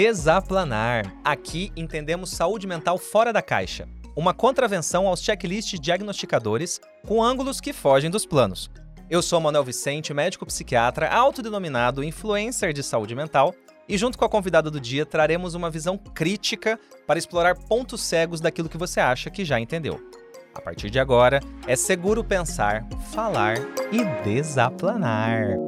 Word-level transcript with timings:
Desaplanar. 0.00 1.14
Aqui 1.22 1.70
entendemos 1.76 2.30
saúde 2.30 2.66
mental 2.66 2.96
fora 2.96 3.34
da 3.34 3.42
caixa. 3.42 3.86
Uma 4.16 4.32
contravenção 4.32 5.06
aos 5.06 5.20
checklists 5.20 5.78
diagnosticadores 5.78 6.80
com 7.06 7.22
ângulos 7.22 7.60
que 7.60 7.74
fogem 7.74 8.08
dos 8.10 8.24
planos. 8.24 8.70
Eu 9.10 9.20
sou 9.20 9.38
Manuel 9.42 9.62
Vicente, 9.62 10.14
médico 10.14 10.46
psiquiatra, 10.46 11.06
autodenominado 11.10 12.02
influencer 12.02 12.72
de 12.72 12.82
saúde 12.82 13.14
mental, 13.14 13.54
e 13.86 13.98
junto 13.98 14.16
com 14.16 14.24
a 14.24 14.28
convidada 14.30 14.70
do 14.70 14.80
dia 14.80 15.04
traremos 15.04 15.52
uma 15.52 15.68
visão 15.68 15.98
crítica 15.98 16.80
para 17.06 17.18
explorar 17.18 17.54
pontos 17.54 18.00
cegos 18.00 18.40
daquilo 18.40 18.70
que 18.70 18.78
você 18.78 19.00
acha 19.00 19.28
que 19.28 19.44
já 19.44 19.60
entendeu. 19.60 20.00
A 20.54 20.62
partir 20.62 20.88
de 20.88 20.98
agora, 20.98 21.40
é 21.66 21.76
seguro 21.76 22.24
pensar, 22.24 22.88
falar 23.12 23.58
e 23.92 24.02
desaplanar. 24.24 25.58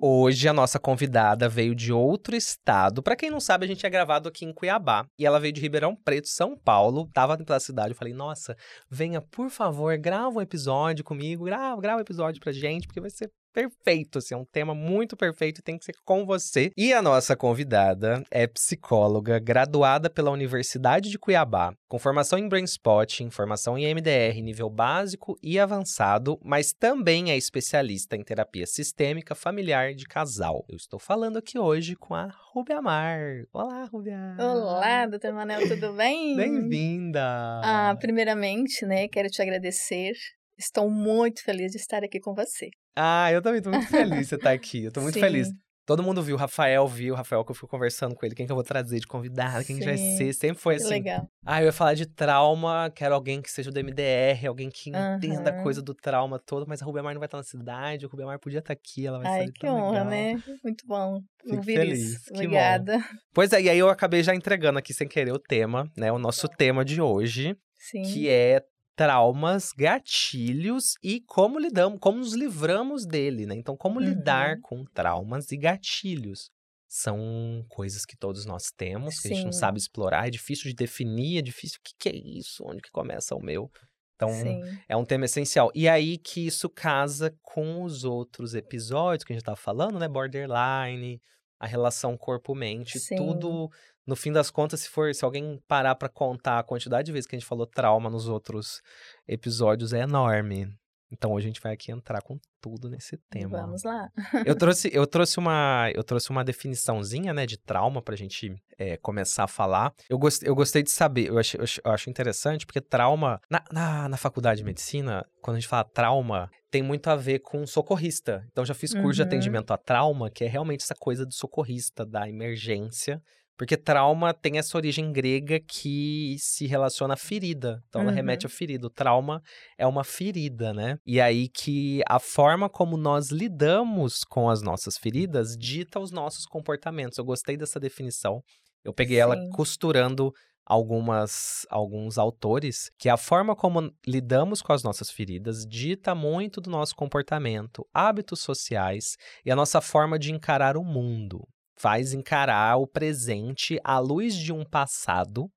Hoje 0.00 0.46
a 0.46 0.52
nossa 0.52 0.78
convidada 0.78 1.48
veio 1.48 1.74
de 1.74 1.92
outro 1.92 2.36
estado. 2.36 3.02
Para 3.02 3.16
quem 3.16 3.30
não 3.30 3.40
sabe, 3.40 3.64
a 3.64 3.68
gente 3.68 3.84
é 3.84 3.90
gravado 3.90 4.28
aqui 4.28 4.44
em 4.44 4.52
Cuiabá 4.52 5.04
e 5.18 5.26
ela 5.26 5.40
veio 5.40 5.52
de 5.52 5.60
Ribeirão 5.60 5.96
Preto, 5.96 6.28
São 6.28 6.56
Paulo. 6.56 7.10
Tava 7.12 7.36
pela 7.36 7.58
cidade, 7.58 7.90
eu 7.90 7.96
falei: 7.96 8.14
"Nossa, 8.14 8.56
venha, 8.88 9.20
por 9.20 9.50
favor, 9.50 9.98
grava 9.98 10.38
um 10.38 10.40
episódio 10.40 11.04
comigo, 11.04 11.44
grava, 11.44 11.80
grava 11.80 11.98
um 11.98 12.02
episódio 12.02 12.40
pra 12.40 12.52
gente, 12.52 12.86
porque 12.86 13.00
vai 13.00 13.10
ser 13.10 13.28
perfeito, 13.52 14.18
assim, 14.18 14.34
é 14.34 14.36
um 14.36 14.44
tema 14.44 14.74
muito 14.74 15.16
perfeito 15.16 15.58
e 15.58 15.62
tem 15.62 15.78
que 15.78 15.84
ser 15.84 15.94
com 16.04 16.24
você. 16.24 16.70
E 16.76 16.92
a 16.92 17.02
nossa 17.02 17.36
convidada 17.36 18.22
é 18.30 18.46
psicóloga, 18.46 19.38
graduada 19.38 20.08
pela 20.08 20.30
Universidade 20.30 21.10
de 21.10 21.18
Cuiabá, 21.18 21.72
com 21.88 21.98
formação 21.98 22.38
em 22.38 22.48
Brainspotting, 22.48 23.30
formação 23.30 23.78
em 23.78 23.94
MDR 23.94 24.40
nível 24.42 24.70
básico 24.70 25.36
e 25.42 25.58
avançado, 25.58 26.38
mas 26.42 26.72
também 26.72 27.30
é 27.30 27.36
especialista 27.36 28.16
em 28.16 28.22
terapia 28.22 28.66
sistêmica 28.66 29.34
familiar 29.34 29.94
de 29.94 30.04
casal. 30.04 30.64
Eu 30.68 30.76
estou 30.76 30.98
falando 30.98 31.38
aqui 31.38 31.58
hoje 31.58 31.96
com 31.96 32.14
a 32.14 32.28
Rubia 32.52 32.80
Mar. 32.80 33.20
Olá, 33.52 33.84
Rubia! 33.84 34.36
Olá, 34.38 35.06
doutor 35.06 35.32
Manel, 35.32 35.68
tudo 35.68 35.92
bem? 35.92 36.36
Bem-vinda! 36.36 37.22
Ah, 37.62 37.96
primeiramente, 37.98 38.84
né, 38.86 39.08
quero 39.08 39.28
te 39.28 39.40
agradecer. 39.42 40.12
Estou 40.58 40.90
muito 40.90 41.42
feliz 41.42 41.70
de 41.72 41.78
estar 41.78 42.02
aqui 42.02 42.18
com 42.18 42.34
você. 42.34 42.68
Ah, 42.96 43.30
eu 43.32 43.40
também 43.40 43.62
tô 43.62 43.70
muito 43.70 43.86
feliz 43.88 44.18
de 44.18 44.24
você 44.26 44.34
estar 44.34 44.50
aqui. 44.50 44.84
Eu 44.84 44.92
tô 44.92 45.00
muito 45.00 45.14
Sim. 45.14 45.20
feliz. 45.20 45.48
Todo 45.86 46.02
mundo 46.02 46.22
viu, 46.22 46.36
o 46.36 46.38
Rafael 46.38 46.86
viu, 46.86 47.14
o 47.14 47.16
Rafael 47.16 47.42
que 47.42 47.50
eu 47.50 47.54
fui 47.54 47.66
conversando 47.66 48.14
com 48.14 48.26
ele, 48.26 48.34
quem 48.34 48.44
que 48.44 48.52
eu 48.52 48.56
vou 48.56 48.62
trazer 48.62 49.00
de 49.00 49.06
convidado, 49.06 49.64
quem 49.64 49.78
que 49.78 49.84
vai 49.86 49.96
ser, 49.96 50.34
sempre 50.34 50.60
foi 50.60 50.76
Que 50.76 50.82
assim. 50.82 50.90
legal. 50.90 51.26
Ah, 51.46 51.62
eu 51.62 51.66
ia 51.66 51.72
falar 51.72 51.94
de 51.94 52.04
trauma, 52.04 52.92
quero 52.94 53.14
alguém 53.14 53.40
que 53.40 53.50
seja 53.50 53.70
do 53.70 53.80
MDR, 53.80 54.48
alguém 54.48 54.68
que 54.68 54.90
entenda 54.90 55.48
a 55.48 55.62
coisa 55.62 55.80
do 55.80 55.94
trauma 55.94 56.38
todo, 56.38 56.66
mas 56.68 56.82
a 56.82 56.84
Rubia 56.84 57.02
Mar 57.02 57.14
não 57.14 57.20
vai 57.20 57.26
estar 57.26 57.38
na 57.38 57.42
cidade, 57.42 58.04
a 58.04 58.08
Rubia 58.10 58.26
Mar 58.26 58.38
podia 58.38 58.58
estar 58.58 58.74
aqui, 58.74 59.06
ela 59.06 59.18
vai 59.18 59.44
Ai, 59.44 59.48
que 59.48 59.66
honra, 59.66 60.04
legal. 60.04 60.04
né? 60.04 60.42
Muito 60.62 60.86
bom 60.86 61.22
Fico 61.40 61.56
ouvir 61.56 61.76
feliz, 61.76 62.00
isso. 62.00 62.34
Obrigada. 62.34 62.98
Pois 63.32 63.50
é, 63.54 63.62
e 63.62 63.70
aí 63.70 63.78
eu 63.78 63.88
acabei 63.88 64.22
já 64.22 64.34
entregando 64.34 64.78
aqui 64.78 64.92
sem 64.92 65.08
querer 65.08 65.32
o 65.32 65.38
tema, 65.38 65.90
né, 65.96 66.12
o 66.12 66.18
nosso 66.18 66.48
tema 66.48 66.84
de 66.84 67.00
hoje, 67.00 67.56
Sim. 67.78 68.02
que 68.02 68.28
é 68.28 68.62
traumas, 68.98 69.70
gatilhos 69.78 70.94
e 71.04 71.20
como 71.20 71.56
lidamos, 71.56 72.00
como 72.00 72.18
nos 72.18 72.34
livramos 72.34 73.06
dele, 73.06 73.46
né? 73.46 73.54
Então, 73.54 73.76
como 73.76 74.00
lidar 74.00 74.56
Uhum. 74.56 74.60
com 74.60 74.84
traumas 74.92 75.52
e 75.52 75.56
gatilhos. 75.56 76.50
São 76.90 77.64
coisas 77.68 78.04
que 78.04 78.16
todos 78.16 78.44
nós 78.44 78.72
temos, 78.76 79.20
que 79.20 79.28
a 79.28 79.30
gente 79.30 79.44
não 79.44 79.52
Sim. 79.52 79.58
sabe 79.60 79.78
explorar, 79.78 80.26
é 80.26 80.30
difícil 80.30 80.64
de 80.70 80.74
definir, 80.74 81.38
é 81.38 81.42
difícil, 81.42 81.78
o 81.78 81.82
que, 81.84 81.92
que 81.96 82.08
é 82.08 82.16
isso? 82.16 82.64
Onde 82.66 82.82
que 82.82 82.90
começa 82.90 83.36
o 83.36 83.40
meu? 83.42 83.70
Então, 84.16 84.30
Sim. 84.30 84.60
é 84.88 84.96
um 84.96 85.04
tema 85.04 85.26
essencial. 85.26 85.70
E 85.76 85.88
aí 85.88 86.18
que 86.18 86.44
isso 86.46 86.68
casa 86.68 87.32
com 87.40 87.84
os 87.84 88.02
outros 88.02 88.52
episódios 88.54 89.22
que 89.24 89.32
a 89.32 89.36
gente 89.36 89.44
tava 89.44 89.56
falando, 89.56 89.96
né? 89.98 90.08
Borderline, 90.08 91.20
a 91.60 91.66
relação 91.68 92.16
corpo-mente, 92.16 92.98
Sim. 92.98 93.14
tudo. 93.16 93.68
No 94.08 94.16
fim 94.16 94.32
das 94.32 94.50
contas, 94.50 94.80
se 94.80 94.88
for, 94.88 95.14
se 95.14 95.24
alguém 95.24 95.62
parar 95.68 95.94
pra 95.94 96.08
contar 96.08 96.58
a 96.58 96.62
quantidade 96.64 97.06
de 97.06 97.12
vezes 97.12 97.26
que 97.26 97.36
a 97.36 97.38
gente 97.38 97.46
falou 97.48 97.66
trauma 97.66 98.08
nos 98.08 98.26
outros 98.26 98.80
episódios, 99.26 99.92
é 99.92 100.00
enorme. 100.00 100.68
Então 101.10 101.32
hoje 101.32 101.46
a 101.46 101.48
gente 101.48 101.60
vai 101.62 101.72
aqui 101.72 101.90
entrar 101.90 102.20
com 102.20 102.38
tudo 102.60 102.90
nesse 102.90 103.16
tema. 103.30 103.62
Vamos 103.62 103.82
lá. 103.82 104.10
Eu 104.44 104.54
trouxe, 104.56 104.90
eu 104.92 105.06
trouxe 105.06 105.38
uma, 105.38 105.90
eu 105.94 106.04
trouxe 106.04 106.28
uma 106.28 106.44
definiçãozinha, 106.44 107.32
né, 107.32 107.46
de 107.46 107.56
trauma 107.56 108.02
pra 108.02 108.14
gente 108.14 108.54
é, 108.78 108.98
começar 108.98 109.44
a 109.44 109.48
falar. 109.48 109.94
Eu 110.08 110.18
gostei, 110.18 110.48
eu 110.48 110.54
gostei 110.54 110.82
de 110.82 110.90
saber, 110.90 111.28
eu 111.28 111.38
acho, 111.38 111.56
eu 111.56 111.90
acho- 111.92 112.10
interessante, 112.10 112.66
porque 112.66 112.80
trauma, 112.80 113.40
na, 113.50 113.64
na, 113.72 114.08
na 114.10 114.16
faculdade 114.18 114.58
de 114.58 114.64
medicina, 114.64 115.24
quando 115.40 115.56
a 115.56 115.60
gente 115.60 115.68
fala 115.68 115.84
trauma, 115.84 116.50
tem 116.70 116.82
muito 116.82 117.08
a 117.08 117.16
ver 117.16 117.38
com 117.38 117.66
socorrista. 117.66 118.46
Então 118.52 118.64
já 118.66 118.74
fiz 118.74 118.92
curso 118.92 119.14
de 119.14 119.22
Uhum. 119.22 119.26
atendimento 119.28 119.70
a 119.72 119.78
trauma, 119.78 120.30
que 120.30 120.44
é 120.44 120.46
realmente 120.48 120.82
essa 120.82 120.94
coisa 120.94 121.24
do 121.24 121.32
socorrista, 121.32 122.04
da 122.04 122.28
emergência. 122.28 123.22
Porque 123.58 123.76
trauma 123.76 124.32
tem 124.32 124.56
essa 124.56 124.76
origem 124.78 125.12
grega 125.12 125.58
que 125.60 126.36
se 126.38 126.64
relaciona 126.66 127.14
à 127.14 127.16
ferida. 127.16 127.82
Então 127.88 128.00
ela 128.02 128.10
Uhum. 128.10 128.16
remete 128.16 128.46
à 128.46 128.48
ferida. 128.48 128.86
O 128.86 128.90
trauma 128.90 129.42
é 129.76 129.84
uma 129.86 130.04
ferida, 130.04 130.72
né? 130.72 130.96
E 131.04 131.20
aí 131.20 131.48
que 131.48 132.00
a 132.08 132.20
forma 132.20 132.70
como 132.70 132.96
nós 132.96 133.30
lidamos 133.30 134.22
com 134.22 134.48
as 134.48 134.62
nossas 134.62 134.96
feridas 134.96 135.56
dita 135.58 135.98
os 135.98 136.12
nossos 136.12 136.46
comportamentos. 136.46 137.18
Eu 137.18 137.24
gostei 137.24 137.56
dessa 137.56 137.80
definição. 137.80 138.40
Eu 138.84 138.94
peguei 138.94 139.18
ela 139.18 139.34
Sim. 139.36 139.50
costurando 139.50 140.32
algumas 140.64 141.66
alguns 141.70 142.16
autores 142.18 142.90
que 142.98 143.08
a 143.08 143.16
forma 143.16 143.56
como 143.56 143.90
lidamos 144.06 144.62
com 144.62 144.72
as 144.72 144.82
nossas 144.82 145.10
feridas 145.10 145.64
dita 145.66 146.14
muito 146.14 146.60
do 146.60 146.70
nosso 146.70 146.94
comportamento, 146.94 147.84
hábitos 147.92 148.40
sociais 148.40 149.16
e 149.44 149.50
a 149.50 149.56
nossa 149.56 149.80
forma 149.80 150.18
de 150.18 150.30
encarar 150.30 150.76
o 150.76 150.84
mundo. 150.84 151.40
Faz 151.78 152.12
encarar 152.12 152.76
o 152.76 152.86
presente 152.86 153.78
à 153.84 153.98
luz 153.98 154.34
de 154.34 154.52
um 154.52 154.64
passado. 154.64 155.48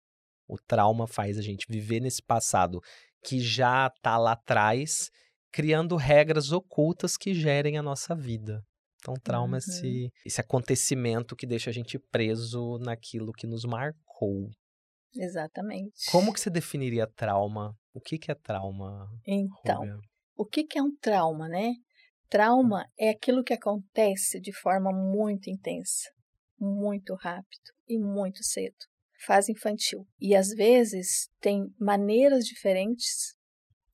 O 0.48 0.56
trauma 0.58 1.08
faz 1.08 1.38
a 1.38 1.42
gente 1.42 1.66
viver 1.70 2.00
nesse 2.00 2.22
passado 2.22 2.80
que 3.24 3.40
já 3.40 3.90
tá 4.02 4.18
lá 4.18 4.34
atrás, 4.34 5.10
criando 5.52 5.96
regras 5.96 6.52
ocultas 6.52 7.18
que 7.18 7.34
gerem 7.34 7.78
a 7.78 7.84
nossa 7.84 8.16
vida. 8.16 8.62
Então, 9.00 9.16
trauma 9.24 9.58
é 9.58 9.60
Uhum. 9.60 9.74
esse, 9.76 10.10
esse 10.26 10.42
acontecimento 10.42 11.36
que 11.36 11.48
deixa 11.48 11.70
a 11.72 11.74
gente 11.74 11.98
preso 12.12 12.78
naquilo 12.80 13.32
que 13.32 13.48
nos 13.48 13.66
marcou. 13.66 14.50
Exatamente. 15.16 16.06
Como 16.12 16.32
que 16.34 16.40
você 16.40 16.50
definiria 16.50 17.08
trauma? 17.08 17.76
O 17.94 18.00
que, 18.00 18.18
que 18.18 18.32
é 18.32 18.36
trauma? 18.36 19.10
Então, 19.26 19.80
Rúbia? 19.80 19.98
o 20.36 20.46
que, 20.46 20.64
que 20.64 20.78
é 20.78 20.84
um 20.84 20.96
trauma, 21.02 21.50
né? 21.50 21.74
Trauma 22.32 22.90
é 22.98 23.10
aquilo 23.10 23.44
que 23.44 23.54
acontece 23.54 24.40
de 24.40 24.54
forma 24.54 24.90
muito 24.90 25.50
intensa, 25.50 26.10
muito 26.58 27.14
rápido 27.14 27.74
e 27.86 28.00
muito 28.00 28.42
cedo. 28.42 28.78
Fase 29.26 29.52
infantil. 29.52 30.08
E 30.18 30.34
às 30.34 30.48
vezes 30.48 31.30
tem 31.42 31.68
maneiras 31.78 32.46
diferentes, 32.46 33.36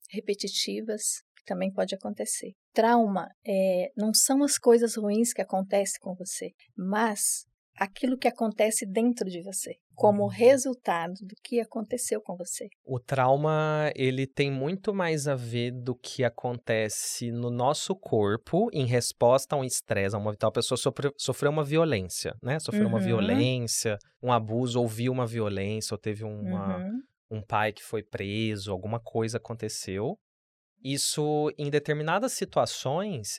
repetitivas, 0.08 1.20
que 1.36 1.44
também 1.44 1.72
pode 1.72 1.96
acontecer. 1.96 2.52
Trauma 2.72 3.28
é, 3.44 3.90
não 3.96 4.14
são 4.14 4.44
as 4.44 4.56
coisas 4.56 4.94
ruins 4.94 5.32
que 5.32 5.42
acontecem 5.42 5.98
com 6.00 6.14
você, 6.14 6.52
mas 6.76 7.44
aquilo 7.76 8.16
que 8.16 8.28
acontece 8.28 8.86
dentro 8.86 9.28
de 9.28 9.42
você, 9.42 9.80
como 9.98 10.26
resultado 10.26 11.14
do 11.22 11.34
que 11.42 11.60
aconteceu 11.60 12.20
com 12.20 12.36
você. 12.36 12.68
O 12.84 12.98
trauma, 12.98 13.92
ele 13.94 14.26
tem 14.26 14.50
muito 14.50 14.94
mais 14.94 15.26
a 15.28 15.34
ver 15.34 15.72
do 15.72 15.94
que 15.94 16.24
acontece 16.24 17.30
no 17.30 17.50
nosso 17.50 17.94
corpo 17.94 18.68
em 18.72 18.86
resposta 18.86 19.56
a 19.56 19.58
um 19.58 19.64
estresse, 19.64 20.14
a 20.14 20.18
uma 20.18 20.34
tal 20.36 20.52
pessoa 20.52 20.78
sofreu, 20.78 21.12
sofreu 21.18 21.50
uma 21.50 21.64
violência, 21.64 22.34
né? 22.42 22.58
Sofreu 22.58 22.86
uma 22.88 22.98
Uhum. 22.98 23.04
violência, 23.04 23.98
um 24.22 24.32
abuso, 24.32 24.80
ouviu 24.80 25.12
uma 25.12 25.26
violência, 25.26 25.94
ou 25.94 25.98
teve 25.98 26.24
uma, 26.24 26.78
Uhum. 26.78 27.02
um 27.30 27.42
pai 27.42 27.72
que 27.72 27.82
foi 27.82 28.02
preso, 28.02 28.72
alguma 28.72 29.00
coisa 29.00 29.36
aconteceu. 29.38 30.16
Isso, 30.82 31.52
em 31.58 31.70
determinadas 31.70 32.32
situações, 32.32 33.38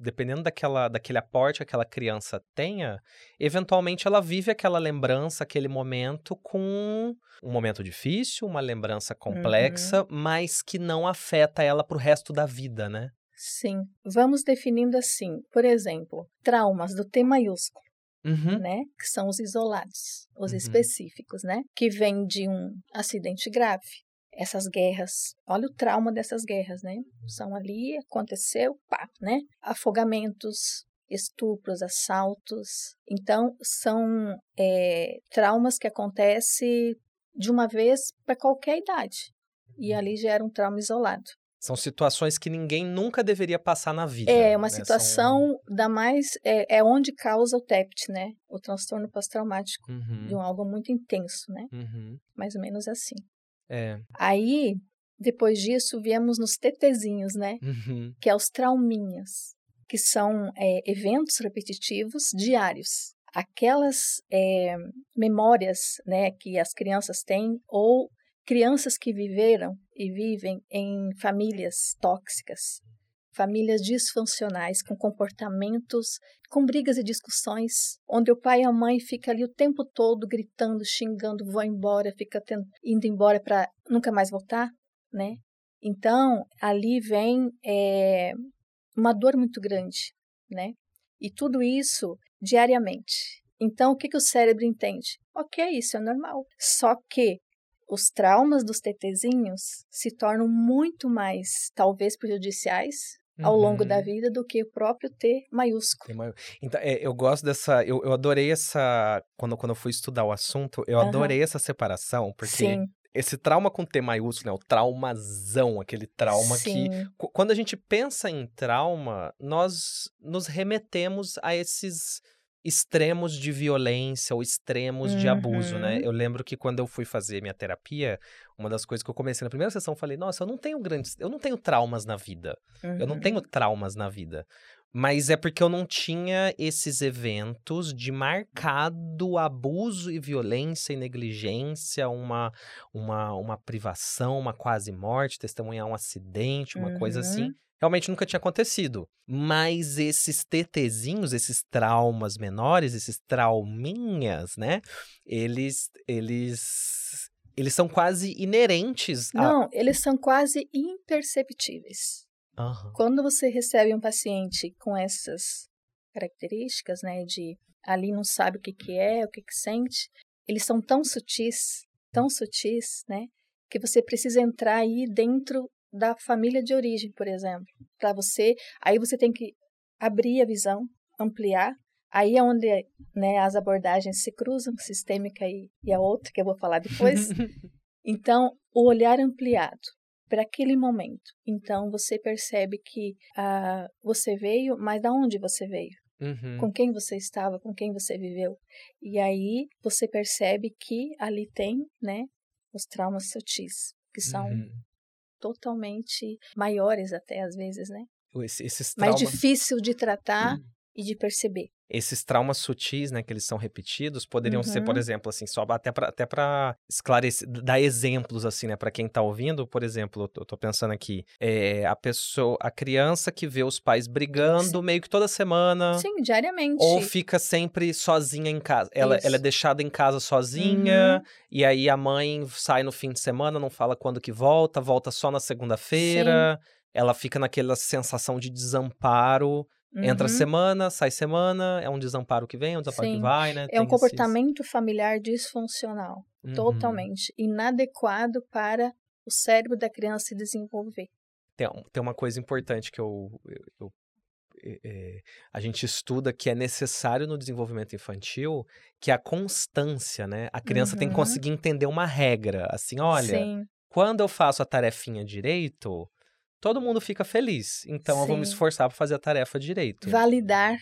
dependendo 0.00 0.42
daquela, 0.42 0.88
daquele 0.88 1.18
aporte 1.18 1.58
que 1.58 1.62
aquela 1.62 1.84
criança 1.84 2.42
tenha, 2.54 2.98
eventualmente 3.38 4.06
ela 4.06 4.20
vive 4.20 4.50
aquela 4.50 4.78
lembrança, 4.78 5.44
aquele 5.44 5.68
momento 5.68 6.34
com 6.42 7.14
um 7.42 7.50
momento 7.52 7.84
difícil, 7.84 8.48
uma 8.48 8.60
lembrança 8.60 9.14
complexa, 9.14 10.06
mas 10.10 10.62
que 10.62 10.78
não 10.78 11.06
afeta 11.06 11.62
ela 11.62 11.84
pro 11.84 11.98
resto 11.98 12.32
da 12.32 12.46
vida, 12.46 12.88
né? 12.88 13.10
Sim, 13.36 13.84
vamos 14.04 14.42
definindo 14.42 14.98
assim, 14.98 15.40
por 15.52 15.64
exemplo, 15.64 16.26
traumas 16.42 16.94
do 16.94 17.04
T 17.08 17.22
maiúsculo, 17.24 17.84
Uhum. 18.24 18.58
né? 18.58 18.80
Que 18.98 19.06
são 19.06 19.28
os 19.28 19.38
isolados, 19.40 20.26
os 20.36 20.52
Uhum. 20.52 20.58
específicos, 20.58 21.42
né? 21.42 21.62
Que 21.74 21.88
vem 21.88 22.26
de 22.26 22.46
um 22.48 22.72
acidente 22.92 23.48
grave. 23.50 24.02
Essas 24.32 24.66
guerras, 24.66 25.34
olha 25.46 25.66
o 25.66 25.74
trauma 25.74 26.12
dessas 26.12 26.44
guerras, 26.44 26.82
né? 26.82 26.96
São 27.26 27.54
ali, 27.54 27.96
aconteceu, 27.98 28.78
pá, 28.88 29.08
né? 29.20 29.40
Afogamentos, 29.60 30.84
estupros, 31.10 31.82
assaltos. 31.82 32.94
Então, 33.08 33.56
são 33.62 34.36
é, 34.58 35.18
traumas 35.30 35.78
que 35.78 35.88
acontecem 35.88 36.94
de 37.34 37.50
uma 37.50 37.66
vez 37.66 38.12
para 38.24 38.36
qualquer 38.36 38.78
idade. 38.78 39.32
E 39.78 39.92
ali 39.92 40.16
já 40.16 40.30
era 40.32 40.44
um 40.44 40.50
trauma 40.50 40.78
isolado. 40.78 41.30
São 41.58 41.76
situações 41.76 42.38
que 42.38 42.48
ninguém 42.48 42.86
nunca 42.86 43.22
deveria 43.22 43.58
passar 43.58 43.92
na 43.92 44.06
vida. 44.06 44.32
É 44.32 44.56
uma 44.56 44.68
né? 44.68 44.74
situação 44.74 45.58
São... 45.66 45.76
da 45.76 45.90
mais. 45.90 46.30
É, 46.42 46.78
é 46.78 46.82
onde 46.82 47.12
causa 47.12 47.54
o 47.54 47.60
TEPT, 47.60 48.10
né? 48.10 48.32
O 48.48 48.58
transtorno 48.58 49.10
pós-traumático. 49.10 49.92
Uhum. 49.92 50.26
De 50.26 50.34
um 50.34 50.40
algo 50.40 50.64
muito 50.64 50.90
intenso, 50.90 51.52
né? 51.52 51.66
Uhum. 51.70 52.18
Mais 52.34 52.54
ou 52.54 52.62
menos 52.62 52.88
assim. 52.88 53.16
É. 53.70 54.00
Aí, 54.18 54.74
depois 55.18 55.60
disso, 55.60 56.00
viemos 56.00 56.38
nos 56.38 56.56
TTzinhos, 56.56 57.34
né? 57.34 57.58
Uhum. 57.62 58.12
Que 58.20 58.28
é 58.28 58.34
os 58.34 58.48
trauminhas, 58.48 59.54
que 59.88 59.96
são 59.96 60.50
é, 60.56 60.90
eventos 60.90 61.38
repetitivos 61.38 62.30
diários. 62.34 63.14
Aquelas 63.32 64.20
é, 64.30 64.74
memórias 65.16 66.00
né, 66.04 66.32
que 66.32 66.58
as 66.58 66.72
crianças 66.72 67.22
têm 67.22 67.60
ou 67.68 68.10
crianças 68.44 68.98
que 68.98 69.12
viveram 69.12 69.76
e 69.94 70.10
vivem 70.10 70.60
em 70.68 71.14
famílias 71.20 71.94
tóxicas, 72.00 72.80
famílias 73.40 73.80
disfuncionais, 73.80 74.82
com 74.82 74.94
comportamentos, 74.94 76.18
com 76.50 76.62
brigas 76.62 76.98
e 76.98 77.02
discussões, 77.02 77.96
onde 78.06 78.30
o 78.30 78.38
pai 78.38 78.60
e 78.60 78.64
a 78.64 78.72
mãe 78.72 79.00
ficam 79.00 79.32
ali 79.32 79.42
o 79.42 79.48
tempo 79.48 79.82
todo 79.82 80.26
gritando, 80.26 80.84
xingando, 80.84 81.50
vão 81.50 81.62
embora, 81.62 82.12
fica 82.18 82.38
tendo, 82.38 82.66
indo 82.84 83.06
embora 83.06 83.40
para 83.40 83.66
nunca 83.88 84.12
mais 84.12 84.28
voltar, 84.28 84.68
né? 85.10 85.36
Então, 85.82 86.44
ali 86.60 87.00
vem 87.00 87.50
é, 87.64 88.32
uma 88.94 89.14
dor 89.14 89.38
muito 89.38 89.58
grande, 89.58 90.12
né? 90.50 90.74
E 91.18 91.30
tudo 91.30 91.62
isso 91.62 92.18
diariamente. 92.42 93.40
Então, 93.58 93.92
o 93.92 93.96
que, 93.96 94.08
que 94.08 94.18
o 94.18 94.20
cérebro 94.20 94.66
entende? 94.66 95.18
Ok, 95.34 95.64
isso 95.78 95.96
é 95.96 96.00
normal. 96.00 96.44
Só 96.58 96.94
que 97.08 97.38
os 97.88 98.10
traumas 98.10 98.62
dos 98.62 98.80
TTzinhos 98.80 99.86
se 99.90 100.14
tornam 100.14 100.46
muito 100.46 101.08
mais, 101.08 101.70
talvez, 101.74 102.18
prejudiciais 102.18 103.19
ao 103.42 103.54
uhum. 103.54 103.60
longo 103.60 103.84
da 103.84 103.98
uhum. 103.98 104.04
vida 104.04 104.30
do 104.30 104.44
que 104.44 104.62
o 104.62 104.70
próprio 104.70 105.10
T 105.10 105.46
maiúsculo. 105.50 106.34
Então, 106.62 106.80
é, 106.82 106.94
eu 107.04 107.14
gosto 107.14 107.44
dessa. 107.44 107.84
Eu, 107.84 108.02
eu 108.04 108.12
adorei 108.12 108.50
essa. 108.50 109.22
Quando, 109.36 109.56
quando 109.56 109.70
eu 109.70 109.76
fui 109.76 109.90
estudar 109.90 110.24
o 110.24 110.32
assunto, 110.32 110.84
eu 110.86 110.98
uhum. 110.98 111.08
adorei 111.08 111.42
essa 111.42 111.58
separação, 111.58 112.32
porque. 112.36 112.56
Sim. 112.56 112.86
Esse 113.12 113.36
trauma 113.36 113.72
com 113.72 113.84
T 113.84 114.00
maiúsculo, 114.00 114.52
né? 114.52 114.52
O 114.52 114.64
traumazão, 114.64 115.80
aquele 115.80 116.06
trauma 116.06 116.56
Sim. 116.56 116.88
que. 116.88 117.28
Quando 117.32 117.50
a 117.50 117.56
gente 117.56 117.76
pensa 117.76 118.30
em 118.30 118.46
trauma, 118.54 119.34
nós 119.40 120.08
nos 120.20 120.46
remetemos 120.46 121.36
a 121.42 121.52
esses 121.52 122.22
extremos 122.64 123.32
de 123.32 123.50
violência 123.50 124.34
ou 124.34 124.42
extremos 124.42 125.12
uhum. 125.12 125.18
de 125.18 125.28
abuso, 125.28 125.78
né? 125.78 125.96
Uhum. 125.96 126.04
Eu 126.04 126.10
lembro 126.10 126.44
que 126.44 126.56
quando 126.56 126.78
eu 126.80 126.86
fui 126.86 127.04
fazer 127.04 127.40
minha 127.40 127.54
terapia, 127.54 128.18
uma 128.58 128.68
das 128.68 128.84
coisas 128.84 129.02
que 129.02 129.10
eu 129.10 129.14
comecei 129.14 129.44
na 129.44 129.50
primeira 129.50 129.70
sessão, 129.70 129.92
eu 129.92 129.98
falei: 129.98 130.16
"Nossa, 130.16 130.42
eu 130.42 130.46
não 130.46 130.58
tenho 130.58 130.78
grandes, 130.78 131.16
eu 131.18 131.28
não 131.28 131.38
tenho 131.38 131.56
traumas 131.56 132.04
na 132.04 132.16
vida. 132.16 132.56
Uhum. 132.84 132.98
Eu 132.98 133.06
não 133.06 133.18
tenho 133.18 133.36
uhum. 133.36 133.42
traumas 133.50 133.94
na 133.96 134.08
vida. 134.08 134.46
Mas 134.92 135.30
é 135.30 135.36
porque 135.36 135.62
eu 135.62 135.68
não 135.68 135.86
tinha 135.86 136.54
esses 136.58 137.00
eventos 137.00 137.94
de 137.94 138.10
marcado 138.10 139.38
abuso 139.38 140.10
e 140.10 140.18
violência 140.18 140.92
e 140.92 140.96
negligência, 140.96 142.08
uma, 142.08 142.52
uma, 142.92 143.32
uma 143.34 143.56
privação, 143.56 144.38
uma 144.38 144.52
quase 144.52 144.90
morte, 144.90 145.38
testemunhar 145.38 145.86
um 145.86 145.94
acidente, 145.94 146.76
uma 146.76 146.98
coisa 146.98 147.20
assim. 147.20 147.44
Uhum 147.44 147.54
realmente 147.80 148.10
nunca 148.10 148.26
tinha 148.26 148.38
acontecido. 148.38 149.08
Mas 149.26 149.96
esses 149.96 150.44
TTzinhos, 150.44 151.32
esses 151.32 151.64
traumas 151.70 152.36
menores, 152.36 152.94
esses 152.94 153.18
trauminhas, 153.26 154.56
né? 154.56 154.82
Eles 155.24 155.90
eles 156.06 157.30
eles 157.56 157.74
são 157.74 157.88
quase 157.88 158.34
inerentes 158.38 159.34
a... 159.34 159.42
Não, 159.42 159.68
eles 159.72 159.98
são 160.00 160.16
quase 160.16 160.68
imperceptíveis. 160.72 162.26
Uhum. 162.68 162.92
Quando 162.94 163.22
você 163.22 163.48
recebe 163.48 163.94
um 163.94 164.00
paciente 164.00 164.74
com 164.78 164.96
essas 164.96 165.68
características, 166.12 167.00
né, 167.02 167.24
de 167.24 167.56
ali 167.84 168.12
não 168.12 168.24
sabe 168.24 168.58
o 168.58 168.60
que 168.60 168.72
que 168.72 168.92
é, 168.92 169.24
o 169.24 169.28
que 169.28 169.42
que 169.42 169.54
sente, 169.54 170.08
eles 170.46 170.64
são 170.64 170.80
tão 170.80 171.02
sutis, 171.04 171.82
tão 172.12 172.28
sutis, 172.28 173.02
né, 173.08 173.26
que 173.70 173.78
você 173.78 174.02
precisa 174.02 174.40
entrar 174.40 174.78
aí 174.78 175.06
dentro 175.08 175.70
da 175.92 176.14
família 176.16 176.62
de 176.62 176.74
origem, 176.74 177.12
por 177.12 177.26
exemplo, 177.26 177.66
para 177.98 178.12
você. 178.12 178.54
Aí 178.80 178.98
você 178.98 179.16
tem 179.16 179.32
que 179.32 179.54
abrir 179.98 180.42
a 180.42 180.46
visão, 180.46 180.86
ampliar. 181.18 181.72
Aí 182.12 182.36
é 182.36 182.42
onde 182.42 182.66
né, 183.14 183.38
as 183.38 183.54
abordagens 183.54 184.22
se 184.22 184.32
cruzam, 184.32 184.74
sistêmica 184.78 185.46
e, 185.46 185.68
e 185.84 185.92
a 185.92 186.00
outra, 186.00 186.30
que 186.32 186.40
eu 186.40 186.44
vou 186.44 186.56
falar 186.58 186.80
depois. 186.80 187.28
então, 188.04 188.50
o 188.74 188.88
olhar 188.88 189.20
ampliado 189.20 189.78
para 190.30 190.42
aquele 190.42 190.76
momento. 190.76 191.30
Então, 191.46 191.90
você 191.90 192.18
percebe 192.18 192.78
que 192.78 193.14
ah, 193.36 193.86
você 194.02 194.36
veio, 194.36 194.76
mas 194.78 195.02
da 195.02 195.12
onde 195.12 195.38
você 195.38 195.66
veio? 195.66 195.98
Uhum. 196.20 196.58
Com 196.58 196.72
quem 196.72 196.92
você 196.92 197.16
estava, 197.16 197.58
com 197.58 197.74
quem 197.74 197.92
você 197.92 198.16
viveu. 198.16 198.56
E 199.02 199.18
aí 199.18 199.66
você 199.82 200.06
percebe 200.06 200.70
que 200.78 201.10
ali 201.18 201.50
tem 201.52 201.84
né, 202.00 202.24
os 202.72 202.84
traumas 202.84 203.30
sutis, 203.30 203.92
que 204.14 204.20
são 204.20 204.46
uhum 204.46 204.70
totalmente 205.40 206.38
maiores 206.54 207.12
até 207.12 207.40
às 207.40 207.56
vezes, 207.56 207.88
né? 207.88 208.04
Esse, 208.44 208.62
esses 208.62 208.94
traumas... 208.94 209.20
Mais 209.20 209.30
difícil 209.30 209.78
de 209.78 209.94
tratar 209.94 210.56
hum. 210.56 210.62
e 210.94 211.02
de 211.02 211.16
perceber. 211.16 211.68
Esses 211.90 212.22
traumas 212.22 212.58
sutis, 212.58 213.10
né, 213.10 213.22
que 213.22 213.32
eles 213.32 213.44
são 213.44 213.58
repetidos, 213.58 214.24
poderiam 214.24 214.60
uhum. 214.60 214.68
ser, 214.68 214.82
por 214.82 214.94
uhum. 214.94 215.00
exemplo, 215.00 215.28
assim, 215.28 215.46
só 215.46 215.66
até 215.68 215.90
para 215.90 216.08
até 216.08 216.24
para 216.24 216.76
esclarecer, 216.88 217.48
dar 217.48 217.80
exemplos 217.80 218.46
assim, 218.46 218.66
né, 218.68 218.76
para 218.76 218.90
quem 218.90 219.08
tá 219.08 219.20
ouvindo, 219.20 219.66
por 219.66 219.82
exemplo, 219.82 220.30
eu 220.36 220.44
tô 220.44 220.56
pensando 220.56 220.92
aqui, 220.92 221.24
é, 221.40 221.84
a 221.86 221.96
pessoa, 221.96 222.56
a 222.60 222.70
criança 222.70 223.32
que 223.32 223.46
vê 223.46 223.64
os 223.64 223.80
pais 223.80 224.06
brigando 224.06 224.78
Sim. 224.78 224.82
meio 224.82 225.00
que 225.00 225.08
toda 225.08 225.26
semana. 225.26 225.98
Sim, 225.98 226.22
diariamente. 226.22 226.82
Ou 226.82 227.02
fica 227.02 227.38
sempre 227.38 227.92
sozinha 227.92 228.50
em 228.50 228.60
casa. 228.60 228.90
Ela, 228.92 229.16
ela 229.22 229.36
é 229.36 229.38
deixada 229.38 229.82
em 229.82 229.90
casa 229.90 230.20
sozinha, 230.20 231.16
uhum. 231.16 231.30
e 231.50 231.64
aí 231.64 231.88
a 231.88 231.96
mãe 231.96 232.46
sai 232.50 232.82
no 232.82 232.92
fim 232.92 233.10
de 233.10 233.20
semana, 233.20 233.58
não 233.58 233.70
fala 233.70 233.96
quando 233.96 234.20
que 234.20 234.30
volta, 234.30 234.80
volta 234.80 235.10
só 235.10 235.30
na 235.30 235.40
segunda-feira. 235.40 236.60
Ela 236.92 237.14
fica 237.14 237.38
naquela 237.38 237.76
sensação 237.76 238.38
de 238.38 238.50
desamparo 238.50 239.66
Uhum. 239.94 240.04
Entra 240.04 240.28
semana, 240.28 240.88
sai 240.88 241.10
semana, 241.10 241.80
é 241.82 241.90
um 241.90 241.98
desamparo 241.98 242.46
que 242.46 242.56
vem, 242.56 242.74
é 242.74 242.78
um 242.78 242.82
desamparo 242.82 243.08
Sim. 243.08 243.16
que 243.16 243.20
vai, 243.20 243.52
né? 243.52 243.64
É 243.64 243.68
Tem 243.68 243.80
um 243.80 243.86
comportamento 243.86 244.60
esses... 244.60 244.70
familiar 244.70 245.18
disfuncional, 245.18 246.24
uhum. 246.44 246.54
totalmente 246.54 247.34
inadequado 247.36 248.40
para 248.50 248.92
o 249.26 249.30
cérebro 249.32 249.76
da 249.76 249.90
criança 249.90 250.26
se 250.26 250.36
desenvolver. 250.36 251.08
Tem, 251.56 251.68
tem 251.92 252.00
uma 252.00 252.14
coisa 252.14 252.38
importante 252.38 252.92
que 252.92 253.00
eu, 253.00 253.30
eu, 253.44 253.64
eu 253.80 253.92
é, 254.62 255.20
a 255.52 255.60
gente 255.60 255.84
estuda 255.84 256.32
que 256.32 256.50
é 256.50 256.54
necessário 256.54 257.26
no 257.26 257.38
desenvolvimento 257.38 257.94
infantil, 257.94 258.64
que 259.00 259.10
é 259.10 259.14
a 259.14 259.18
constância, 259.18 260.26
né? 260.26 260.48
A 260.52 260.60
criança 260.60 260.92
uhum. 260.92 260.98
tem 260.98 261.08
que 261.08 261.14
uhum. 261.14 261.20
conseguir 261.20 261.50
entender 261.50 261.86
uma 261.86 262.06
regra, 262.06 262.66
assim, 262.70 263.00
olha, 263.00 263.38
Sim. 263.38 263.64
quando 263.88 264.20
eu 264.20 264.28
faço 264.28 264.62
a 264.62 264.66
tarefinha 264.66 265.24
direito, 265.24 266.08
todo 266.60 266.80
mundo 266.80 267.00
fica 267.00 267.24
feliz. 267.24 267.84
Então 267.86 268.16
Sim. 268.16 268.20
eu 268.22 268.26
vou 268.26 268.36
me 268.36 268.42
esforçar 268.42 268.88
para 268.88 268.96
fazer 268.96 269.14
a 269.14 269.18
tarefa 269.18 269.58
direito. 269.58 270.08
Validar. 270.10 270.76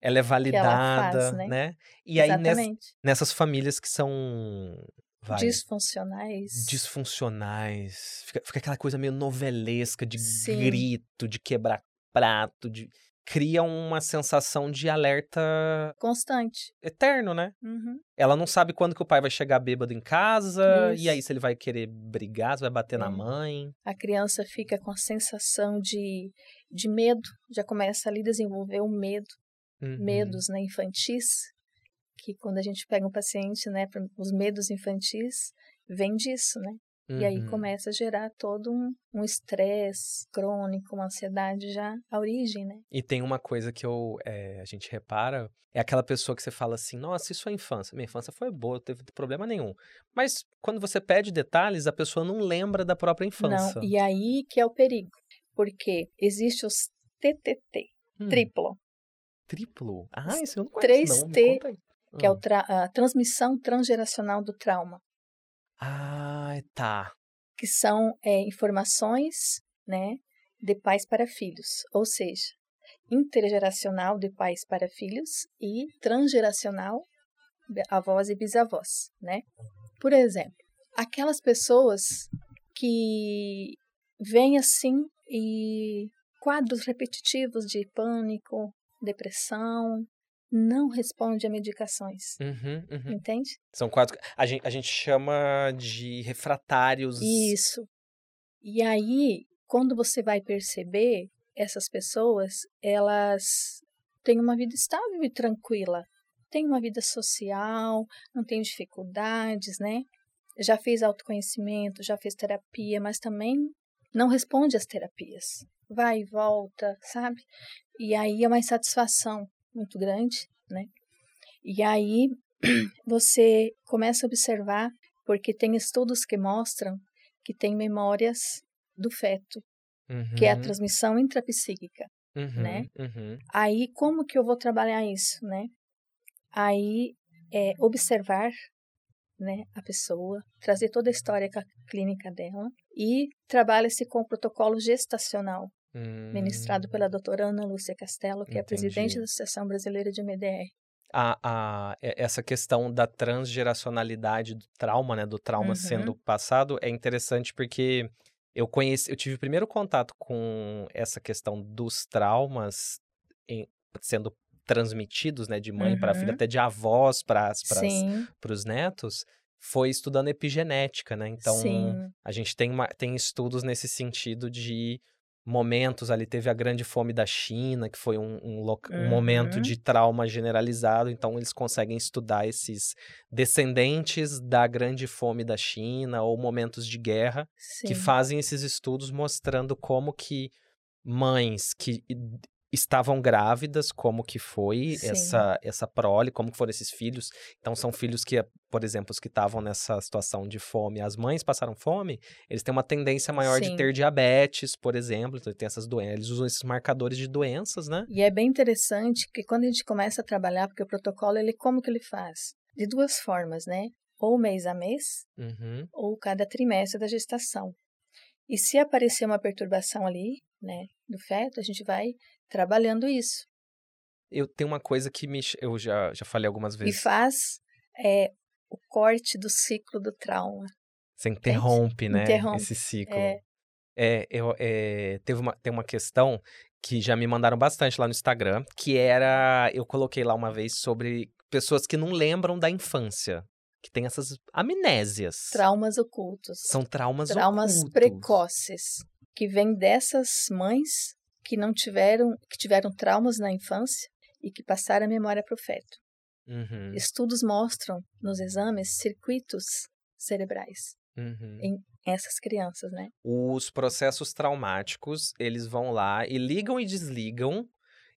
Ela 0.00 0.18
é 0.18 0.22
validada, 0.22 1.18
faz, 1.18 1.32
né? 1.32 1.46
né? 1.48 1.76
E 2.04 2.20
Exatamente. 2.20 2.60
aí 2.60 2.94
nessas 3.02 3.32
famílias 3.32 3.80
que 3.80 3.88
são 3.88 4.76
Vai. 5.24 5.38
Disfuncionais. 5.38 6.66
Disfuncionais. 6.68 8.22
Fica, 8.26 8.42
fica, 8.44 8.58
aquela 8.58 8.76
coisa 8.76 8.98
meio 8.98 9.12
novelesca 9.12 10.04
de 10.04 10.18
Sim. 10.18 10.58
grito, 10.58 11.26
de 11.26 11.38
quebrar 11.40 11.82
prato, 12.12 12.68
de 12.68 12.90
cria 13.24 13.62
uma 13.62 14.00
sensação 14.00 14.70
de 14.70 14.88
alerta 14.88 15.40
constante, 15.98 16.72
eterno, 16.82 17.32
né? 17.32 17.52
Uhum. 17.62 17.98
Ela 18.16 18.36
não 18.36 18.46
sabe 18.46 18.72
quando 18.72 18.94
que 18.94 19.02
o 19.02 19.06
pai 19.06 19.20
vai 19.20 19.30
chegar 19.30 19.58
bêbado 19.58 19.92
em 19.92 20.00
casa 20.00 20.92
Isso. 20.92 21.04
e 21.04 21.08
aí 21.08 21.22
se 21.22 21.32
ele 21.32 21.40
vai 21.40 21.56
querer 21.56 21.86
brigar, 21.86 22.56
se 22.56 22.60
vai 22.60 22.70
bater 22.70 22.96
é. 22.96 22.98
na 22.98 23.10
mãe. 23.10 23.72
A 23.84 23.94
criança 23.94 24.44
fica 24.44 24.78
com 24.78 24.90
a 24.90 24.96
sensação 24.96 25.80
de, 25.80 26.30
de 26.70 26.88
medo, 26.88 27.28
já 27.50 27.64
começa 27.64 28.08
ali 28.08 28.20
a 28.20 28.24
desenvolver 28.24 28.80
o 28.80 28.88
medo, 28.88 29.28
uhum. 29.80 29.96
medos, 30.04 30.48
né, 30.48 30.60
infantis, 30.60 31.52
que 32.18 32.34
quando 32.34 32.58
a 32.58 32.62
gente 32.62 32.86
pega 32.86 33.06
um 33.06 33.12
paciente, 33.12 33.70
né, 33.70 33.86
os 34.18 34.32
medos 34.32 34.70
infantis, 34.70 35.52
vem 35.88 36.14
disso, 36.14 36.58
né? 36.60 36.72
Uhum. 37.08 37.18
E 37.18 37.24
aí 37.24 37.38
uhum. 37.38 37.50
começa 37.50 37.90
a 37.90 37.92
gerar 37.92 38.30
todo 38.38 38.72
um 39.12 39.24
estresse 39.24 40.26
um 40.26 40.32
crônico, 40.32 40.96
uma 40.96 41.06
ansiedade 41.06 41.70
já, 41.72 41.94
a 42.10 42.18
origem, 42.18 42.64
né? 42.64 42.80
E 42.90 43.02
tem 43.02 43.20
uma 43.20 43.38
coisa 43.38 43.72
que 43.72 43.84
eu, 43.84 44.16
é, 44.24 44.60
a 44.60 44.64
gente 44.64 44.90
repara, 44.90 45.50
é 45.74 45.80
aquela 45.80 46.02
pessoa 46.02 46.34
que 46.34 46.42
você 46.42 46.50
fala 46.50 46.76
assim, 46.76 46.96
nossa, 46.96 47.32
isso 47.32 47.48
é 47.48 47.52
infância. 47.52 47.94
Minha 47.94 48.04
infância 48.04 48.32
foi 48.32 48.50
boa, 48.50 48.76
não 48.76 48.80
teve 48.80 49.02
problema 49.14 49.46
nenhum. 49.46 49.74
Mas 50.14 50.44
quando 50.62 50.80
você 50.80 51.00
pede 51.00 51.30
detalhes, 51.30 51.86
a 51.86 51.92
pessoa 51.92 52.24
não 52.24 52.38
lembra 52.38 52.84
da 52.84 52.96
própria 52.96 53.26
infância. 53.26 53.80
Não, 53.80 53.84
e 53.84 53.98
aí 53.98 54.44
que 54.48 54.60
é 54.60 54.64
o 54.64 54.70
perigo. 54.70 55.10
Porque 55.54 56.08
existe 56.18 56.64
os 56.64 56.88
TTT, 57.20 57.90
hum. 58.20 58.28
triplo. 58.28 58.78
Triplo? 59.46 60.08
Ah, 60.12 60.40
isso 60.42 60.60
eu 60.60 60.64
não 60.64 60.70
conheço 60.70 61.26
3T, 61.26 61.58
não. 62.12 62.18
que 62.18 62.26
é 62.26 62.30
a 62.68 62.88
transmissão 62.88 63.58
transgeracional 63.58 64.42
do 64.42 64.52
trauma. 64.54 65.00
Ah, 65.80 66.56
tá. 66.74 67.12
Que 67.56 67.66
são 67.66 68.16
é, 68.24 68.40
informações 68.40 69.60
né, 69.86 70.16
de 70.60 70.74
pais 70.74 71.06
para 71.06 71.26
filhos, 71.26 71.84
ou 71.92 72.04
seja, 72.04 72.52
intergeracional 73.10 74.18
de 74.18 74.30
pais 74.30 74.64
para 74.66 74.88
filhos 74.88 75.46
e 75.60 75.86
transgeracional 76.00 77.02
avós 77.88 78.28
e 78.28 78.36
bisavós, 78.36 79.10
né? 79.20 79.40
Por 80.00 80.12
exemplo, 80.12 80.54
aquelas 80.96 81.40
pessoas 81.40 82.28
que 82.74 83.74
vêm 84.20 84.58
assim 84.58 85.06
e 85.28 86.10
quadros 86.40 86.84
repetitivos 86.86 87.64
de 87.64 87.88
pânico, 87.94 88.74
depressão, 89.00 90.04
não 90.56 90.88
responde 90.88 91.48
a 91.48 91.50
medicações. 91.50 92.36
Uhum, 92.40 92.86
uhum. 92.88 93.12
Entende? 93.14 93.58
São 93.72 93.90
quatro. 93.90 94.16
A 94.36 94.46
gente, 94.46 94.64
a 94.64 94.70
gente 94.70 94.86
chama 94.86 95.72
de 95.76 96.22
refratários. 96.22 97.20
Isso. 97.20 97.84
E 98.62 98.80
aí, 98.80 99.46
quando 99.66 99.96
você 99.96 100.22
vai 100.22 100.40
perceber, 100.40 101.28
essas 101.56 101.88
pessoas, 101.88 102.60
elas 102.80 103.80
têm 104.22 104.40
uma 104.40 104.56
vida 104.56 104.74
estável 104.74 105.22
e 105.24 105.30
tranquila. 105.30 106.04
Têm 106.50 106.66
uma 106.66 106.80
vida 106.80 107.00
social, 107.00 108.06
não 108.32 108.44
tem 108.44 108.60
dificuldades, 108.60 109.78
né? 109.80 110.02
Já 110.60 110.78
fez 110.78 111.02
autoconhecimento, 111.02 112.02
já 112.02 112.16
fez 112.16 112.34
terapia, 112.34 113.00
mas 113.00 113.18
também 113.18 113.56
não 114.14 114.28
responde 114.28 114.76
às 114.76 114.86
terapias. 114.86 115.64
Vai 115.90 116.20
e 116.20 116.24
volta, 116.24 116.96
sabe? 117.12 117.42
E 117.98 118.14
aí 118.14 118.44
é 118.44 118.46
uma 118.46 118.58
insatisfação 118.58 119.48
muito 119.74 119.98
grande, 119.98 120.48
né? 120.70 120.86
E 121.64 121.82
aí 121.82 122.28
você 123.06 123.72
começa 123.86 124.26
a 124.26 124.28
observar, 124.28 124.90
porque 125.24 125.54
tem 125.54 125.74
estudos 125.76 126.24
que 126.24 126.36
mostram 126.36 126.98
que 127.44 127.54
tem 127.54 127.76
memórias 127.76 128.62
do 128.96 129.10
feto, 129.10 129.62
uhum. 130.08 130.34
que 130.36 130.46
é 130.46 130.52
a 130.52 130.54
uhum. 130.54 130.62
transmissão 130.62 131.18
intrapsíquica, 131.18 132.06
uhum, 132.34 132.62
né? 132.62 132.86
Uhum. 132.98 133.38
Aí 133.52 133.88
como 133.92 134.24
que 134.24 134.38
eu 134.38 134.44
vou 134.44 134.56
trabalhar 134.56 135.04
isso, 135.04 135.44
né? 135.44 135.66
Aí 136.52 137.14
é 137.52 137.72
observar, 137.78 138.50
né, 139.38 139.64
a 139.74 139.82
pessoa, 139.82 140.42
trazer 140.60 140.88
toda 140.88 141.10
a 141.10 141.12
história 141.12 141.48
clínica 141.88 142.30
dela 142.30 142.68
e 142.96 143.28
trabalha-se 143.46 144.06
com 144.06 144.20
o 144.20 144.26
protocolo 144.26 144.80
gestacional, 144.80 145.70
ministrado 145.98 146.88
pela 146.88 147.06
hum. 147.06 147.10
doutora 147.10 147.46
Ana 147.46 147.64
Lúcia 147.64 147.94
Castelo, 147.94 148.44
que 148.44 148.52
Entendi. 148.52 148.60
é 148.60 148.62
presidente 148.62 149.16
da 149.18 149.24
Associação 149.24 149.66
Brasileira 149.66 150.10
de 150.10 150.22
MDR. 150.22 150.68
A, 151.12 151.38
a, 151.42 151.96
essa 152.00 152.42
questão 152.42 152.92
da 152.92 153.06
transgeracionalidade 153.06 154.54
do 154.54 154.64
trauma, 154.76 155.14
né, 155.14 155.24
do 155.24 155.38
trauma 155.38 155.68
uhum. 155.68 155.74
sendo 155.76 156.14
passado, 156.16 156.76
é 156.82 156.88
interessante 156.88 157.54
porque 157.54 158.10
eu 158.52 158.66
conheci, 158.66 159.10
eu 159.10 159.16
tive 159.16 159.36
o 159.36 159.38
primeiro 159.38 159.66
contato 159.66 160.12
com 160.18 160.88
essa 160.92 161.20
questão 161.20 161.62
dos 161.62 162.04
traumas 162.06 163.00
em, 163.48 163.68
sendo 164.00 164.36
transmitidos, 164.64 165.46
né, 165.46 165.60
de 165.60 165.70
mãe 165.70 165.94
uhum. 165.94 166.00
para 166.00 166.14
filha, 166.14 166.32
até 166.32 166.46
de 166.46 166.58
avós 166.58 167.22
para 167.22 167.52
os 168.50 168.64
netos, 168.64 169.24
foi 169.60 169.90
estudando 169.90 170.28
epigenética, 170.28 171.16
né? 171.16 171.28
Então, 171.28 171.54
Sim. 171.54 172.10
a 172.24 172.32
gente 172.32 172.54
tem, 172.54 172.70
uma, 172.70 172.86
tem 172.88 173.14
estudos 173.14 173.62
nesse 173.62 173.88
sentido 173.88 174.50
de 174.50 175.00
momentos 175.44 176.10
ali. 176.10 176.26
Teve 176.26 176.48
a 176.48 176.54
grande 176.54 176.84
fome 176.84 177.12
da 177.12 177.26
China, 177.26 177.88
que 177.88 177.98
foi 177.98 178.16
um, 178.16 178.38
um, 178.42 178.60
uhum. 178.60 178.76
um, 178.90 179.08
momento 179.08 179.60
de 179.60 179.76
trauma 179.76 180.26
generalizado. 180.26 181.10
Então, 181.10 181.36
eles 181.36 181.52
conseguem 181.52 181.96
estudar 181.96 182.46
esses 182.46 182.94
descendentes 183.30 184.40
da 184.40 184.66
grande 184.66 185.06
fome 185.06 185.44
da 185.44 185.56
China 185.56 186.22
ou 186.22 186.36
momentos 186.38 186.86
de 186.86 186.98
guerra, 186.98 187.48
Sim. 187.56 187.88
que 187.88 187.94
fazem 187.94 188.38
esses 188.38 188.62
estudos 188.62 189.10
mostrando 189.10 189.76
como 189.76 190.12
que 190.12 190.50
mães 191.04 191.74
que 191.74 192.02
estavam 192.74 193.20
grávidas, 193.20 193.90
como 193.90 194.22
que 194.22 194.38
foi 194.38 194.96
essa 195.02 195.58
essa 195.62 195.86
prole, 195.86 196.30
como 196.30 196.50
que 196.50 196.58
foram 196.58 196.70
esses 196.70 196.90
filhos. 196.90 197.30
Então 197.58 197.74
são 197.74 197.92
filhos 197.92 198.24
que, 198.24 198.42
por 198.70 198.84
exemplo, 198.84 199.12
os 199.12 199.20
que 199.20 199.28
estavam 199.28 199.60
nessa 199.60 200.00
situação 200.00 200.46
de 200.46 200.58
fome, 200.58 201.00
as 201.00 201.16
mães 201.16 201.42
passaram 201.42 201.74
fome, 201.74 202.18
eles 202.48 202.62
têm 202.62 202.72
uma 202.72 202.82
tendência 202.82 203.32
maior 203.32 203.62
Sim. 203.62 203.70
de 203.70 203.76
ter 203.76 203.92
diabetes, 203.92 204.76
por 204.76 204.94
exemplo, 204.94 205.38
então 205.38 205.52
tem 205.52 205.66
essas 205.66 205.86
doenças, 205.86 206.14
eles 206.14 206.28
usam 206.28 206.46
esses 206.46 206.62
marcadores 206.62 207.16
de 207.16 207.28
doenças, 207.28 207.88
né? 207.88 208.04
E 208.08 208.22
é 208.22 208.30
bem 208.30 208.46
interessante 208.46 209.28
que 209.32 209.44
quando 209.44 209.64
a 209.64 209.66
gente 209.66 209.84
começa 209.84 210.20
a 210.20 210.24
trabalhar, 210.24 210.68
porque 210.68 210.82
o 210.82 210.86
protocolo 210.86 211.38
ele 211.38 211.52
como 211.52 211.80
que 211.80 211.90
ele 211.90 212.02
faz? 212.02 212.54
De 212.74 212.86
duas 212.86 213.18
formas, 213.18 213.64
né? 213.66 213.88
Ou 214.18 214.38
mês 214.38 214.66
a 214.66 214.74
mês, 214.74 215.24
uhum. 215.36 215.86
ou 215.92 216.16
cada 216.16 216.46
trimestre 216.46 216.98
da 216.98 217.06
gestação. 217.06 217.74
E 218.48 218.58
se 218.58 218.78
aparecer 218.78 219.24
uma 219.24 219.38
perturbação 219.38 220.06
ali, 220.06 220.42
né, 220.60 220.86
do 221.08 221.18
feto, 221.18 221.60
a 221.60 221.62
gente 221.62 221.82
vai 221.84 222.06
trabalhando 222.48 223.06
isso. 223.06 223.46
Eu 224.30 224.48
tenho 224.48 224.68
uma 224.68 224.80
coisa 224.80 225.10
que 225.10 225.26
me, 225.26 225.40
eu 225.60 225.78
já, 225.78 226.12
já 226.12 226.24
falei 226.24 226.46
algumas 226.46 226.76
vezes. 226.76 226.96
E 226.96 227.00
faz 227.00 227.60
é, 228.04 228.32
o 228.68 228.78
corte 228.88 229.38
do 229.38 229.48
ciclo 229.48 230.00
do 230.00 230.12
trauma. 230.12 230.66
Você 231.16 231.28
interrompe, 231.28 232.08
né? 232.08 232.24
Interrompe. 232.24 232.62
Esse 232.62 232.74
ciclo. 232.74 233.16
É. 233.16 233.38
É, 233.96 234.26
eu, 234.28 234.54
é, 234.58 235.20
teve 235.24 235.40
uma, 235.40 235.56
tem 235.62 235.72
uma 235.72 235.84
questão 235.84 236.40
que 236.82 237.00
já 237.00 237.14
me 237.16 237.26
mandaram 237.26 237.56
bastante 237.56 238.00
lá 238.00 238.06
no 238.06 238.10
Instagram, 238.10 238.64
que 238.76 238.96
era. 238.96 239.70
Eu 239.72 239.86
coloquei 239.86 240.24
lá 240.24 240.34
uma 240.34 240.52
vez 240.52 240.78
sobre 240.80 241.30
pessoas 241.48 241.86
que 241.86 241.96
não 241.96 242.10
lembram 242.10 242.58
da 242.58 242.68
infância. 242.68 243.44
Que 243.82 243.90
tem 243.90 244.06
essas 244.06 244.38
amnésias. 244.52 245.50
Traumas 245.52 245.98
ocultos. 245.98 246.58
São 246.62 246.84
traumas, 246.84 247.28
traumas 247.28 247.76
ocultos. 247.76 247.92
precoces. 247.92 249.04
Que 249.36 249.46
vêm 249.46 249.74
dessas 249.74 250.46
mães 250.50 251.14
que 251.44 251.56
não 251.56 251.72
tiveram, 251.72 252.30
que 252.50 252.56
tiveram 252.56 252.90
traumas 252.90 253.38
na 253.38 253.52
infância 253.52 254.08
e 254.42 254.50
que 254.50 254.62
passaram 254.62 255.06
a 255.06 255.08
memória 255.08 255.42
para 255.42 255.54
o 255.54 255.58
feto. 255.58 255.98
Uhum. 256.46 256.92
Estudos 256.94 257.42
mostram 257.42 258.00
nos 258.20 258.38
exames 258.38 258.96
circuitos 258.96 259.64
cerebrais 260.18 260.94
uhum. 261.16 261.58
em 261.60 261.76
essas 262.06 262.38
crianças, 262.38 262.90
né? 262.92 263.08
Os 263.24 263.70
processos 263.70 264.32
traumáticos, 264.32 265.32
eles 265.38 265.66
vão 265.66 265.90
lá 265.90 266.26
e 266.26 266.36
ligam 266.36 266.78
e 266.78 266.84
desligam 266.84 267.66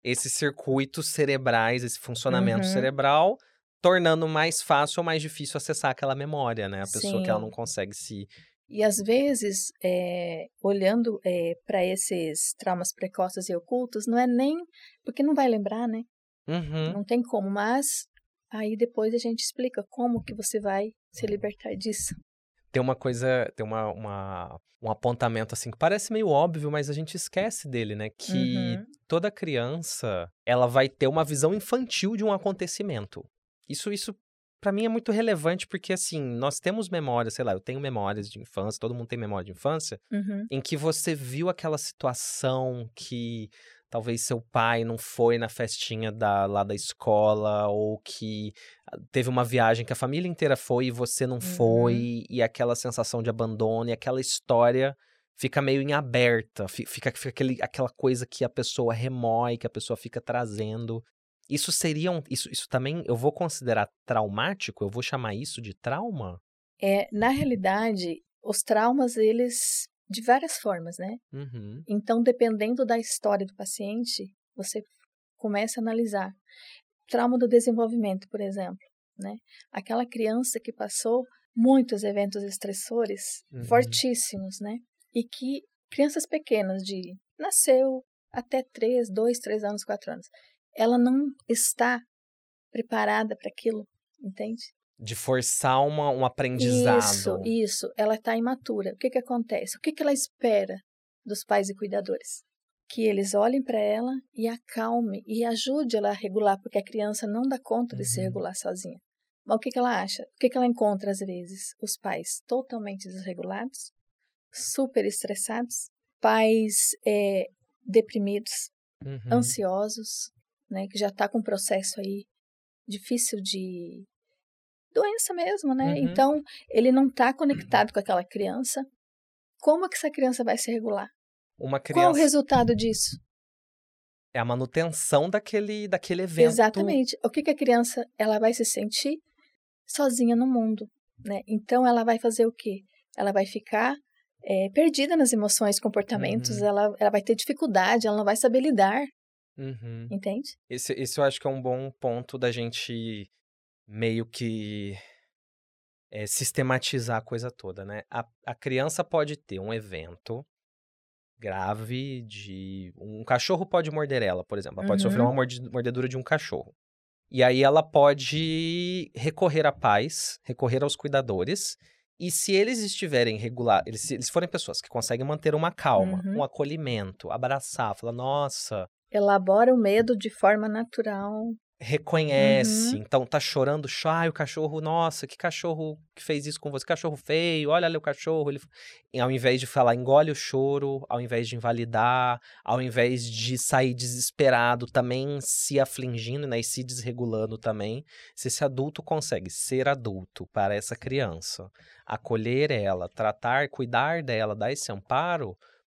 esses 0.04 0.34
circuitos 0.34 1.12
cerebrais, 1.12 1.84
esse 1.84 2.00
funcionamento 2.00 2.66
uhum. 2.66 2.74
cerebral, 2.74 3.38
tornando 3.82 4.28
mais 4.28 4.62
fácil 4.62 5.00
ou 5.00 5.06
mais 5.06 5.22
difícil 5.22 5.58
acessar 5.58 5.92
aquela 5.92 6.16
memória, 6.16 6.68
né? 6.68 6.80
A 6.80 6.92
pessoa 6.92 7.20
Sim. 7.20 7.24
que 7.24 7.30
ela 7.30 7.40
não 7.40 7.50
consegue 7.50 7.94
se 7.94 8.28
e 8.70 8.84
às 8.84 8.98
vezes, 8.98 9.72
é, 9.84 10.48
olhando 10.62 11.20
é, 11.26 11.54
para 11.66 11.86
esses 11.86 12.54
traumas 12.58 12.94
precoces 12.94 13.50
e 13.50 13.56
ocultos, 13.56 14.06
não 14.08 14.18
é 14.18 14.28
nem. 14.28 14.58
Porque 15.06 15.24
não 15.24 15.34
vai 15.34 15.48
lembrar, 15.48 15.88
né? 15.88 16.04
Uhum. 16.48 16.94
Não 16.94 17.04
tem 17.04 17.22
como, 17.22 17.50
mas 17.50 18.08
aí 18.52 18.76
depois 18.76 19.14
a 19.14 19.18
gente 19.18 19.40
explica 19.40 19.84
como 19.90 20.24
que 20.24 20.34
você 20.34 20.60
vai 20.60 20.92
se 21.12 21.26
libertar 21.26 21.76
disso. 21.76 22.16
Tem 22.72 22.82
uma 22.82 22.96
coisa, 22.96 23.52
tem 23.56 23.66
uma, 23.66 23.92
uma 23.92 24.60
um 24.82 24.92
apontamento 24.92 25.54
assim 25.54 25.72
que 25.72 25.78
parece 25.78 26.14
meio 26.14 26.28
óbvio, 26.28 26.70
mas 26.70 26.90
a 26.90 26.94
gente 26.94 27.16
esquece 27.16 27.68
dele, 27.68 27.96
né? 27.96 28.10
Que 28.10 28.76
uhum. 28.78 28.86
toda 29.08 29.32
criança 29.32 30.30
ela 30.46 30.68
vai 30.68 30.88
ter 30.88 31.08
uma 31.08 31.24
visão 31.24 31.54
infantil 31.54 32.16
de 32.16 32.24
um 32.24 32.32
acontecimento. 32.32 33.26
Isso, 33.68 33.92
isso 33.92 34.16
para 34.60 34.72
mim 34.72 34.86
é 34.86 34.90
muito 34.90 35.12
relevante 35.12 35.68
porque, 35.68 35.94
assim, 35.94 36.22
nós 36.22 36.60
temos 36.60 36.90
memórias, 36.90 37.36
sei 37.36 37.46
lá, 37.46 37.54
eu 37.54 37.60
tenho 37.60 37.80
memórias 37.80 38.30
de 38.30 38.40
infância, 38.40 38.80
todo 38.80 38.94
mundo 38.94 39.08
tem 39.08 39.20
memória 39.20 39.46
de 39.46 39.52
infância, 39.52 40.00
uhum. 40.12 40.46
em 40.50 40.62
que 40.62 40.76
você 40.76 41.14
viu 41.14 41.50
aquela 41.50 41.78
situação 41.78 42.90
que 42.96 43.50
talvez 43.90 44.22
seu 44.22 44.42
pai 44.42 44.84
não 44.84 44.98
foi 44.98 45.38
na 45.38 45.48
festinha 45.48 46.12
da, 46.12 46.46
lá 46.46 46.64
da 46.64 46.76
escola, 46.76 47.68
ou 47.68 48.00
que 48.00 48.52
ah, 48.92 48.98
teve 49.12 49.30
uma 49.30 49.44
viagem 49.44 49.86
que 49.86 49.94
a 49.94 49.96
família 49.96 50.28
inteira 50.28 50.58
foi 50.58 50.88
e 50.88 50.92
você 50.92 51.26
não 51.26 51.36
uhum. 51.36 51.42
foi, 51.42 52.24
e 52.30 52.42
aquela 52.42 52.76
sensação 52.76 53.22
de 53.24 53.30
abandono, 53.30 53.90
e 53.90 53.94
aquela 53.94 54.20
história 54.20 54.96
fica 55.38 55.62
meio 55.62 55.82
em 55.82 55.94
aberta, 55.94 56.68
fica, 56.68 57.12
fica 57.16 57.30
aquele, 57.30 57.58
aquela 57.62 57.90
coisa 57.90 58.26
que 58.26 58.44
a 58.44 58.50
pessoa 58.50 58.94
remói, 58.94 59.58
que 59.58 59.68
a 59.68 59.70
pessoa 59.70 59.96
fica 59.96 60.20
trazendo. 60.20 61.04
Isso 61.50 61.72
seria 61.72 62.12
um, 62.12 62.22
isso, 62.30 62.50
isso 62.52 62.68
também 62.68 63.04
eu 63.06 63.16
vou 63.16 63.32
considerar 63.32 63.90
traumático? 64.06 64.84
Eu 64.84 64.90
vou 64.90 65.02
chamar 65.02 65.34
isso 65.34 65.62
de 65.62 65.74
trauma? 65.74 66.42
É, 66.82 67.08
na 67.12 67.30
realidade, 67.30 68.22
os 68.44 68.62
traumas 68.62 69.16
eles 69.16 69.88
de 70.10 70.22
várias 70.22 70.58
formas, 70.58 70.98
né? 70.98 71.18
Uhum. 71.34 71.84
Então, 71.88 72.22
dependendo 72.22 72.86
da 72.86 72.98
história 72.98 73.46
do 73.46 73.56
paciente, 73.56 74.26
você 74.56 74.82
começa 75.36 75.80
a 75.80 75.82
analisar 75.82 76.32
trauma 77.08 77.38
do 77.38 77.48
desenvolvimento, 77.48 78.28
por 78.30 78.42
exemplo, 78.42 78.86
né? 79.18 79.36
Aquela 79.72 80.06
criança 80.06 80.60
que 80.60 80.74
passou 80.74 81.24
muitos 81.56 82.04
eventos 82.04 82.44
estressores 82.44 83.44
uhum. 83.52 83.64
fortíssimos, 83.66 84.60
né? 84.62 84.78
E 85.14 85.24
que 85.24 85.62
crianças 85.90 86.26
pequenas 86.26 86.84
de 86.84 87.16
nasceu 87.40 88.04
até 88.32 88.64
3, 88.74 89.10
2, 89.12 89.40
3 89.40 89.64
anos, 89.64 89.84
4 89.84 90.12
anos 90.12 90.28
ela 90.78 90.98
não 90.98 91.26
está 91.50 92.00
preparada 92.72 93.36
para 93.36 93.50
aquilo, 93.50 93.88
entende? 94.22 94.64
De 95.00 95.16
forçar 95.16 95.86
uma, 95.86 96.10
um 96.12 96.26
aprendizado. 96.26 97.00
Isso, 97.04 97.42
isso. 97.44 97.94
Ela 97.98 98.16
está 98.16 98.36
imatura. 98.36 98.92
O 98.94 98.98
que, 98.98 99.10
que 99.10 99.20
acontece? 99.20 99.78
O 99.78 99.82
que, 99.82 99.92
que 99.92 100.02
ela 100.02 100.14
espera 100.14 100.76
dos 101.26 101.44
pais 101.44 101.70
e 101.70 101.76
cuidadores. 101.76 102.42
Que 102.90 103.04
eles 103.04 103.34
olhem 103.34 103.62
para 103.62 103.80
ela 103.80 104.14
e 104.34 104.48
acalme 104.48 105.22
e 105.28 105.44
ajude 105.44 105.98
ela 105.98 106.10
a 106.10 106.14
regular, 106.14 106.58
porque 106.62 106.78
a 106.78 106.84
criança 106.84 107.28
não 107.28 107.42
dá 107.42 107.60
conta 107.60 107.96
de 107.98 108.06
se 108.06 108.20
Uhum. 108.20 108.26
regular 108.28 108.56
sozinha. 108.56 108.98
Mas 109.46 109.58
o 109.58 109.60
que, 109.60 109.70
que 109.70 109.78
ela 109.80 110.02
acha? 110.02 110.24
O 110.24 110.38
que, 110.40 110.50
que 110.50 110.58
ela 110.58 110.66
encontra 110.66 111.12
às 111.12 111.20
vezes? 111.20 111.76
Os 111.82 111.98
pais 111.98 112.42
totalmente 112.48 113.08
desregulados, 113.10 113.92
super 114.54 115.06
estressados, 115.06 115.90
pais 116.22 116.92
é, 117.06 117.48
deprimidos, 117.86 118.72
Uhum. 119.06 119.20
ansiosos, 119.34 120.32
né, 120.70 120.88
que 120.88 120.98
já 120.98 121.08
está 121.08 121.28
com 121.28 121.40
um 121.40 121.44
processo 121.44 122.00
aí 122.00 122.26
difícil 122.88 123.40
de 123.42 124.06
doença 124.94 125.34
mesmo, 125.34 125.76
né? 125.76 125.94
Uhum. 125.94 125.98
Então, 125.98 126.42
ele 126.70 126.92
não 126.92 127.08
está 127.08 127.34
conectado 127.34 127.92
com 127.92 128.00
aquela 128.00 128.24
criança. 128.24 128.84
Como 129.60 129.86
é 129.86 129.90
que 129.90 129.96
essa 129.96 130.10
criança 130.10 130.44
vai 130.44 130.58
se 130.58 130.72
regular? 130.72 131.10
Uma 131.60 131.80
Qual 131.80 131.82
o 131.82 131.84
criança 131.84 132.20
resultado 132.20 132.76
disso? 132.76 133.18
é 134.38 134.40
a 134.40 134.46
manutenção 134.46 135.30
daquele, 135.30 135.88
daquele 135.88 136.22
evento. 136.22 136.46
Exatamente. 136.46 137.18
O 137.24 137.30
que, 137.30 137.42
que 137.42 137.50
a 137.50 137.56
criança 137.56 138.06
ela 138.18 138.40
vai 138.40 138.54
se 138.54 138.64
sentir 138.64 139.18
sozinha 139.86 140.36
no 140.36 140.46
mundo, 140.46 140.88
né? 141.26 141.42
Então, 141.48 141.88
ela 141.88 142.04
vai 142.04 142.20
fazer 142.20 142.46
o 142.46 142.52
quê? 142.52 142.82
Ela 143.18 143.32
vai 143.32 143.46
ficar 143.46 143.96
é, 144.44 144.70
perdida 144.74 145.18
nas 145.18 145.34
emoções, 145.34 145.80
comportamentos. 145.80 146.58
Uhum. 146.58 146.68
Ela, 146.68 146.96
ela 147.00 147.10
vai 147.10 147.22
ter 147.22 147.36
dificuldade. 147.36 148.06
Ela 148.06 148.18
não 148.18 148.26
vai 148.26 148.36
saber 148.36 148.60
lidar, 148.60 149.02
Uhum. 149.58 150.08
entende? 150.12 150.58
Esse, 150.70 150.94
esse 150.94 151.20
eu 151.20 151.24
acho 151.24 151.40
que 151.40 151.48
é 151.48 151.50
um 151.50 151.62
bom 151.62 151.92
ponto 152.00 152.38
da 152.38 152.52
gente 152.52 153.30
meio 153.88 154.26
que 154.26 154.96
é, 156.12 156.26
sistematizar 156.26 157.18
a 157.18 157.22
coisa 157.22 157.52
toda, 157.52 157.84
né? 157.86 158.04
A, 158.10 158.26
a 158.46 158.56
criança 158.56 159.04
pode 159.04 159.36
ter 159.38 159.60
um 159.60 159.74
evento 159.74 160.46
grave 161.40 162.22
de. 162.24 162.92
Um 162.98 163.24
cachorro 163.24 163.66
pode 163.66 163.92
morder 163.92 164.24
ela, 164.24 164.44
por 164.44 164.58
exemplo. 164.58 164.80
Ela 164.80 164.88
pode 164.88 165.02
Uhum. 165.04 165.10
sofrer 165.10 165.22
uma 165.22 165.34
morde- 165.34 165.70
mordedura 165.70 166.08
de 166.08 166.18
um 166.18 166.24
cachorro. 166.24 166.74
E 167.30 167.44
aí 167.44 167.62
ela 167.64 167.84
pode 167.84 169.12
recorrer 169.16 169.66
a 169.66 169.72
pais, 169.72 170.40
recorrer 170.44 170.84
aos 170.84 170.96
cuidadores. 170.96 171.78
E 172.20 172.32
se 172.32 172.54
eles 172.54 172.80
estiverem 172.80 173.38
regular, 173.38 173.84
eles, 173.86 174.02
se 174.02 174.16
eles 174.16 174.30
forem 174.30 174.50
pessoas 174.50 174.82
que 174.82 174.90
conseguem 174.90 175.26
manter 175.26 175.54
uma 175.54 175.72
calma, 175.72 176.22
Uhum. 176.26 176.38
um 176.40 176.44
acolhimento, 176.44 177.30
abraçar, 177.32 177.96
falar, 177.96 178.14
nossa, 178.14 178.90
Elabora 179.12 179.74
o 179.74 179.78
medo 179.78 180.16
de 180.18 180.30
forma 180.30 180.68
natural. 180.68 181.54
reconhece. 181.80 182.96
Uhum. 182.96 183.02
Então 183.02 183.26
tá 183.26 183.40
chorando, 183.40 183.88
ai, 184.06 184.28
o 184.28 184.34
cachorro, 184.34 184.82
nossa, 184.82 185.28
que 185.28 185.38
cachorro 185.38 186.00
que 186.16 186.24
fez 186.24 186.46
isso 186.46 186.60
com 186.60 186.72
você? 186.72 186.86
Cachorro 186.86 187.16
feio, 187.16 187.70
olha 187.70 187.86
ali 187.86 187.98
o 187.98 188.02
cachorro. 188.02 188.50
Ele... 188.50 188.60
E 189.14 189.20
ao 189.20 189.30
invés 189.30 189.60
de 189.60 189.68
falar, 189.68 189.96
engole 189.96 190.32
o 190.32 190.36
choro, 190.36 191.06
ao 191.08 191.22
invés 191.22 191.48
de 191.48 191.56
invalidar, 191.56 192.40
ao 192.64 192.82
invés 192.82 193.30
de 193.30 193.58
sair 193.58 193.94
desesperado, 193.94 194.88
também 194.88 195.40
se 195.40 195.80
afligindo, 195.80 196.48
né, 196.48 196.60
e 196.60 196.64
se 196.64 196.84
desregulando 196.84 197.58
também. 197.58 198.04
Se 198.36 198.48
esse 198.48 198.64
adulto 198.64 199.04
consegue 199.04 199.50
ser 199.50 199.88
adulto 199.88 200.48
para 200.48 200.76
essa 200.76 200.96
criança, 200.96 201.70
acolher 202.06 202.72
ela, 202.72 203.08
tratar, 203.08 203.70
cuidar 203.70 204.24
dela, 204.24 204.56
dar 204.56 204.72
esse 204.72 204.92
amparo, 204.92 205.56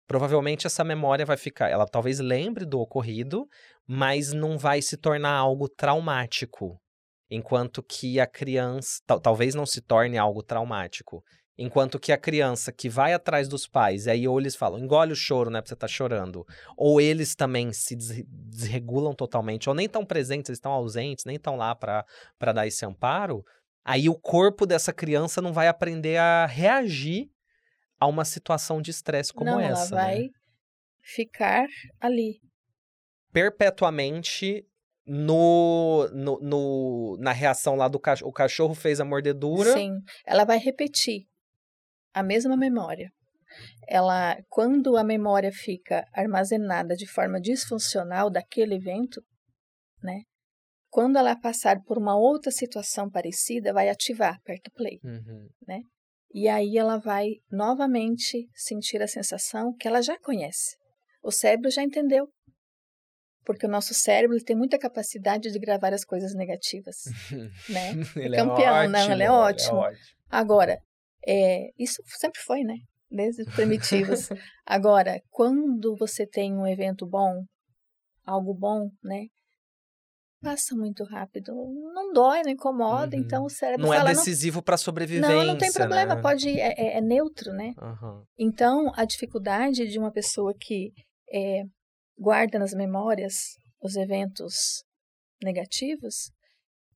provavelmente 0.08 0.66
essa 0.66 0.84
memória 0.84 1.26
vai 1.26 1.38
ficar. 1.38 1.70
Ela 1.70 1.86
talvez 1.86 2.20
lembre 2.20 2.66
do 2.66 2.80
ocorrido, 2.80 3.46
mas 3.86 4.32
não 4.34 4.58
vai 4.58 4.82
se 4.82 4.98
tornar 4.98 5.34
algo 5.34 5.68
traumático. 5.70 6.80
Enquanto 7.30 7.84
que 7.84 8.20
a 8.20 8.26
criança. 8.26 9.02
tal- 9.06 9.20
talvez 9.20 9.54
não 9.54 9.66
se 9.66 9.82
torne 9.82 10.18
algo 10.18 10.42
traumático. 10.42 11.22
Enquanto 11.60 12.00
que 12.00 12.12
a 12.12 12.18
criança 12.18 12.72
que 12.72 12.88
vai 12.88 13.14
atrás 13.14 13.48
dos 13.50 13.68
pais, 13.68 14.06
e 14.06 14.12
aí 14.12 14.28
ou 14.28 14.40
eles 14.40 14.56
falam, 14.56 14.80
engole 14.80 15.12
o 15.12 15.16
choro, 15.16 15.50
né, 15.50 15.60
porque 15.60 15.70
você 15.70 15.76
tá 15.76 15.88
chorando. 15.88 16.46
Ou 16.78 17.02
eles 17.02 17.36
também 17.36 17.74
se 17.74 17.96
des- 17.96 18.24
desregulam 18.28 19.14
totalmente, 19.16 19.68
ou 19.68 19.74
nem 19.74 19.88
estão 19.88 20.06
presentes, 20.06 20.50
eles 20.50 20.58
estão 20.58 20.72
ausentes, 20.72 21.26
nem 21.26 21.36
estão 21.36 21.56
lá 21.58 21.74
pra 21.76 22.06
dar 22.54 22.68
esse 22.68 22.86
amparo. 22.86 23.44
Aí 23.84 24.08
o 24.08 24.14
corpo 24.16 24.66
dessa 24.68 24.94
criança 24.94 25.42
não 25.42 25.52
vai 25.52 25.68
aprender 25.68 26.18
a 26.18 26.46
reagir 26.46 27.28
a 28.00 28.08
uma 28.08 28.26
situação 28.26 28.82
de 28.82 28.92
estresse 28.92 29.34
como 29.34 29.50
não, 29.50 29.60
essa. 29.60 29.96
ela 29.96 30.06
né? 30.08 30.16
vai 30.16 30.30
ficar 31.02 31.68
ali. 32.00 32.40
perpetuamente 33.32 34.66
no, 35.06 36.08
no, 36.14 36.40
no- 36.42 37.18
na 37.20 37.32
reação 37.32 37.76
lá 37.76 37.88
do 37.88 38.00
cachorro. 38.00 38.30
O 38.30 38.34
cachorro 38.34 38.76
fez 38.76 39.00
a 39.00 39.06
mordedura. 39.06 39.72
Sim, 39.74 39.92
ela 40.26 40.44
vai 40.44 40.58
repetir 40.58 41.24
a 42.14 42.22
mesma 42.22 42.58
memória. 42.58 43.10
Ela, 43.88 44.36
quando 44.50 44.98
a 44.98 45.04
memória 45.04 45.52
fica 45.54 46.04
armazenada 46.14 46.94
de 46.96 47.08
forma 47.08 47.40
disfuncional 47.40 48.30
daquele 48.30 48.76
evento, 48.76 49.22
né? 50.04 50.24
Quando 50.90 51.18
ela 51.18 51.40
passar 51.40 51.82
por 51.86 51.98
uma 51.98 52.18
outra 52.18 52.52
situação 52.52 53.10
parecida, 53.10 53.72
vai 53.74 53.88
ativar, 53.90 54.36
aperta 54.36 54.70
play. 54.76 55.00
Uhum. 55.04 55.48
E 56.34 56.48
aí 56.48 56.78
ela 56.78 56.98
vai 56.98 57.36
novamente 57.52 58.50
sentir 58.54 59.02
a 59.02 59.08
sensação 59.08 59.74
que 59.74 59.88
ela 59.88 60.02
já 60.02 60.20
conhece. 60.20 60.76
O 61.24 61.32
cérebro 61.32 61.72
já 61.72 61.84
entendeu. 61.84 62.28
Porque 63.46 63.66
o 63.66 63.70
nosso 63.70 63.94
cérebro 63.94 64.36
ele 64.36 64.44
tem 64.44 64.56
muita 64.56 64.78
capacidade 64.78 65.52
de 65.52 65.60
gravar 65.60 65.94
as 65.94 66.04
coisas 66.04 66.36
negativas, 66.36 67.06
né? 67.70 67.94
Ele 68.16 68.36
campeão, 68.36 68.90
não, 68.90 69.12
ele 69.12 69.24
é 69.24 69.32
ótimo. 69.32 69.78
ótimo. 69.78 70.06
Agora, 70.30 70.78
é, 71.26 71.70
isso 71.80 72.04
sempre 72.08 72.42
foi, 72.42 72.64
né? 72.64 72.76
Desde 73.10 73.44
os 73.44 73.56
primitivos. 73.56 74.28
Agora, 74.66 75.22
quando 75.30 75.96
você 75.96 76.28
tem 76.28 76.54
um 76.54 76.68
evento 76.68 77.06
bom, 77.08 77.46
algo 78.26 78.54
bom, 78.54 78.90
né? 79.02 79.28
Passa 80.42 80.76
muito 80.76 81.04
rápido. 81.04 81.52
Não 81.94 82.14
dói, 82.14 82.44
não 82.44 82.52
incomoda, 82.52 83.16
Uhum. 83.16 83.24
então 83.24 83.44
o 83.46 83.50
cérebro 83.50 83.86
Não 83.88 83.94
é 83.94 83.98
fala, 83.98 84.10
decisivo 84.10 84.62
para 84.62 84.78
sobrevivência. 84.78 85.34
não, 85.36 85.44
não 85.46 85.58
tem 85.58 85.72
problema, 85.72 86.16
né? 86.16 86.22
pode 86.22 86.48
é, 86.60 86.74
é- 86.78 86.98
é 86.98 87.02
neutro, 87.02 87.52
né? 87.54 87.74
Aham. 87.78 88.24
Então, 88.38 88.92
a 88.96 89.04
dificuldade 89.04 89.88
de 89.88 89.98
uma 89.98 90.12
pessoa 90.12 90.54
que 90.60 90.92
é, 91.34 91.64
guarda 92.18 92.60
nas 92.60 92.74
memórias 92.74 93.58
os 93.82 93.96
eventos 93.96 94.84
negativos, 95.44 96.32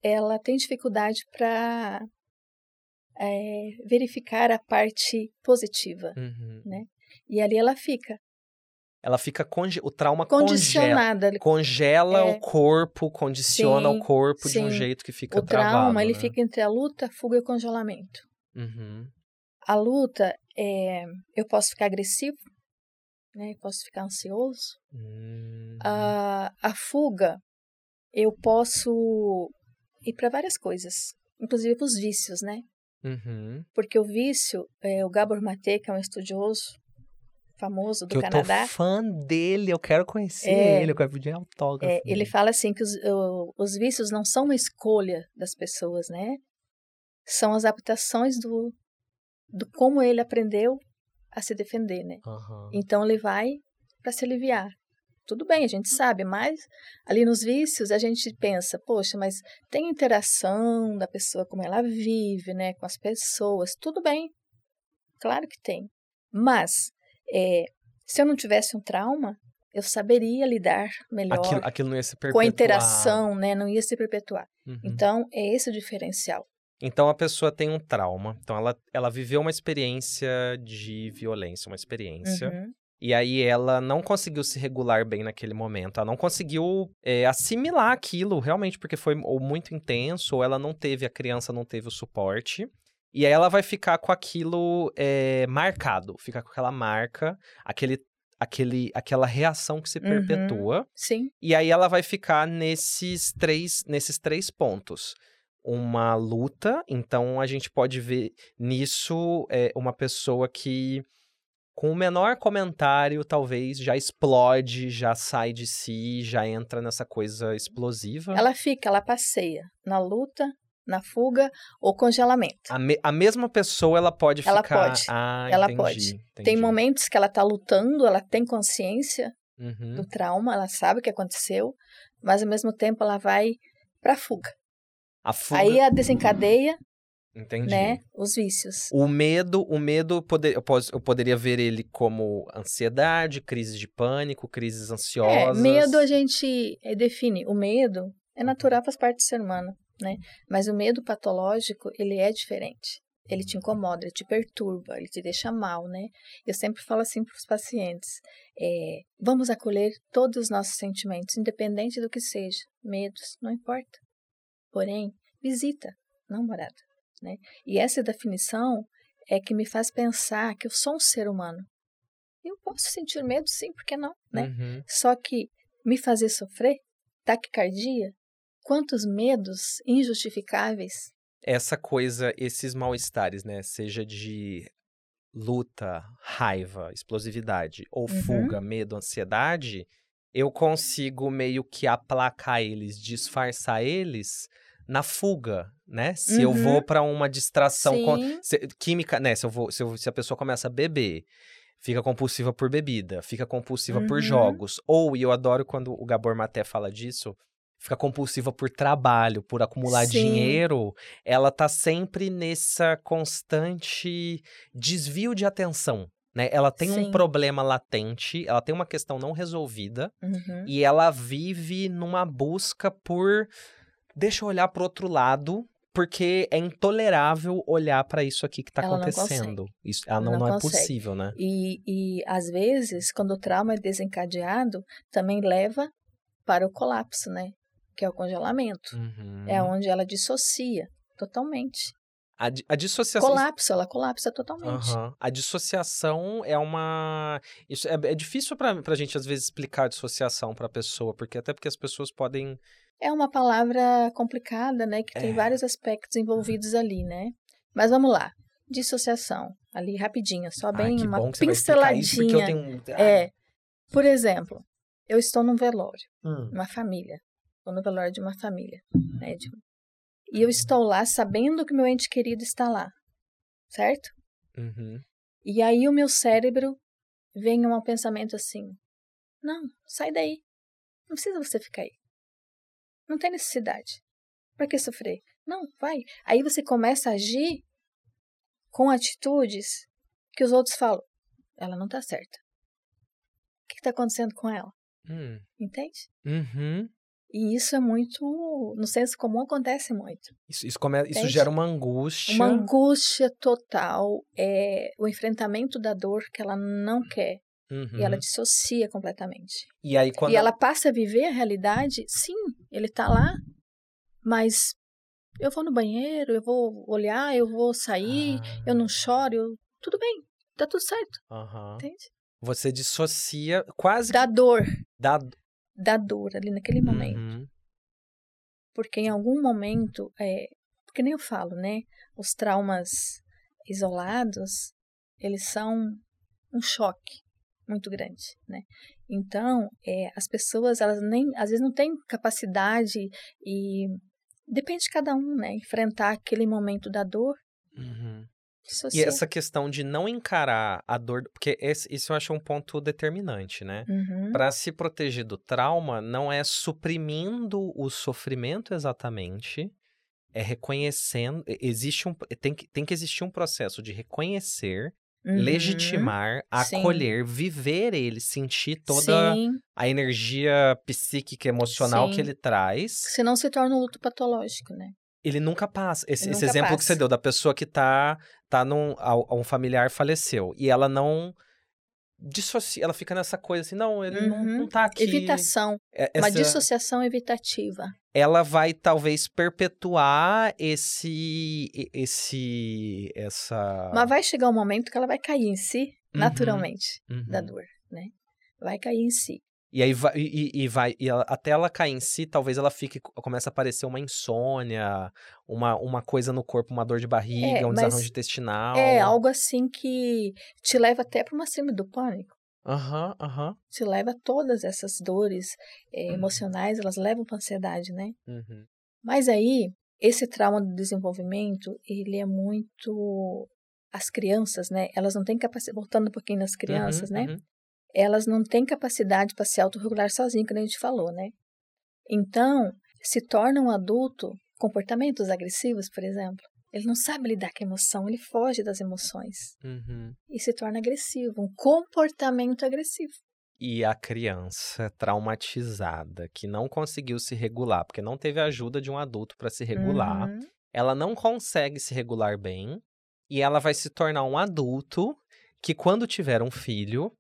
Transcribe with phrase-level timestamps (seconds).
[0.04, 2.00] ela tem dificuldade para
[3.88, 6.14] verificar a parte positiva.
[6.18, 6.86] Uhum.
[7.30, 8.20] E ali ela fica
[9.04, 9.80] Ela fica conge...
[9.84, 11.32] o trauma congela, condicionada.
[11.40, 12.24] congela É.
[12.24, 14.78] o corpo, condiciona Sim, o corpo de um sim.
[14.78, 16.20] jeito que fica O trauma, travado, ele né?
[16.20, 18.22] fica entre a luta, a fuga e o congelamento.
[18.56, 19.08] Uhum.
[19.68, 22.38] A luta, é, eu posso ficar agressivo,
[23.36, 23.52] né?
[23.52, 24.78] Eu posso ficar ansioso.
[24.94, 25.78] Hum.
[25.84, 27.38] A, a fuga,
[28.14, 29.50] eu posso
[30.06, 32.62] ir para várias coisas, inclusive para os vícios, né?
[33.04, 33.64] Uhum.
[33.74, 36.80] Porque o vício, é, o Gabor Mate, que é um estudioso
[37.62, 40.82] famoso do Que eu Canadá, tô fã dele, eu quero conhecer É.
[40.82, 41.94] ele, eu quero pedir autógrafo.
[41.94, 42.90] é, ele fala assim que os,
[43.58, 46.38] os vícios não são uma escolha das pessoas, né?
[47.26, 48.74] São as adaptações do,
[49.48, 50.78] do como ele aprendeu
[51.32, 52.18] a se defender, né?
[52.26, 52.70] Aham.
[52.74, 53.48] Então ele vai
[54.02, 54.68] para se aliviar.
[55.28, 56.60] Tudo bem, a gente sabe, mas
[57.06, 59.36] ali nos vícios a gente pensa, poxa, mas
[59.70, 64.30] tem interação da pessoa, como ela vive, né, com as pessoas, tudo bem,
[65.22, 65.90] claro que tem.
[66.34, 66.92] Mas
[67.32, 67.66] é,
[68.06, 69.38] se eu não tivesse um trauma,
[69.74, 72.34] eu saberia lidar melhor Aquilo, aquilo não ia se perpetuar.
[72.34, 74.48] com a interação, né, não ia se perpetuar.
[74.68, 74.80] Uhum.
[74.84, 76.46] Então é esse o diferencial.
[76.82, 78.38] Então a pessoa tem um trauma.
[78.42, 80.30] Então ela, ela viveu uma experiência
[80.64, 82.50] de violência, uma experiência.
[82.50, 82.74] Uhum.
[83.00, 86.00] E aí ela não conseguiu se regular bem naquele momento.
[86.00, 90.74] Ela não conseguiu é, assimilar aquilo realmente, porque foi ou muito intenso, ou ela não
[90.74, 92.68] teve, a criança não teve o suporte.
[93.14, 97.98] E aí ela vai ficar com aquilo é, marcado, fica com aquela marca, aquele
[98.40, 100.04] aquele, aquela reação que se Uhum.
[100.26, 100.88] perpetua.
[100.96, 101.30] Sim.
[101.40, 105.14] E aí ela vai ficar nesses três, nesses três pontos.
[105.64, 111.04] Uma luta, então a gente pode ver nisso é, uma pessoa que,
[111.76, 117.56] com o menor comentário, talvez já explode, já sai de si, já entra nessa coisa
[117.56, 118.34] explosiva.
[118.36, 120.52] Ela fica, ela passeia na luta,
[120.86, 122.58] na fuga ou congelamento.
[122.70, 124.88] A, me- a mesma pessoa, ela pode Ela ficar...
[124.90, 126.44] pode, Ah, ela entendi, pode.
[126.44, 131.04] Tem momentos que ela tá lutando, ela tem consciência Uhum, do trauma, ela sabe o
[131.04, 131.76] que aconteceu,
[132.24, 133.52] mas ao mesmo tempo ela vai
[134.02, 134.50] pra fuga.
[135.24, 135.62] A fuga...
[135.62, 136.76] Aí a desencadeia,
[137.36, 137.70] Entendi.
[137.70, 138.90] né, os vícios.
[138.92, 143.88] O medo, o medo poder, eu, pos- eu poderia ver ele como ansiedade, crises de
[143.88, 145.62] pânico, crises É, ansiosas.
[145.62, 147.46] medo a gente eh, define.
[147.46, 150.18] O medo é natural, faz parte do ser humano, né?
[150.50, 153.02] Mas o medo patológico, ele é diferente.
[153.30, 156.08] Ele te incomoda, ele te perturba, ele te deixa mal, né?
[156.46, 158.20] Eu sempre falo assim para os pacientes:
[158.60, 162.60] é, vamos acolher todos os nossos sentimentos, independente do que seja.
[162.84, 164.00] Medos, não importa.
[164.72, 165.96] Porém, visita,
[166.30, 166.76] não morada,
[167.22, 167.38] né?
[167.66, 168.86] E essa definição
[169.30, 171.64] é que me faz pensar que eu sou um ser humano.
[172.44, 174.48] Eu posso sentir medo, sim, por que não, né?
[174.48, 174.84] Uhum.
[174.88, 175.50] Só que
[175.86, 176.78] me fazer sofrer,
[177.24, 178.14] taquicardia,
[178.64, 181.12] quantos medos injustificáveis.
[181.44, 183.64] Essa coisa, esses mal-estares, né?
[183.64, 184.70] Seja de
[185.34, 188.22] luta, raiva, explosividade, ou Uhum.
[188.24, 189.88] fuga, medo, ansiedade,
[190.34, 194.48] eu consigo meio que aplacar eles, disfarçar eles
[194.88, 196.14] na fuga, né?
[196.16, 196.58] Se eu Uhum.
[196.58, 199.36] vou pra uma distração com- Se- química, né?
[199.36, 201.24] Se, eu vou, se, eu- se a pessoa começa a beber,
[201.80, 204.22] fica compulsiva por bebida, fica compulsiva por Uhum.
[204.22, 204.80] jogos.
[204.86, 207.36] Ou, e eu adoro quando o Gabor Maté fala disso,
[207.82, 210.12] fica compulsiva por trabalho, por acumular Sim.
[210.12, 210.94] dinheiro.
[211.26, 214.42] Ela tá sempre nessa constante
[214.74, 216.08] desvio de atenção.
[216.34, 216.48] Né?
[216.52, 217.12] Ela tem um Sim.
[217.12, 223.50] problema latente, ela tem uma questão não resolvida uhum, e ela vive numa busca por
[224.16, 228.82] deixa eu olhar pro outro lado, porque é intolerável olhar pra isso aqui que tá
[228.82, 229.66] Ela não acontecendo.
[229.84, 231.34] Isso, ela não, Não não, é possível, né?
[231.36, 235.92] E, e às vezes, quando o trauma é desencadeado, também leva
[236.46, 237.52] para o colapso, né?
[238.02, 238.96] Que é o congelamento.
[238.96, 239.46] Uhum.
[239.48, 241.94] É onde ela dissocia totalmente.
[242.36, 243.30] a, a dissociação.
[243.30, 244.90] Colapso, ela colapsa totalmente.
[244.90, 245.14] Aham.
[245.20, 247.40] A dissociação é uma.
[247.70, 251.38] Isso é, é difícil pra, pra gente, às vezes, explicar a dissociação pra pessoa, porque
[251.38, 252.58] até porque as pessoas podem.
[253.00, 255.04] É uma palavra complicada, né?
[255.04, 255.34] Que tem É.
[255.34, 257.28] vários aspectos envolvidos ali, né?
[257.76, 258.32] Mas vamos lá.
[258.68, 262.46] Dissociação, ali rapidinho, só bem uma pinceladinha.
[262.48, 262.82] tenho.
[263.00, 263.30] É.
[263.92, 264.66] Por exemplo,
[265.08, 266.50] eu estou num velório, Hum.
[266.52, 267.20] uma família.
[267.62, 268.82] Estou no velório de uma família,
[269.20, 269.36] né?
[269.36, 269.50] de-
[270.34, 272.90] E eu estou lá sabendo que meu ente querido está lá,
[273.70, 274.10] certo?
[274.58, 275.00] Uhum.
[275.46, 276.76] E aí o meu cérebro
[277.36, 278.76] vem um pensamento assim:
[279.44, 280.42] não, sai daí.
[281.08, 281.92] Não precisa você ficar aí.
[283.08, 284.02] Não tem necessidade.
[284.56, 285.20] Para que sofrer?
[285.46, 285.98] Não, vai.
[286.26, 287.64] Aí você começa a agir
[288.72, 289.86] com atitudes
[290.34, 291.04] que os outros falam:
[291.58, 292.40] ela não tá certa.
[293.64, 294.72] O que está acontecendo com ela?
[295.08, 295.40] Hum.
[295.60, 296.10] Entende?
[296.26, 296.90] Uhum.
[297.34, 298.76] E isso é muito.
[298.78, 300.34] No senso comum acontece muito.
[300.50, 301.02] Isso, isso, come...
[301.10, 302.34] isso gera uma angústia.
[302.36, 307.40] Uma angústia total, é o enfrentamento da dor que ela não quer.
[307.72, 307.88] Uhum.
[308.00, 309.66] E ela dissocia completamente.
[309.84, 310.34] E aí, quando.
[310.34, 312.36] E ela passa a viver a realidade, sim,
[312.70, 313.34] ele tá lá,
[314.24, 314.74] mas
[315.40, 319.56] eu vou no banheiro, eu vou olhar, eu vou sair, Ah, eu não choro, eu-
[319.82, 320.22] tudo bem,
[320.58, 321.76] tá tudo certo, aham.
[321.76, 322.12] entende?
[322.42, 324.66] Você dissocia quase Da dor,
[325.00, 325.20] da.
[325.76, 327.18] Da dor ali naquele momento.
[327.18, 327.48] Uhum.
[328.74, 330.48] Porque em algum momento, é,
[330.86, 331.82] porque nem eu falo, né?
[332.16, 333.22] Os traumas
[333.68, 334.74] isolados,
[335.20, 335.76] eles são
[336.54, 337.22] um choque
[337.68, 338.62] muito grande, né?
[339.10, 343.00] Então, é, as pessoas, elas nem, às vezes não têm capacidade
[343.46, 343.88] e
[344.48, 345.54] depende de cada um, né?
[345.56, 347.36] Enfrentar aquele momento da dor.
[347.78, 348.26] Uhum.
[348.64, 349.08] E dissociar.
[349.08, 353.64] essa questão de não encarar a dor, porque esse, isso eu acho um ponto determinante,
[353.64, 353.86] né?
[353.90, 359.72] Uhum, Para se proteger do trauma, não é suprimindo o sofrimento exatamente,
[360.34, 361.44] é reconhecendo.
[361.48, 364.94] Existe um, tem, que, tem que existir um processo de reconhecer,
[365.26, 365.36] uhum.
[365.36, 366.78] legitimar, Sim.
[366.78, 372.14] acolher, viver ele, sentir toda Sim, a energia psíquica, emocional Sim.
[372.16, 372.94] que ele traz.
[373.08, 374.92] senão se torna um luto patológico, né?
[375.24, 376.06] Ele nunca passa.
[376.08, 377.00] Esse, Ele esse nunca exemplo que você passa.
[377.00, 378.18] deu da pessoa que tá,
[378.50, 378.96] tá num.
[379.32, 381.34] Um familiar faleceu e ela não.
[382.24, 384.58] Dissocia, ela fica nessa coisa assim, não, ele não, Uhum.
[384.60, 385.02] não tá aqui.
[385.02, 387.84] Evitação, É- uma essa- dissociação evitativa.
[388.14, 395.18] ela vai talvez perpetuar esse esse essa Mas vai chegar um momento que ela vai
[395.18, 395.80] cair em si,
[396.14, 397.26] Uhum, naturalmente, uhum.
[397.28, 398.04] da dor, né?
[398.60, 399.42] vai cair em si.
[399.72, 402.70] E aí vai, e, e vai, e ela, até ela cair em si, talvez ela
[402.70, 405.12] fique, começa a aparecer uma insônia,
[405.48, 408.80] uma, uma coisa no corpo, uma dor de barriga, É, um desarranjo intestinal.
[408.80, 412.36] É algo assim que te leva até para uma síndrome do pânico.
[412.66, 413.58] Aham, aham.
[413.72, 415.56] Te leva a todas essas dores
[415.94, 416.14] eh, Uhum.
[416.14, 418.12] emocionais, elas levam para ansiedade, né?
[418.28, 418.68] uhum.
[419.04, 423.50] Mas aí, esse trauma do desenvolvimento, ele é muito.
[423.94, 424.90] As crianças, né?
[424.96, 425.76] Elas não têm capacidade.
[425.76, 427.28] Voltando um pouquinho nas crianças, Uhum, né?
[427.94, 431.30] Elas não têm capacidade para se autorregular sozinhas, como a gente falou, né?
[432.10, 436.46] Então, se torna um adulto, comportamentos agressivos, por exemplo.
[436.74, 440.14] Ele não sabe lidar com a emoção, ele foge das emoções Uhum.
[440.30, 443.12] e se torna agressivo, um comportamento agressivo.
[443.60, 448.98] E a criança traumatizada, que não conseguiu se regular, porque não teve ajuda de um
[448.98, 450.40] adulto para se regular, Uhum.
[450.74, 452.80] ela não consegue se regular bem
[453.30, 455.16] e ela vai se tornar um adulto
[455.62, 457.12] que, quando tiver um filho,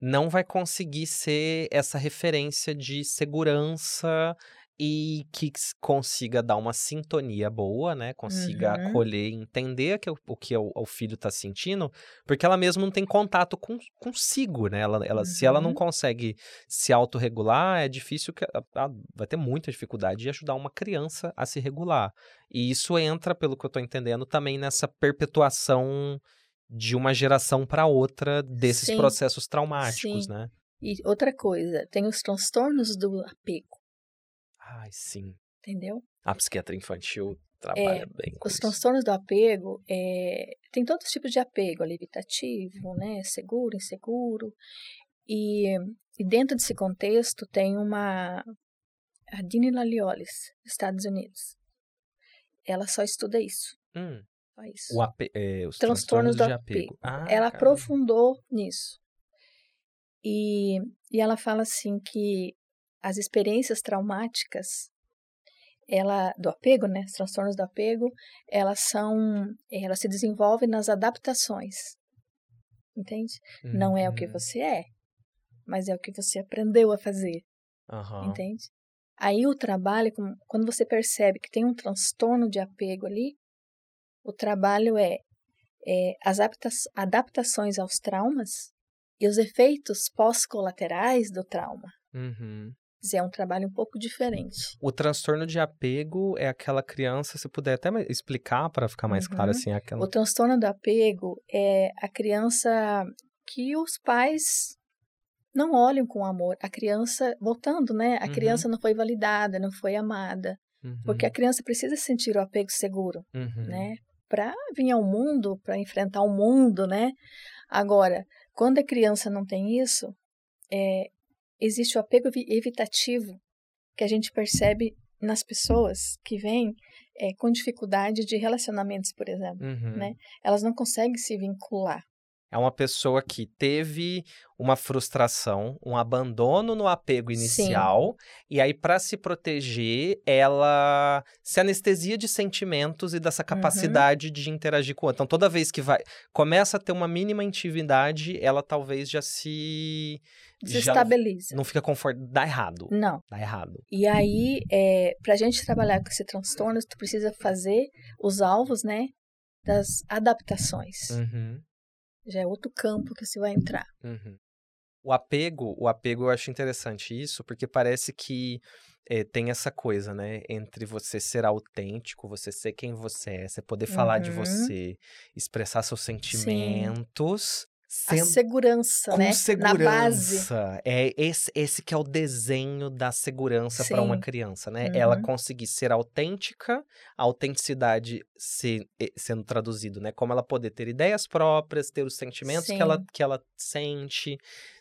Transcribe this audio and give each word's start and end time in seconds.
não 0.00 0.28
vai 0.28 0.44
conseguir 0.44 1.06
ser 1.06 1.68
essa 1.70 1.98
referência 1.98 2.74
de 2.74 3.04
segurança 3.04 4.36
e 4.80 5.26
que 5.32 5.50
consiga 5.80 6.40
dar 6.40 6.56
uma 6.56 6.72
sintonia 6.72 7.50
boa, 7.50 7.96
né? 7.96 8.14
Consiga 8.14 8.68
Uhum. 8.68 8.74
acolher 8.74 9.28
e 9.30 9.34
entender 9.34 9.98
que 9.98 10.08
o, 10.08 10.16
que 10.40 10.56
o, 10.56 10.70
o 10.72 10.86
filho 10.86 11.16
tá 11.16 11.32
sentindo, 11.32 11.90
porque 12.24 12.46
ela 12.46 12.56
mesma 12.56 12.82
não 12.84 12.90
tem 12.92 13.04
contato 13.04 13.56
com, 13.56 13.76
consigo, 13.96 14.68
né? 14.68 14.78
Ela, 14.80 15.04
ela, 15.04 15.24
Se 15.24 15.44
ela 15.44 15.60
não 15.60 15.70
Uhum. 15.70 15.74
consegue 15.74 16.36
se 16.68 16.92
autorregular, 16.92 17.80
é 17.80 17.88
difícil 17.88 18.32
que 18.32 18.44
ela- 18.44 18.64
ela 18.74 18.90
vai 19.16 19.26
ter 19.26 19.36
muita 19.36 19.72
dificuldade 19.72 20.20
de 20.22 20.28
ajudar 20.28 20.54
uma 20.54 20.70
criança 20.70 21.32
a 21.36 21.44
se 21.44 21.58
regular. 21.58 22.12
E 22.48 22.70
isso 22.70 22.96
entra, 22.98 23.34
pelo 23.34 23.56
que 23.56 23.66
eu 23.66 23.70
tô 23.70 23.80
entendendo, 23.80 24.24
também 24.24 24.58
nessa 24.58 24.86
perpetuação 24.86 26.20
de 26.68 26.94
uma 26.96 27.14
geração 27.14 27.66
para 27.66 27.86
outra 27.86 28.42
desses 28.42 28.86
Sim. 28.86 28.96
processos 28.96 29.46
traumáticos, 29.46 30.24
Sim. 30.26 30.30
né? 30.32 30.50
E 30.80 30.94
outra 31.04 31.34
coisa, 31.34 31.86
tem 31.90 32.06
os 32.06 32.20
transtornos 32.22 32.96
do 32.96 33.20
apego, 33.26 33.78
Ai, 34.60 34.90
sim. 34.92 35.34
entendeu? 35.60 36.02
A 36.22 36.34
psiquiatria 36.34 36.78
infantil 36.78 37.36
trabalha 37.58 38.06
bem 38.06 38.32
com 38.38 38.46
Os 38.46 38.52
isso. 38.52 38.60
transtornos 38.60 39.02
do 39.02 39.10
apego, 39.10 39.82
é, 39.88 40.52
tem 40.70 40.84
todos 40.84 41.06
os 41.06 41.12
tipos 41.12 41.32
de 41.32 41.40
apego, 41.40 41.82
ali, 41.82 41.94
evitativo, 41.94 42.94
né, 42.94 43.22
seguro, 43.24 43.76
inseguro. 43.76 44.54
E, 45.26 45.74
e 46.18 46.24
dentro 46.24 46.56
desse 46.56 46.74
contexto 46.74 47.44
tem 47.46 47.76
uma, 47.76 48.40
a 49.32 49.42
Dini 49.42 49.70
Laliolis, 49.70 50.52
dos 50.62 50.72
Estados 50.72 51.04
Unidos. 51.04 51.56
Ela 52.64 52.86
só 52.86 53.02
estuda 53.02 53.40
isso, 53.40 53.76
Hum, 53.96 54.22
isso. 54.66 54.94
o 54.96 55.02
ape- 55.02 55.30
é, 55.34 55.66
os 55.66 55.76
Transtornos 55.78 56.34
transtornos, 56.34 56.36
do 56.36 56.44
de 56.46 56.52
apego. 56.52 56.94
apego. 56.94 56.98
Ah, 57.02 57.26
ela 57.28 57.50
caramba. 57.50 57.56
aprofundou 57.56 58.36
nisso. 58.50 58.98
E, 60.24 60.78
e 61.12 61.20
ela 61.20 61.36
fala 61.36 61.62
assim 61.62 61.98
que 62.00 62.54
as 63.00 63.16
experiências 63.16 63.80
traumáticas 63.80 64.90
ela 65.88 66.34
do 66.36 66.50
apego, 66.50 66.86
né, 66.86 67.00
os 67.06 67.12
transtornos 67.12 67.56
do 67.56 67.62
apego, 67.62 68.12
elas 68.46 68.80
são, 68.80 69.46
elas 69.72 70.00
se 70.00 70.08
desenvolvem 70.08 70.68
nas 70.68 70.88
adaptações. 70.88 71.96
Entende? 72.94 73.40
Não 73.64 73.96
é 73.96 74.08
o 74.08 74.12
que 74.12 74.26
Uhum. 74.26 74.32
você 74.32 74.60
é, 74.60 74.84
mas 75.66 75.88
é 75.88 75.94
o 75.94 75.98
que 75.98 76.12
você 76.12 76.40
aprendeu 76.40 76.92
a 76.92 76.98
fazer, 76.98 77.42
Aham. 77.90 78.28
entende? 78.28 78.64
Aí 79.16 79.46
o 79.46 79.54
trabalho, 79.54 80.12
quando 80.46 80.66
você 80.66 80.84
percebe 80.84 81.38
que 81.40 81.50
tem 81.50 81.64
um 81.64 81.74
transtorno 81.74 82.50
de 82.50 82.58
apego 82.58 83.06
ali, 83.06 83.36
o 84.28 84.32
trabalho 84.32 84.98
é, 84.98 85.16
é 85.86 86.12
as 86.22 86.38
adapta- 86.38 86.68
adaptações 86.94 87.78
aos 87.78 87.98
traumas 87.98 88.70
e 89.18 89.26
os 89.26 89.38
efeitos 89.38 90.10
pós-colaterais 90.14 91.30
do 91.32 91.42
trauma. 91.42 91.88
Uhum. 92.14 92.70
É 93.14 93.22
um 93.22 93.30
trabalho 93.30 93.68
um 93.68 93.72
pouco 93.72 93.98
diferente. 93.98 94.76
O 94.82 94.92
transtorno 94.92 95.46
de 95.46 95.58
apego 95.58 96.36
é 96.36 96.48
aquela 96.48 96.82
criança, 96.82 97.38
se 97.38 97.48
puder 97.48 97.74
até 97.74 97.88
explicar 98.10 98.68
para 98.70 98.88
ficar 98.88 99.08
mais 99.08 99.26
claro 99.26 99.50
Uhum. 99.50 99.56
assim, 99.56 99.70
é 99.70 99.74
aquela. 99.76 100.04
O 100.04 100.08
transtorno 100.08 100.58
do 100.58 100.64
apego 100.66 101.40
é 101.50 101.90
a 102.02 102.08
criança 102.08 103.04
que 103.46 103.76
os 103.76 103.98
pais 104.04 104.76
não 105.54 105.72
olham 105.72 106.06
com 106.06 106.24
amor. 106.24 106.56
A 106.60 106.68
criança, 106.68 107.34
voltando, 107.40 107.94
né? 107.94 108.18
A 108.20 108.26
Uhum. 108.26 108.32
criança 108.32 108.68
não 108.68 108.78
foi 108.80 108.92
validada, 108.94 109.58
não 109.58 109.72
foi 109.72 109.96
amada. 109.96 110.58
Porque 111.04 111.26
a 111.26 111.30
criança 111.30 111.62
precisa 111.64 111.96
sentir 111.96 112.36
o 112.36 112.40
apego 112.40 112.70
seguro, 112.70 113.24
Uhum. 113.34 113.64
né? 113.66 113.94
Para 114.28 114.52
vir 114.76 114.90
ao 114.90 115.02
mundo, 115.02 115.58
para 115.64 115.78
enfrentar 115.78 116.22
o 116.22 116.28
mundo, 116.34 116.86
né? 116.86 117.12
Agora, 117.68 118.24
quando 118.52 118.78
a 118.78 118.84
criança 118.84 119.30
não 119.30 119.44
tem 119.44 119.78
isso, 119.80 120.14
é, 120.70 121.10
existe 121.60 121.96
o 121.96 122.00
apego 122.00 122.28
evi- 122.28 122.46
evitativo 122.48 123.40
que 123.96 124.04
a 124.04 124.08
gente 124.08 124.30
percebe 124.32 124.94
nas 125.20 125.42
pessoas 125.42 126.16
que 126.24 126.36
vêm 126.38 126.74
é, 127.20 127.34
com 127.36 127.50
dificuldade 127.50 128.24
de 128.24 128.36
relacionamentos, 128.36 129.12
por 129.12 129.28
exemplo 129.28 129.66
Uhum. 129.66 129.96
né? 129.96 130.14
elas 130.44 130.62
não 130.62 130.72
conseguem 130.72 131.16
se 131.16 131.36
vincular. 131.36 132.04
É 132.50 132.56
uma 132.56 132.72
pessoa 132.72 133.22
que 133.22 133.46
teve 133.58 134.24
uma 134.58 134.74
frustração, 134.74 135.76
um 135.84 135.96
abandono 135.96 136.74
no 136.74 136.88
apego 136.88 137.30
Sim. 137.32 137.38
inicial, 137.40 138.16
e 138.50 138.60
aí, 138.60 138.72
para 138.74 138.98
se 138.98 139.16
proteger, 139.16 140.20
ela 140.26 141.22
se 141.42 141.60
anestesia 141.60 142.16
de 142.16 142.26
sentimentos 142.26 143.12
e 143.14 143.20
dessa 143.20 143.42
Uhum. 143.42 143.46
capacidade 143.48 144.30
de 144.30 144.48
interagir 144.50 144.94
com 144.94 145.04
o 145.04 145.08
outro. 145.08 145.18
Então, 145.18 145.26
toda 145.26 145.48
vez 145.48 145.70
que 145.70 145.82
vai 145.82 145.98
começa 146.32 146.76
a 146.78 146.80
ter 146.80 146.92
uma 146.92 147.06
mínima 147.06 147.44
intimidade, 147.44 148.38
ela 148.42 148.62
talvez 148.62 149.08
já 149.10 149.20
se. 149.22 150.18
já 150.64 150.80
Desestabiliza. 150.80 151.54
não 151.54 151.62
fica 151.64 151.82
confortável. 151.82 152.28
Dá 152.32 152.42
errado. 152.44 152.88
Não. 152.90 153.20
Dá 153.30 153.38
errado. 153.38 153.74
E 153.92 154.06
aí, 154.06 154.60
é, 154.72 155.12
para 155.22 155.34
a 155.34 155.36
gente 155.36 155.64
trabalhar 155.64 156.00
com 156.02 156.08
esse 156.08 156.24
transtorno, 156.24 156.80
tu 156.80 156.96
precisa 156.96 157.32
fazer 157.40 157.84
os 158.18 158.40
alvos, 158.40 158.82
né? 158.82 159.06
Das 159.64 160.02
adaptações. 160.08 161.10
Uhum. 161.10 161.60
Já 162.26 162.40
é 162.40 162.46
outro 162.46 162.70
campo 162.74 163.14
que 163.14 163.26
você 163.26 163.40
vai 163.40 163.52
entrar. 163.52 163.86
Uhum. 164.02 164.38
O 165.02 165.12
apego, 165.12 165.74
o 165.78 165.88
apego 165.88 166.24
eu 166.24 166.30
acho 166.30 166.50
interessante 166.50 167.18
isso, 167.20 167.44
porque 167.44 167.66
parece 167.66 168.12
que 168.12 168.60
eh, 169.08 169.24
tem 169.24 169.50
essa 169.50 169.70
coisa, 169.70 170.14
né? 170.14 170.42
Entre 170.48 170.84
você 170.86 171.20
ser 171.20 171.44
autêntico, 171.46 172.28
você 172.28 172.52
ser 172.52 172.72
quem 172.74 172.94
você 172.94 173.30
é, 173.32 173.48
você 173.48 173.62
poder 173.62 173.86
falar 173.86 174.18
de 174.20 174.30
Uhum. 174.30 174.36
você, 174.36 174.96
expressar 175.36 175.82
seus 175.82 176.02
sentimentos, 176.02 177.66
A 177.88 178.16
sendo 178.16 178.26
segurança, 178.26 179.12
com 179.12 179.16
né? 179.16 179.30
Na 179.58 179.74
base. 179.74 180.38
segurança. 180.40 180.82
É 180.84 181.14
esse, 181.16 181.50
esse 181.54 181.82
que 181.82 181.94
é 181.94 181.96
o 181.96 182.02
desenho 182.04 182.90
da 182.90 183.10
segurança 183.10 183.82
para 183.84 184.02
uma 184.02 184.18
criança, 184.18 184.70
né? 184.70 184.90
Ela 184.92 185.16
Uhum. 185.16 185.22
conseguir 185.22 185.66
ser 185.66 185.90
autêntica, 185.90 186.84
a 187.16 187.22
autenticidade 187.22 188.20
se- 188.36 188.86
sendo 189.16 189.42
traduzido, 189.42 190.00
né? 190.02 190.12
Como 190.12 190.32
ela 190.34 190.42
poder 190.42 190.70
ter 190.70 190.86
ideias 190.86 191.26
próprias, 191.26 191.90
ter 191.90 192.02
os 192.04 192.14
sentimentos 192.16 192.66
que 192.66 192.82
ela, 192.82 193.02
que 193.10 193.22
ela 193.22 193.42
sente, 193.56 194.36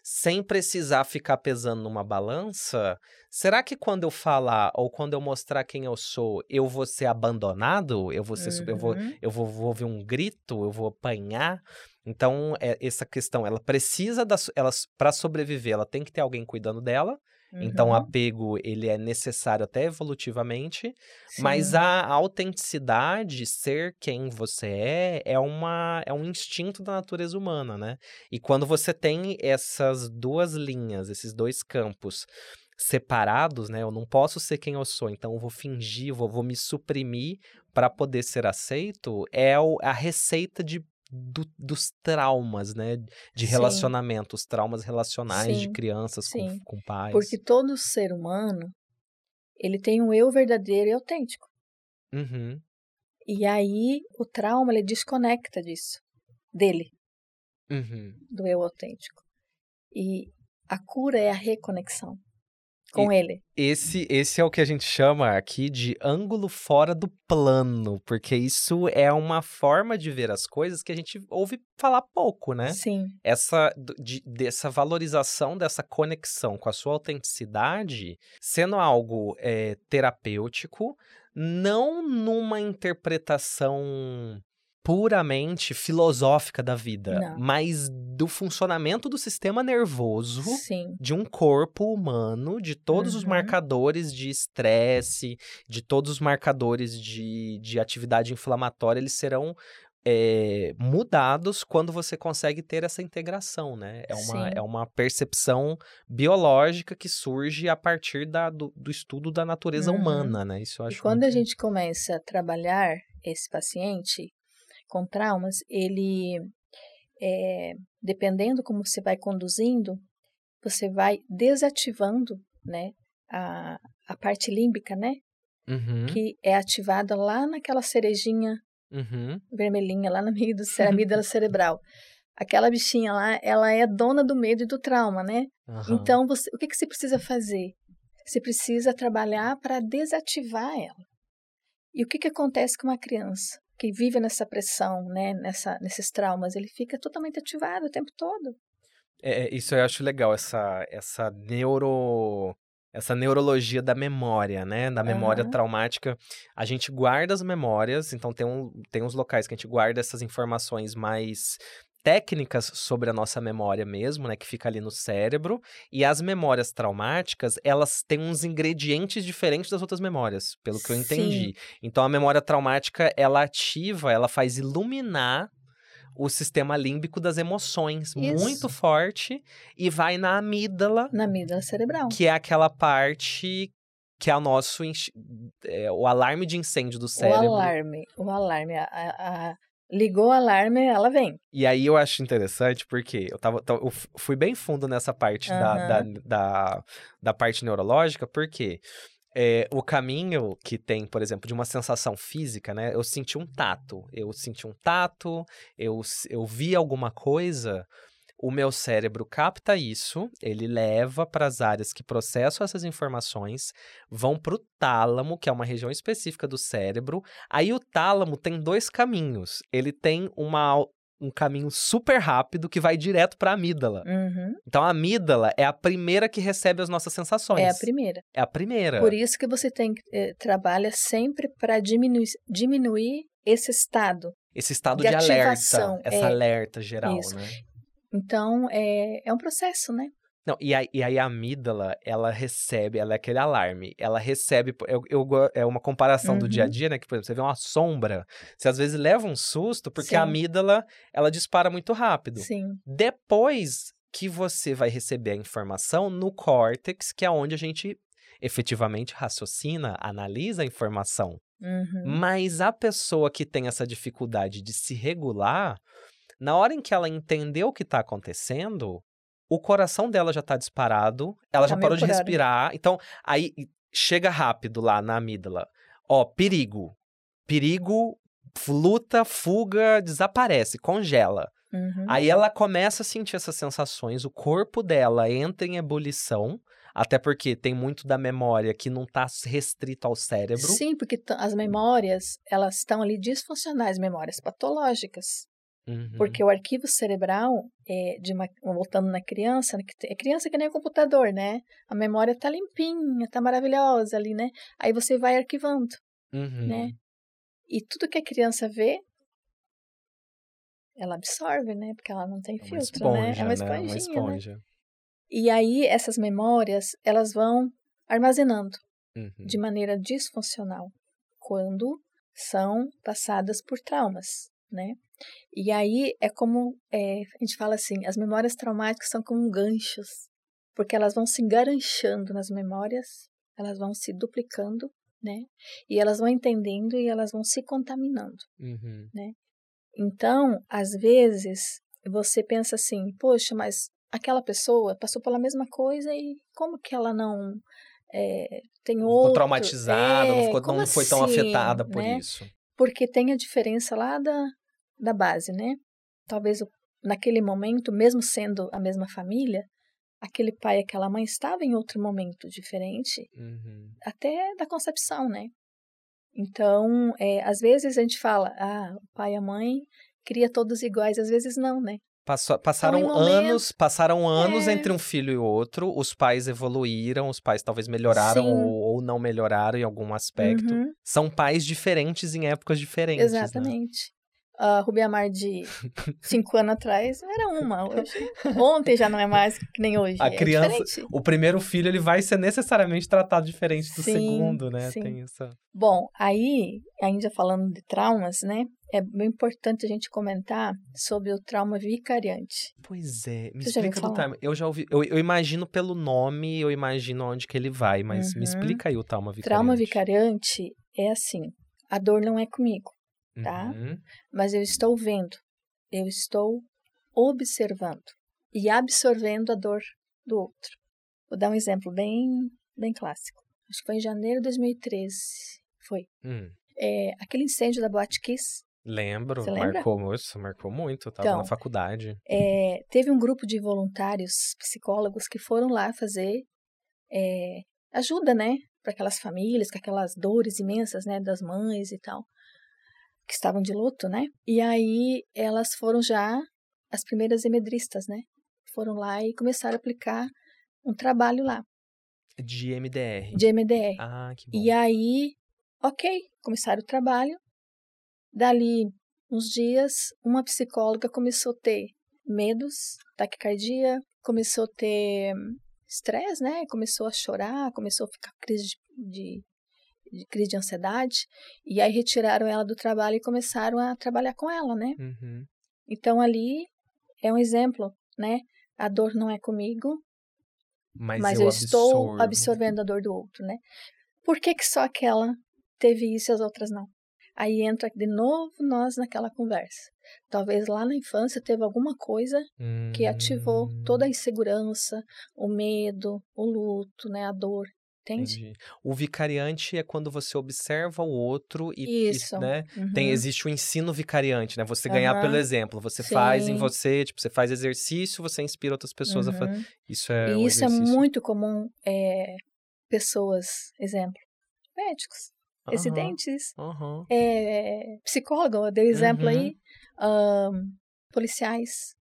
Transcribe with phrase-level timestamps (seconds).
[0.09, 2.97] sem precisar ficar pesando numa balança.
[3.29, 7.07] Será que quando eu falar ou quando eu mostrar quem eu sou, eu vou ser
[7.07, 8.09] abandonado?
[8.13, 9.17] Eu vou ser, sub- eu vou, Uhum.
[9.21, 11.59] eu vou, vou ouvir um grito, eu vou apanhar.
[12.05, 16.45] Então, é essa questão, ela precisa da, ela para sobreviver, ela tem que ter alguém
[16.45, 17.17] cuidando dela.
[17.59, 17.95] Então, o Uhum.
[17.95, 20.93] apego, ele é necessário até evolutivamente,
[21.35, 21.75] mas Sim.
[21.75, 27.97] a autenticidade, ser quem você é, é uma é um instinto da natureza humana, né?
[28.31, 32.25] E quando você tem essas duas linhas, esses dois campos
[32.77, 33.81] separados, né?
[33.81, 37.37] Eu não posso ser quem eu sou, então eu vou fingir, vou, vou me suprimir
[37.73, 42.97] para poder ser aceito, é o- a receita de do, dos traumas, né?
[43.35, 46.59] De relacionamentos, traumas relacionais de Sim, crianças com, sim.
[46.63, 47.13] com pais.
[47.13, 48.71] Porque todo ser humano,
[49.57, 51.47] ele tem um eu verdadeiro e autêntico.
[52.13, 52.59] Uhum,
[53.27, 55.99] E aí o trauma ele desconecta disso,
[56.53, 56.89] dele,
[57.69, 58.13] uhum.
[58.29, 59.21] do eu autêntico.
[59.93, 60.31] E
[60.69, 62.17] a cura é a reconexão
[62.93, 63.41] com ele.
[63.55, 68.35] Esse, esse é o que a gente chama aqui de ângulo fora do plano, porque
[68.35, 72.71] isso é uma forma de ver as coisas que a gente ouve falar pouco, né?
[72.73, 80.95] Sim, essa de- dessa valorização dessa conexão com a sua autenticidade sendo algo é, terapêutico,
[81.35, 84.41] não numa interpretação
[84.87, 87.37] puramente filosófica da vida, Não.
[87.37, 93.31] mas do funcionamento do sistema nervoso sim, de um corpo humano, de todos os Uhum.
[93.31, 95.35] marcadores de estresse,
[95.67, 99.53] de todos os marcadores de, de atividade inflamatória, eles serão
[100.05, 104.03] é, mudados quando você consegue ter essa integração, né?
[104.07, 104.51] É uma, Sim.
[104.55, 109.97] é uma percepção biológica que surge a partir da, do, do estudo da natureza Uhum.
[109.97, 110.61] humana, né?
[110.61, 114.31] Isso eu E acho quando a muito- gente começa a trabalhar esse paciente
[114.87, 116.39] com traumas, ele,
[117.21, 119.97] é, dependendo como você vai conduzindo,
[120.63, 122.91] você vai desativando, né,
[123.31, 125.13] a, a parte límbica, né,
[125.69, 128.55] Uhum, que é ativada lá naquela cerejinha
[128.89, 131.81] uhum, vermelhinha, lá no meio do amígdala cerebral.
[132.37, 135.47] Aquela bichinha lá, ela é dona do medo e do trauma, né?
[135.67, 135.99] aham.
[135.99, 137.73] Então, você, o que, que você precisa fazer?
[138.25, 141.05] Você precisa trabalhar para desativar ela.
[141.93, 146.11] E o que, que acontece com uma criança que vive nessa pressão, né, nessa, nesses
[146.11, 146.55] traumas?
[146.55, 148.55] Ele fica totalmente ativado o tempo todo.
[149.21, 152.55] É, é, isso eu acho legal, essa, essa neuro.
[152.93, 154.89] Essa neurologia da memória, né?
[154.89, 155.51] Da memória Aham.
[155.51, 156.17] traumática.
[156.55, 159.99] A gente guarda as memórias, então tem, um, tem uns locais que a gente guarda
[159.99, 161.57] essas informações mais
[162.07, 164.35] técnicas sobre a nossa memória mesmo, né?
[164.37, 165.59] Que fica ali no cérebro.
[165.91, 170.95] E as memórias traumáticas, elas têm uns ingredientes diferentes das outras memórias, pelo que eu
[170.95, 171.01] Sim.
[171.01, 171.53] entendi.
[171.83, 175.49] Então a memória traumática, ela ativa, ela faz iluminar
[176.15, 178.17] o sistema límbico das emoções Isso.
[178.43, 179.41] muito forte
[179.77, 182.07] e vai na amígdala, Na amígdala cerebral.
[182.09, 183.69] que é aquela parte
[184.19, 184.81] que é o nosso
[185.65, 187.47] é, o alarme de incêndio do O cérebro.
[187.53, 188.03] alarme.
[188.17, 188.75] O alarme.
[188.75, 189.55] A- a-
[189.91, 191.39] ligou o alarme, ela vem.
[191.51, 195.87] E aí eu acho interessante porque eu tava, eu fui bem fundo nessa parte da,
[195.87, 196.83] da, da,
[197.21, 198.79] da parte neurológica, porque
[199.35, 202.93] é, o caminho que tem, por exemplo, de uma sensação física, né?
[202.93, 205.45] Eu senti um tato, eu senti um tato,
[205.77, 207.85] eu, eu vi alguma coisa,
[208.39, 213.71] o meu cérebro capta isso, ele leva para as áreas que processam essas informações,
[214.09, 217.21] vão para o tálamo, que é uma região específica do cérebro.
[217.49, 219.63] Aí o tálamo tem dois caminhos.
[219.73, 220.85] Ele tem uma,
[221.19, 224.03] um caminho super rápido que vai direto para a amígdala.
[224.05, 224.53] Uhum.
[224.67, 227.61] Então a amígdala é a primeira que recebe as nossas sensações.
[227.61, 228.21] É a primeira.
[228.35, 228.99] É a primeira.
[228.99, 234.33] Por isso que você tem eh, trabalha sempre para diminuir, diminuir esse estado.
[234.53, 236.23] Esse estado de de, alerta, essa é.
[236.23, 237.35] alerta geral, Isso.
[237.35, 237.47] né?
[238.13, 240.05] Então, é, é um processo, né?
[240.45, 244.73] Não, e aí, e aí a amígdala, ela recebe, ela é aquele alarme, ela recebe,
[244.87, 246.71] eu, eu é uma comparação do dia a Uhum.
[246.71, 248.25] dia, né, que, por exemplo, você vê uma sombra,
[248.57, 250.29] você às vezes leva um susto, porque a Sim.
[250.29, 252.39] amígdala, ela dispara muito rápido.
[252.39, 252.63] Sim.
[252.85, 257.97] Depois que você vai receber a informação no córtex, que é onde a gente
[258.41, 261.37] efetivamente raciocina, analisa a informação.
[261.61, 262.17] Uhum.
[262.19, 265.75] Mas a pessoa que tem essa dificuldade de se regular,
[266.39, 269.01] na hora em que ela entendeu o que está acontecendo,
[269.49, 272.71] o coração dela já está disparado, ela Tá já parou de respirar.
[272.73, 273.53] Então, aí
[273.93, 275.67] chega rápido lá na amígdala.
[276.09, 276.95] Ó, perigo.
[277.45, 278.19] Perigo,
[278.67, 281.49] luta, fuga, desaparece, congela.
[281.71, 282.05] Uhum.
[282.07, 286.59] Aí ela começa a sentir essas sensações, o corpo dela entra em ebulição,
[286.93, 290.65] até porque tem muito da memória que não está restrito ao cérebro.
[290.65, 295.47] Sim, porque as memórias, elas estão ali disfuncionais, memórias patológicas.
[295.87, 296.09] Uhum.
[296.17, 300.67] Porque o arquivo cerebral, é, de uma, voltando na criança, né, é criança que nem
[300.67, 301.61] o computador, né?
[301.87, 304.49] A memória tá limpinha, tá maravilhosa ali, né?
[304.77, 305.95] Aí você vai arquivando,
[306.33, 306.67] Uhum.
[306.67, 306.91] né?
[307.69, 308.99] E tudo que a criança vê,
[310.97, 311.93] ela absorve, né?
[311.95, 313.29] Porque ela não tem É uma filtro, né?
[313.29, 313.53] esponja, É uma né?
[313.53, 314.37] esponjinha, Uma né?
[314.37, 314.61] esponja.
[315.29, 317.69] E aí essas memórias, elas vão
[318.07, 318.77] armazenando
[319.15, 319.45] Uhum.
[319.45, 320.91] de maneira disfuncional
[321.39, 322.01] quando
[322.33, 324.95] são passadas por traumas, né?
[325.55, 330.29] E aí é como é, a gente fala assim, as memórias traumáticas são como ganchos,
[330.75, 334.91] porque elas vão se enganchando nas memórias, elas vão se duplicando,
[335.21, 335.39] né?
[335.89, 338.37] E elas vão entendendo e elas vão se contaminando.
[338.59, 339.09] Uhum.
[339.97, 346.37] Então, às vezes, você pensa assim, poxa, mas aquela pessoa passou pela mesma coisa e
[346.55, 347.55] como que ela não
[348.13, 349.21] é, tem outro...
[349.21, 352.19] Ficou traumatizada, é, não, ficou, não foi tão assim, afetada por né?
[352.19, 352.45] isso.
[352.77, 354.45] Porque tem a diferença lá da,
[354.99, 355.75] da base, né?
[356.27, 356.59] Talvez
[357.03, 359.63] naquele momento, mesmo sendo a mesma família,
[360.19, 363.89] aquele pai e aquela mãe estavam em outro momento diferente, uhum.
[364.03, 365.45] até da concepção, né?
[366.35, 369.79] Então, é, às vezes a gente fala, ah, o pai e a mãe
[370.25, 371.97] cria todos iguais, às vezes não, né?
[372.25, 374.73] Passou, passaram Então, anos, momentos- passaram anos É.
[374.73, 375.97] entre um filho e outro.
[375.97, 380.73] Os pais evoluíram, os pais talvez melhoraram ou, ou não melhoraram em algum aspecto.
[380.73, 383.31] Uhum, São pais diferentes em épocas diferentes.
[383.31, 383.39] né?
[383.39, 384.11] exatamente.
[384.59, 385.63] A Rubiamar de
[386.21, 387.87] cinco anos atrás era uma.
[387.87, 388.11] Hoje,
[388.57, 390.17] ontem já não é mais que nem hoje.
[390.19, 391.07] A é criança- diferente.
[391.11, 394.89] O primeiro filho ele vai ser necessariamente tratado diferente do Sim, segundo, né?
[394.91, 395.01] sim.
[395.01, 395.49] Tem essa.
[395.73, 398.65] Bom, aí, ainda falando de traumas, né?
[398.91, 402.73] É bem importante a gente comentar sobre o trauma vicariante.
[402.81, 404.35] Pois é, me Você explica do trauma.
[404.41, 408.33] Eu já ouvi, eu, eu imagino pelo nome, eu imagino onde que ele vai, mas
[408.33, 408.43] me Uhum.
[408.43, 409.49] explica aí o trauma vicariante.
[409.49, 411.41] Trauma vicariante é assim:
[411.89, 412.89] a dor não é comigo,
[413.43, 413.65] tá?
[413.65, 413.97] Uhum.
[414.31, 415.37] mas eu estou vendo,
[415.91, 416.61] eu estou
[417.13, 418.03] observando
[418.53, 419.81] e absorvendo a dor
[420.25, 420.71] do outro.
[421.29, 422.27] Vou dar um exemplo bem,
[422.75, 423.41] bem clássico.
[423.69, 425.15] Acho que foi em janeiro de 2013.
[425.87, 426.05] Foi.
[426.23, 426.49] Hum.
[426.77, 428.63] É, aquele incêndio da Boate Kiss.
[428.85, 432.15] Lembro, marcou, isso, marcou muito, eu tava Então, na faculdade.
[432.29, 436.43] É, teve um grupo de voluntários psicólogos que foram lá fazer
[437.11, 437.59] é,
[437.91, 442.23] ajuda, né, para aquelas famílias com aquelas dores imensas, né, das mães e tal,
[443.27, 444.25] que estavam de luto, né?
[444.45, 446.39] E aí elas foram já
[446.91, 448.21] as primeiras emedristas, né?
[448.73, 450.27] Foram lá e começaram a aplicar
[450.85, 451.63] um trabalho lá
[452.37, 453.35] De MDR.
[453.35, 453.97] de MDR.
[453.99, 454.57] Ah, que bom.
[454.57, 455.35] E aí,
[455.83, 456.09] ok,
[456.41, 457.37] começaram o trabalho.
[458.31, 458.85] Dali
[459.29, 461.87] uns dias, uma psicóloga começou a ter
[462.25, 465.33] medos, taquicardia, começou a ter
[465.87, 466.65] estresse, né?
[466.69, 469.43] Começou a chorar, começou a ficar crise de, de,
[470.11, 471.27] de crise de ansiedade.
[471.65, 474.93] E aí retiraram ela do trabalho e começaram a trabalhar com ela, né?
[474.99, 475.45] Uhum.
[475.89, 476.67] Então ali
[477.23, 478.41] é um exemplo, né?
[478.77, 480.03] A dor não é comigo,
[480.93, 483.57] Mas, mas eu, eu, estou absorvendo a dor do outro, né?
[484.23, 485.33] Por que, que só aquela
[485.79, 486.87] teve isso e as outras não?
[487.35, 489.91] Aí entra de novo nós naquela conversa.
[490.27, 492.43] Talvez lá na infância teve alguma coisa
[492.95, 495.03] que ativou Hum, toda a insegurança,
[495.35, 497.67] o medo, o luto, né, a dor,
[498.13, 498.53] Entendi.
[498.83, 502.39] O vicariante é quando você observa o outro e, e, Isso.
[502.39, 502.63] né?
[502.75, 502.93] Uhum.
[502.93, 504.63] Tem, existe o ensino vicariante, né?
[504.65, 505.21] Você ganhar Aham.
[505.21, 505.79] pelo exemplo.
[505.81, 506.57] Você faz em Sim.
[506.57, 509.51] você, tipo, você faz exercício, você inspira outras pessoas a fazer.
[509.51, 509.63] Uhum.
[509.89, 510.95] Isso é E um isso é exercício.
[510.95, 512.35] muito comum, é,
[512.89, 514.21] pessoas, exemplo,
[514.75, 515.31] médicos,
[515.69, 516.53] residentes,
[517.09, 519.29] é, psicólogo, eu dei exemplo Uhum.
[519.29, 519.57] aí,
[519.99, 520.71] ahn,
[521.11, 521.95] policiais,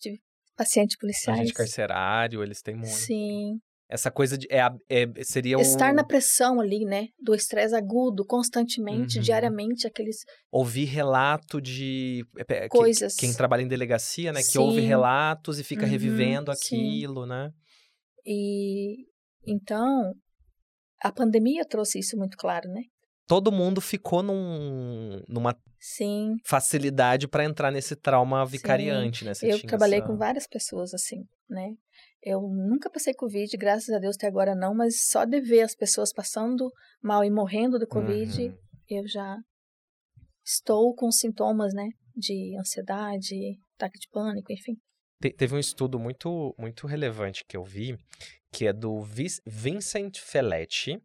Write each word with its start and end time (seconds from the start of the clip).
de 0.00 0.20
pacientes 0.56 0.96
policiais. 0.96 1.40
Agente 1.40 1.54
carcerário, 1.54 2.42
eles 2.42 2.62
têm 2.62 2.74
muito. 2.76 2.88
Sim. 2.88 3.60
Essa 3.88 4.10
coisa 4.10 4.36
de. 4.38 4.46
É, 4.50 4.60
é- 4.88 5.22
seria 5.24 5.60
Estar 5.60 5.92
o, 5.92 5.94
na 5.94 6.02
pressão 6.04 6.58
ali, 6.60 6.84
né? 6.86 7.08
Do 7.20 7.34
estresse 7.34 7.74
agudo, 7.74 8.24
constantemente, 8.24 9.18
Uhum. 9.18 9.22
diariamente, 9.24 9.86
aqueles. 9.86 10.16
ouvir 10.50 10.86
relato 10.86 11.60
de. 11.60 12.24
é, 12.38 12.42
é, 12.54 12.60
que- 12.62 12.68
Coisas. 12.70 13.14
quem 13.14 13.32
trabalha 13.34 13.60
em 13.62 13.68
delegacia, 13.68 14.32
né? 14.32 14.40
Que 14.42 14.58
ouve 14.58 14.80
Sim. 14.80 14.86
relatos 14.86 15.58
e 15.58 15.64
fica 15.64 15.84
Uhum, 15.84 15.90
revivendo 15.90 16.52
sim. 16.54 16.76
aquilo, 16.76 17.26
né? 17.26 17.50
E 18.26 19.04
então 19.46 20.14
a 21.02 21.12
pandemia 21.12 21.64
trouxe 21.68 21.98
isso 21.98 22.16
muito 22.16 22.36
claro, 22.38 22.68
né? 22.70 22.82
Todo 23.26 23.52
mundo 23.52 23.80
ficou 23.80 24.22
num, 24.22 25.22
numa 25.28 25.54
Sim. 25.78 26.36
facilidade 26.46 27.28
para 27.28 27.44
entrar 27.44 27.70
nesse 27.70 27.94
trauma 27.96 28.44
vicariante, 28.46 29.24
né? 29.24 29.34
Você 29.34 29.52
eu 29.52 29.60
trabalhei 29.62 29.98
essa- 29.98 30.06
com 30.08 30.16
várias 30.16 30.46
pessoas 30.46 30.92
assim, 30.94 31.22
né? 31.48 31.74
Eu 32.26 32.40
nunca 32.40 32.88
passei 32.88 33.12
Covid, 33.12 33.54
graças 33.58 33.90
a 33.94 33.98
Deus 33.98 34.16
até 34.16 34.26
agora 34.26 34.54
não, 34.54 34.74
mas 34.74 35.02
só 35.08 35.24
de 35.26 35.40
ver 35.40 35.60
as 35.60 35.74
pessoas 35.74 36.10
passando 36.12 36.70
mal 37.02 37.22
e 37.22 37.30
morrendo 37.30 37.78
do 37.78 37.86
Covid, 37.86 38.48
Uhum. 38.48 38.58
eu 38.88 39.06
já 39.06 39.36
estou 40.44 40.94
com 40.94 41.10
sintomas, 41.10 41.72
né? 41.74 41.88
De 42.16 42.56
ansiedade, 42.58 43.34
ataque 43.76 43.98
de 43.98 44.08
pânico, 44.10 44.52
enfim. 44.52 44.74
Te- 45.20 45.32
teve 45.32 45.54
um 45.54 45.58
estudo 45.58 45.98
muito, 45.98 46.54
muito 46.58 46.86
relevante 46.86 47.44
que 47.46 47.56
eu 47.56 47.64
vi, 47.64 47.96
que 48.52 48.66
é 48.66 48.72
do 48.72 49.02
Vincent 49.46 50.18
Felletti, 50.18 51.02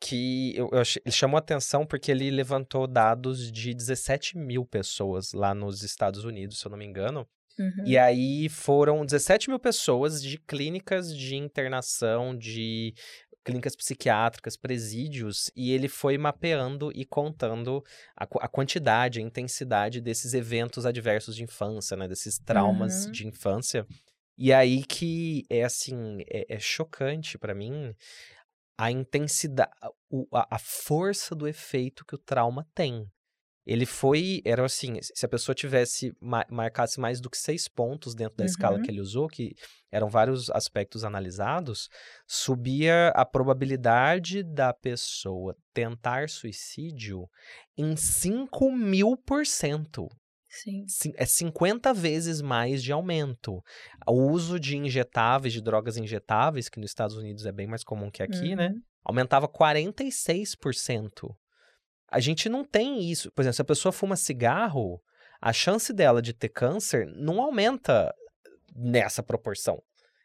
que 0.00 0.54
eu, 0.56 0.68
eu 0.72 0.82
ele 1.04 1.12
chamou 1.12 1.38
atenção 1.38 1.86
porque 1.86 2.10
ele 2.10 2.30
levantou 2.30 2.86
dados 2.86 3.50
de 3.50 3.74
17 3.74 4.36
mil 4.36 4.64
pessoas 4.66 5.32
lá 5.32 5.54
nos 5.54 5.82
Estados 5.82 6.24
Unidos, 6.24 6.58
se 6.58 6.66
eu 6.66 6.70
não 6.70 6.78
me 6.78 6.84
engano. 6.84 7.26
Uhum. 7.58 7.84
E 7.84 7.96
aí 7.96 8.48
foram 8.48 9.04
17 9.04 9.48
mil 9.48 9.58
pessoas 9.58 10.22
de 10.22 10.38
clínicas 10.38 11.16
de 11.16 11.36
internação, 11.36 12.36
de 12.36 12.94
clínicas 13.44 13.76
psiquiátricas, 13.76 14.56
presídios, 14.56 15.50
e 15.54 15.70
ele 15.72 15.88
foi 15.88 16.18
mapeando 16.18 16.90
e 16.92 17.04
contando 17.04 17.82
a, 18.16 18.24
a 18.40 18.48
quantidade, 18.48 19.20
a 19.20 19.22
intensidade 19.22 20.00
desses 20.00 20.34
eventos 20.34 20.84
adversos 20.84 21.36
de 21.36 21.44
infância, 21.44 21.96
né? 21.96 22.08
Desses 22.08 22.38
traumas 22.38 23.06
Uhum. 23.06 23.12
de 23.12 23.26
infância. 23.28 23.86
E 24.36 24.52
aí 24.52 24.82
que 24.84 25.44
é 25.48 25.62
assim, 25.64 26.18
é, 26.28 26.56
é 26.56 26.58
chocante 26.58 27.38
pra 27.38 27.54
mim 27.54 27.94
a 28.78 28.90
intensidade, 28.90 29.70
a, 30.34 30.56
a 30.56 30.58
força 30.58 31.34
do 31.34 31.48
efeito 31.48 32.04
que 32.04 32.14
o 32.14 32.18
trauma 32.18 32.66
tem. 32.74 33.06
Ele 33.66 33.84
foi, 33.84 34.40
era 34.44 34.64
assim, 34.64 34.98
se 35.02 35.26
a 35.26 35.28
pessoa 35.28 35.54
tivesse, 35.54 36.12
ma- 36.20 36.46
marcasse 36.48 37.00
mais 37.00 37.20
do 37.20 37.28
que 37.28 37.36
seis 37.36 37.66
pontos 37.66 38.14
dentro 38.14 38.36
da 38.36 38.44
escala 38.44 38.76
Uhum. 38.76 38.82
que 38.82 38.90
ele 38.90 39.00
usou, 39.00 39.26
que 39.26 39.54
eram 39.90 40.08
vários 40.08 40.48
aspectos 40.50 41.02
analisados, 41.04 41.88
subia 42.28 43.08
a 43.08 43.24
probabilidade 43.24 44.42
da 44.44 44.72
pessoa 44.72 45.56
tentar 45.74 46.28
suicídio 46.28 47.28
em 47.76 47.96
5 47.96 48.70
mil 48.70 49.16
por 49.16 49.44
cento. 49.46 50.08
Sim. 50.48 50.84
É 51.16 51.26
50 51.26 51.92
vezes 51.92 52.40
mais 52.40 52.82
de 52.82 52.90
aumento. 52.92 53.60
O 54.06 54.30
uso 54.30 54.58
de 54.60 54.76
injetáveis, 54.76 55.52
de 55.52 55.60
drogas 55.60 55.96
injetáveis, 55.96 56.68
que 56.68 56.78
nos 56.80 56.90
Estados 56.90 57.16
Unidos 57.16 57.44
é 57.44 57.52
bem 57.52 57.66
mais 57.66 57.82
comum 57.84 58.10
que 58.10 58.22
aqui, 58.22 58.54
né? 58.56 58.68
Uhum. 58.68 58.80
aumentava 59.04 59.46
46%. 59.48 61.34
A 62.08 62.20
gente 62.20 62.48
não 62.48 62.64
tem 62.64 63.10
isso. 63.10 63.30
Por 63.32 63.42
exemplo, 63.42 63.54
se 63.54 63.62
a 63.62 63.66
pessoa 63.66 63.92
fuma 63.92 64.16
cigarro, 64.16 65.00
a 65.40 65.52
chance 65.52 65.92
dela 65.92 66.22
de 66.22 66.32
ter 66.32 66.48
câncer 66.48 67.06
não 67.06 67.40
aumenta 67.40 68.14
nessa 68.74 69.22
proporção. 69.22 69.82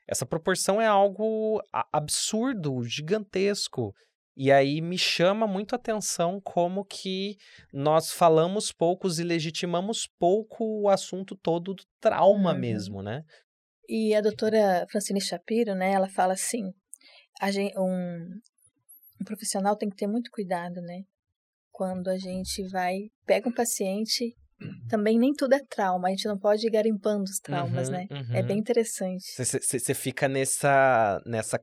Essa 0.08 0.26
proporção 0.26 0.82
é 0.82 0.88
algo 0.88 1.62
absurdo, 1.92 2.84
gigantesco. 2.84 3.94
E 4.36 4.52
aí 4.52 4.82
me 4.82 4.98
chama 4.98 5.46
muito 5.46 5.74
a 5.74 5.78
atenção 5.78 6.40
como 6.42 6.86
que 6.86 7.38
nós 7.72 8.12
falamos 8.12 8.72
poucos 8.72 9.20
e 9.20 9.24
legitimamos 9.24 10.08
pouco 10.18 10.82
o 10.82 10.90
assunto 10.90 11.36
todo 11.36 11.74
do 11.74 11.84
trauma 12.00 12.54
uhum. 12.54 12.60
mesmo, 12.60 13.02
né? 13.02 13.24
E 13.88 14.16
a 14.16 14.22
doutora 14.22 14.86
Francine 14.90 15.22
Shapiro, 15.22 15.76
né, 15.76 15.92
ela 15.92 16.08
fala 16.08 16.34
assim, 16.34 16.72
gente, 17.52 17.78
um, 17.78 18.40
um 19.22 19.26
profissional 19.26 19.76
tem 19.76 19.90
que 19.90 19.98
ter 19.98 20.08
muito 20.08 20.32
cuidado, 20.32 20.82
né? 20.82 21.02
Quando 21.82 22.10
a 22.10 22.18
gente 22.20 22.62
vai, 22.68 23.10
pega 23.26 23.50
um 23.50 23.52
paciente 23.52 24.36
também 24.88 25.18
nem 25.18 25.34
tudo 25.34 25.56
é 25.56 25.60
trauma, 25.68 26.10
a 26.10 26.12
gente 26.12 26.28
não 26.28 26.38
pode 26.38 26.68
ir 26.68 26.70
garimpando 26.70 27.24
os 27.24 27.40
traumas, 27.40 27.88
uhum, 27.88 27.96
né? 27.96 28.08
Uhum. 28.12 28.36
É 28.36 28.44
bem 28.44 28.60
interessante. 28.60 29.26
Você 29.36 29.96
fica 29.96 30.28
nessa, 30.28 31.20
nessa, 31.26 31.60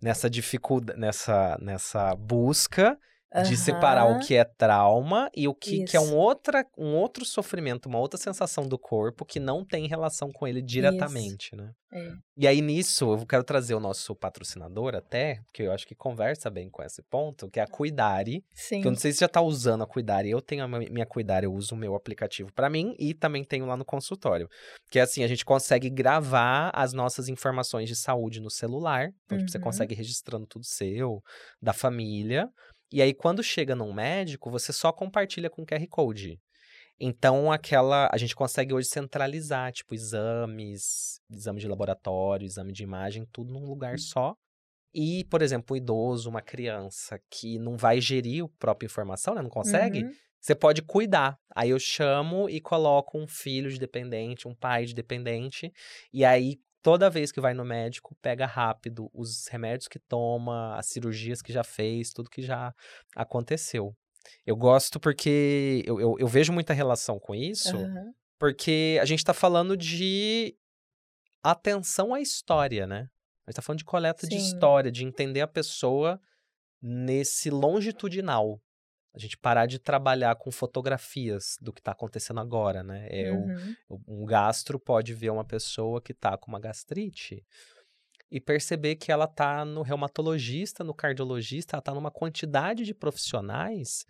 nessa 0.00 0.30
dificuldade, 0.30 0.98
nessa, 0.98 1.58
nessa 1.60 2.16
busca 2.16 2.98
Uhum. 3.32 3.44
De 3.44 3.56
separar 3.56 4.06
o 4.06 4.18
que 4.18 4.34
é 4.34 4.44
trauma 4.44 5.30
e 5.36 5.46
o 5.46 5.54
que, 5.54 5.84
que, 5.84 5.96
é 5.96 6.00
um, 6.00 6.16
outra, 6.16 6.66
um 6.76 6.96
outro 6.96 7.24
sofrimento, 7.24 7.88
uma 7.88 8.00
outra 8.00 8.18
sensação 8.18 8.66
do 8.66 8.76
corpo 8.76 9.24
que 9.24 9.38
não 9.38 9.64
tem 9.64 9.86
relação 9.86 10.32
com 10.32 10.48
ele 10.48 10.60
diretamente, 10.60 11.54
Isso. 11.54 11.56
né? 11.56 11.70
É. 11.92 12.12
E 12.36 12.46
aí, 12.46 12.60
nisso, 12.60 13.12
eu 13.12 13.26
quero 13.26 13.42
trazer 13.42 13.74
o 13.74 13.80
nosso 13.80 14.14
patrocinador 14.14 14.94
até, 14.94 15.40
porque 15.44 15.62
eu 15.62 15.72
acho 15.72 15.86
que 15.86 15.94
conversa 15.94 16.48
bem 16.48 16.70
com 16.70 16.82
esse 16.82 17.02
ponto, 17.02 17.50
que 17.50 17.58
é 17.58 17.62
a 17.62 17.66
Cuidare. 17.66 18.44
Sim. 18.52 18.80
Que 18.80 18.86
eu 18.86 18.92
não 18.92 18.98
sei 18.98 19.12
se 19.12 19.20
já 19.20 19.28
tá 19.28 19.40
usando 19.40 19.82
a 19.82 19.86
Cuidare. 19.86 20.30
Eu 20.30 20.40
tenho 20.40 20.64
a 20.64 20.68
minha 20.68 21.06
Cuidare, 21.06 21.46
eu 21.46 21.52
uso 21.52 21.74
o 21.74 21.78
meu 21.78 21.94
aplicativo 21.94 22.52
para 22.52 22.70
mim 22.70 22.94
e 22.98 23.12
também 23.12 23.44
tenho 23.44 23.66
lá 23.66 23.76
no 23.76 23.84
consultório. 23.84 24.48
Que 24.90 24.98
é 24.98 25.02
assim, 25.02 25.24
a 25.24 25.28
gente 25.28 25.44
consegue 25.44 25.90
gravar 25.90 26.70
as 26.72 26.92
nossas 26.92 27.28
informações 27.28 27.88
de 27.88 27.96
saúde 27.96 28.40
no 28.40 28.50
celular. 28.50 29.10
Então, 29.24 29.38
uhum. 29.38 29.48
você 29.48 29.58
consegue 29.58 29.94
registrando 29.94 30.46
tudo 30.46 30.64
seu, 30.64 31.20
da 31.60 31.72
família. 31.72 32.48
E 32.92 33.00
aí, 33.00 33.14
quando 33.14 33.42
chega 33.42 33.74
num 33.74 33.92
médico, 33.92 34.50
você 34.50 34.72
só 34.72 34.92
compartilha 34.92 35.48
com 35.48 35.64
QR 35.64 35.86
Code. 35.88 36.40
Então, 36.98 37.50
aquela. 37.50 38.10
A 38.12 38.16
gente 38.18 38.34
consegue 38.34 38.74
hoje 38.74 38.88
centralizar, 38.88 39.72
tipo, 39.72 39.94
exames, 39.94 41.20
exame 41.30 41.60
de 41.60 41.68
laboratório, 41.68 42.44
exame 42.44 42.72
de 42.72 42.82
imagem, 42.82 43.26
tudo 43.32 43.52
num 43.52 43.64
lugar 43.64 43.94
hum. 43.94 43.98
só. 43.98 44.36
E, 44.92 45.24
por 45.30 45.40
exemplo, 45.40 45.74
um 45.74 45.76
idoso, 45.76 46.28
uma 46.28 46.42
criança 46.42 47.20
que 47.30 47.58
não 47.58 47.76
vai 47.76 48.00
gerir 48.00 48.44
a 48.44 48.48
própria 48.58 48.86
informação, 48.86 49.34
né? 49.34 49.40
Não 49.40 49.48
consegue. 49.48 50.04
Uhum. 50.04 50.12
Você 50.40 50.54
pode 50.54 50.82
cuidar. 50.82 51.38
Aí 51.54 51.70
eu 51.70 51.78
chamo 51.78 52.48
e 52.48 52.60
coloco 52.60 53.18
um 53.18 53.26
filho 53.26 53.70
de 53.70 53.78
dependente, 53.78 54.48
um 54.48 54.54
pai 54.54 54.86
de 54.86 54.94
dependente. 54.94 55.72
E 56.12 56.24
aí, 56.24 56.58
toda 56.82 57.10
vez 57.10 57.30
que 57.30 57.40
vai 57.40 57.54
no 57.54 57.64
médico, 57.64 58.16
pega 58.20 58.46
rápido 58.46 59.10
os 59.12 59.46
remédios 59.48 59.88
que 59.88 59.98
toma, 59.98 60.76
as 60.76 60.86
cirurgias 60.86 61.42
que 61.42 61.52
já 61.52 61.64
fez, 61.64 62.10
tudo 62.10 62.30
que 62.30 62.42
já 62.42 62.74
aconteceu. 63.14 63.94
Eu 64.46 64.56
gosto 64.56 65.00
porque 65.00 65.82
eu, 65.86 66.00
eu, 66.00 66.16
eu 66.18 66.28
vejo 66.28 66.52
muita 66.52 66.72
relação 66.72 67.18
com 67.18 67.34
isso, 67.34 67.76
uhum. 67.76 68.12
porque 68.38 68.98
a 69.00 69.04
gente 69.04 69.20
está 69.20 69.32
falando 69.32 69.76
de 69.76 70.54
atenção 71.42 72.14
à 72.14 72.20
história, 72.20 72.86
né? 72.86 73.08
A 73.46 73.50
gente 73.50 73.54
está 73.54 73.62
falando 73.62 73.78
de 73.78 73.84
coleta 73.84 74.26
Sim. 74.26 74.28
de 74.28 74.36
história, 74.36 74.92
de 74.92 75.04
entender 75.04 75.40
a 75.40 75.48
pessoa 75.48 76.20
nesse 76.82 77.50
longitudinal. 77.50 78.60
A 79.14 79.18
gente 79.18 79.36
parar 79.36 79.66
de 79.66 79.78
trabalhar 79.78 80.36
com 80.36 80.50
fotografias 80.50 81.56
do 81.60 81.72
que 81.72 81.80
está 81.80 81.92
acontecendo 81.92 82.40
agora, 82.40 82.82
né? 82.82 83.08
É 83.10 83.32
uhum. 83.32 83.74
um 84.06 84.24
gastro 84.24 84.78
pode 84.78 85.12
ver 85.14 85.30
uma 85.30 85.44
pessoa 85.44 86.00
que 86.00 86.12
está 86.12 86.36
com 86.38 86.50
uma 86.50 86.60
gastrite 86.60 87.44
e 88.30 88.40
perceber 88.40 88.94
que 88.94 89.10
ela 89.10 89.24
está 89.24 89.64
no 89.64 89.82
reumatologista, 89.82 90.84
no 90.84 90.94
cardiologista, 90.94 91.74
ela 91.74 91.80
está 91.80 91.92
numa 91.92 92.10
quantidade 92.10 92.84
de 92.84 92.94
profissionais 92.94 94.04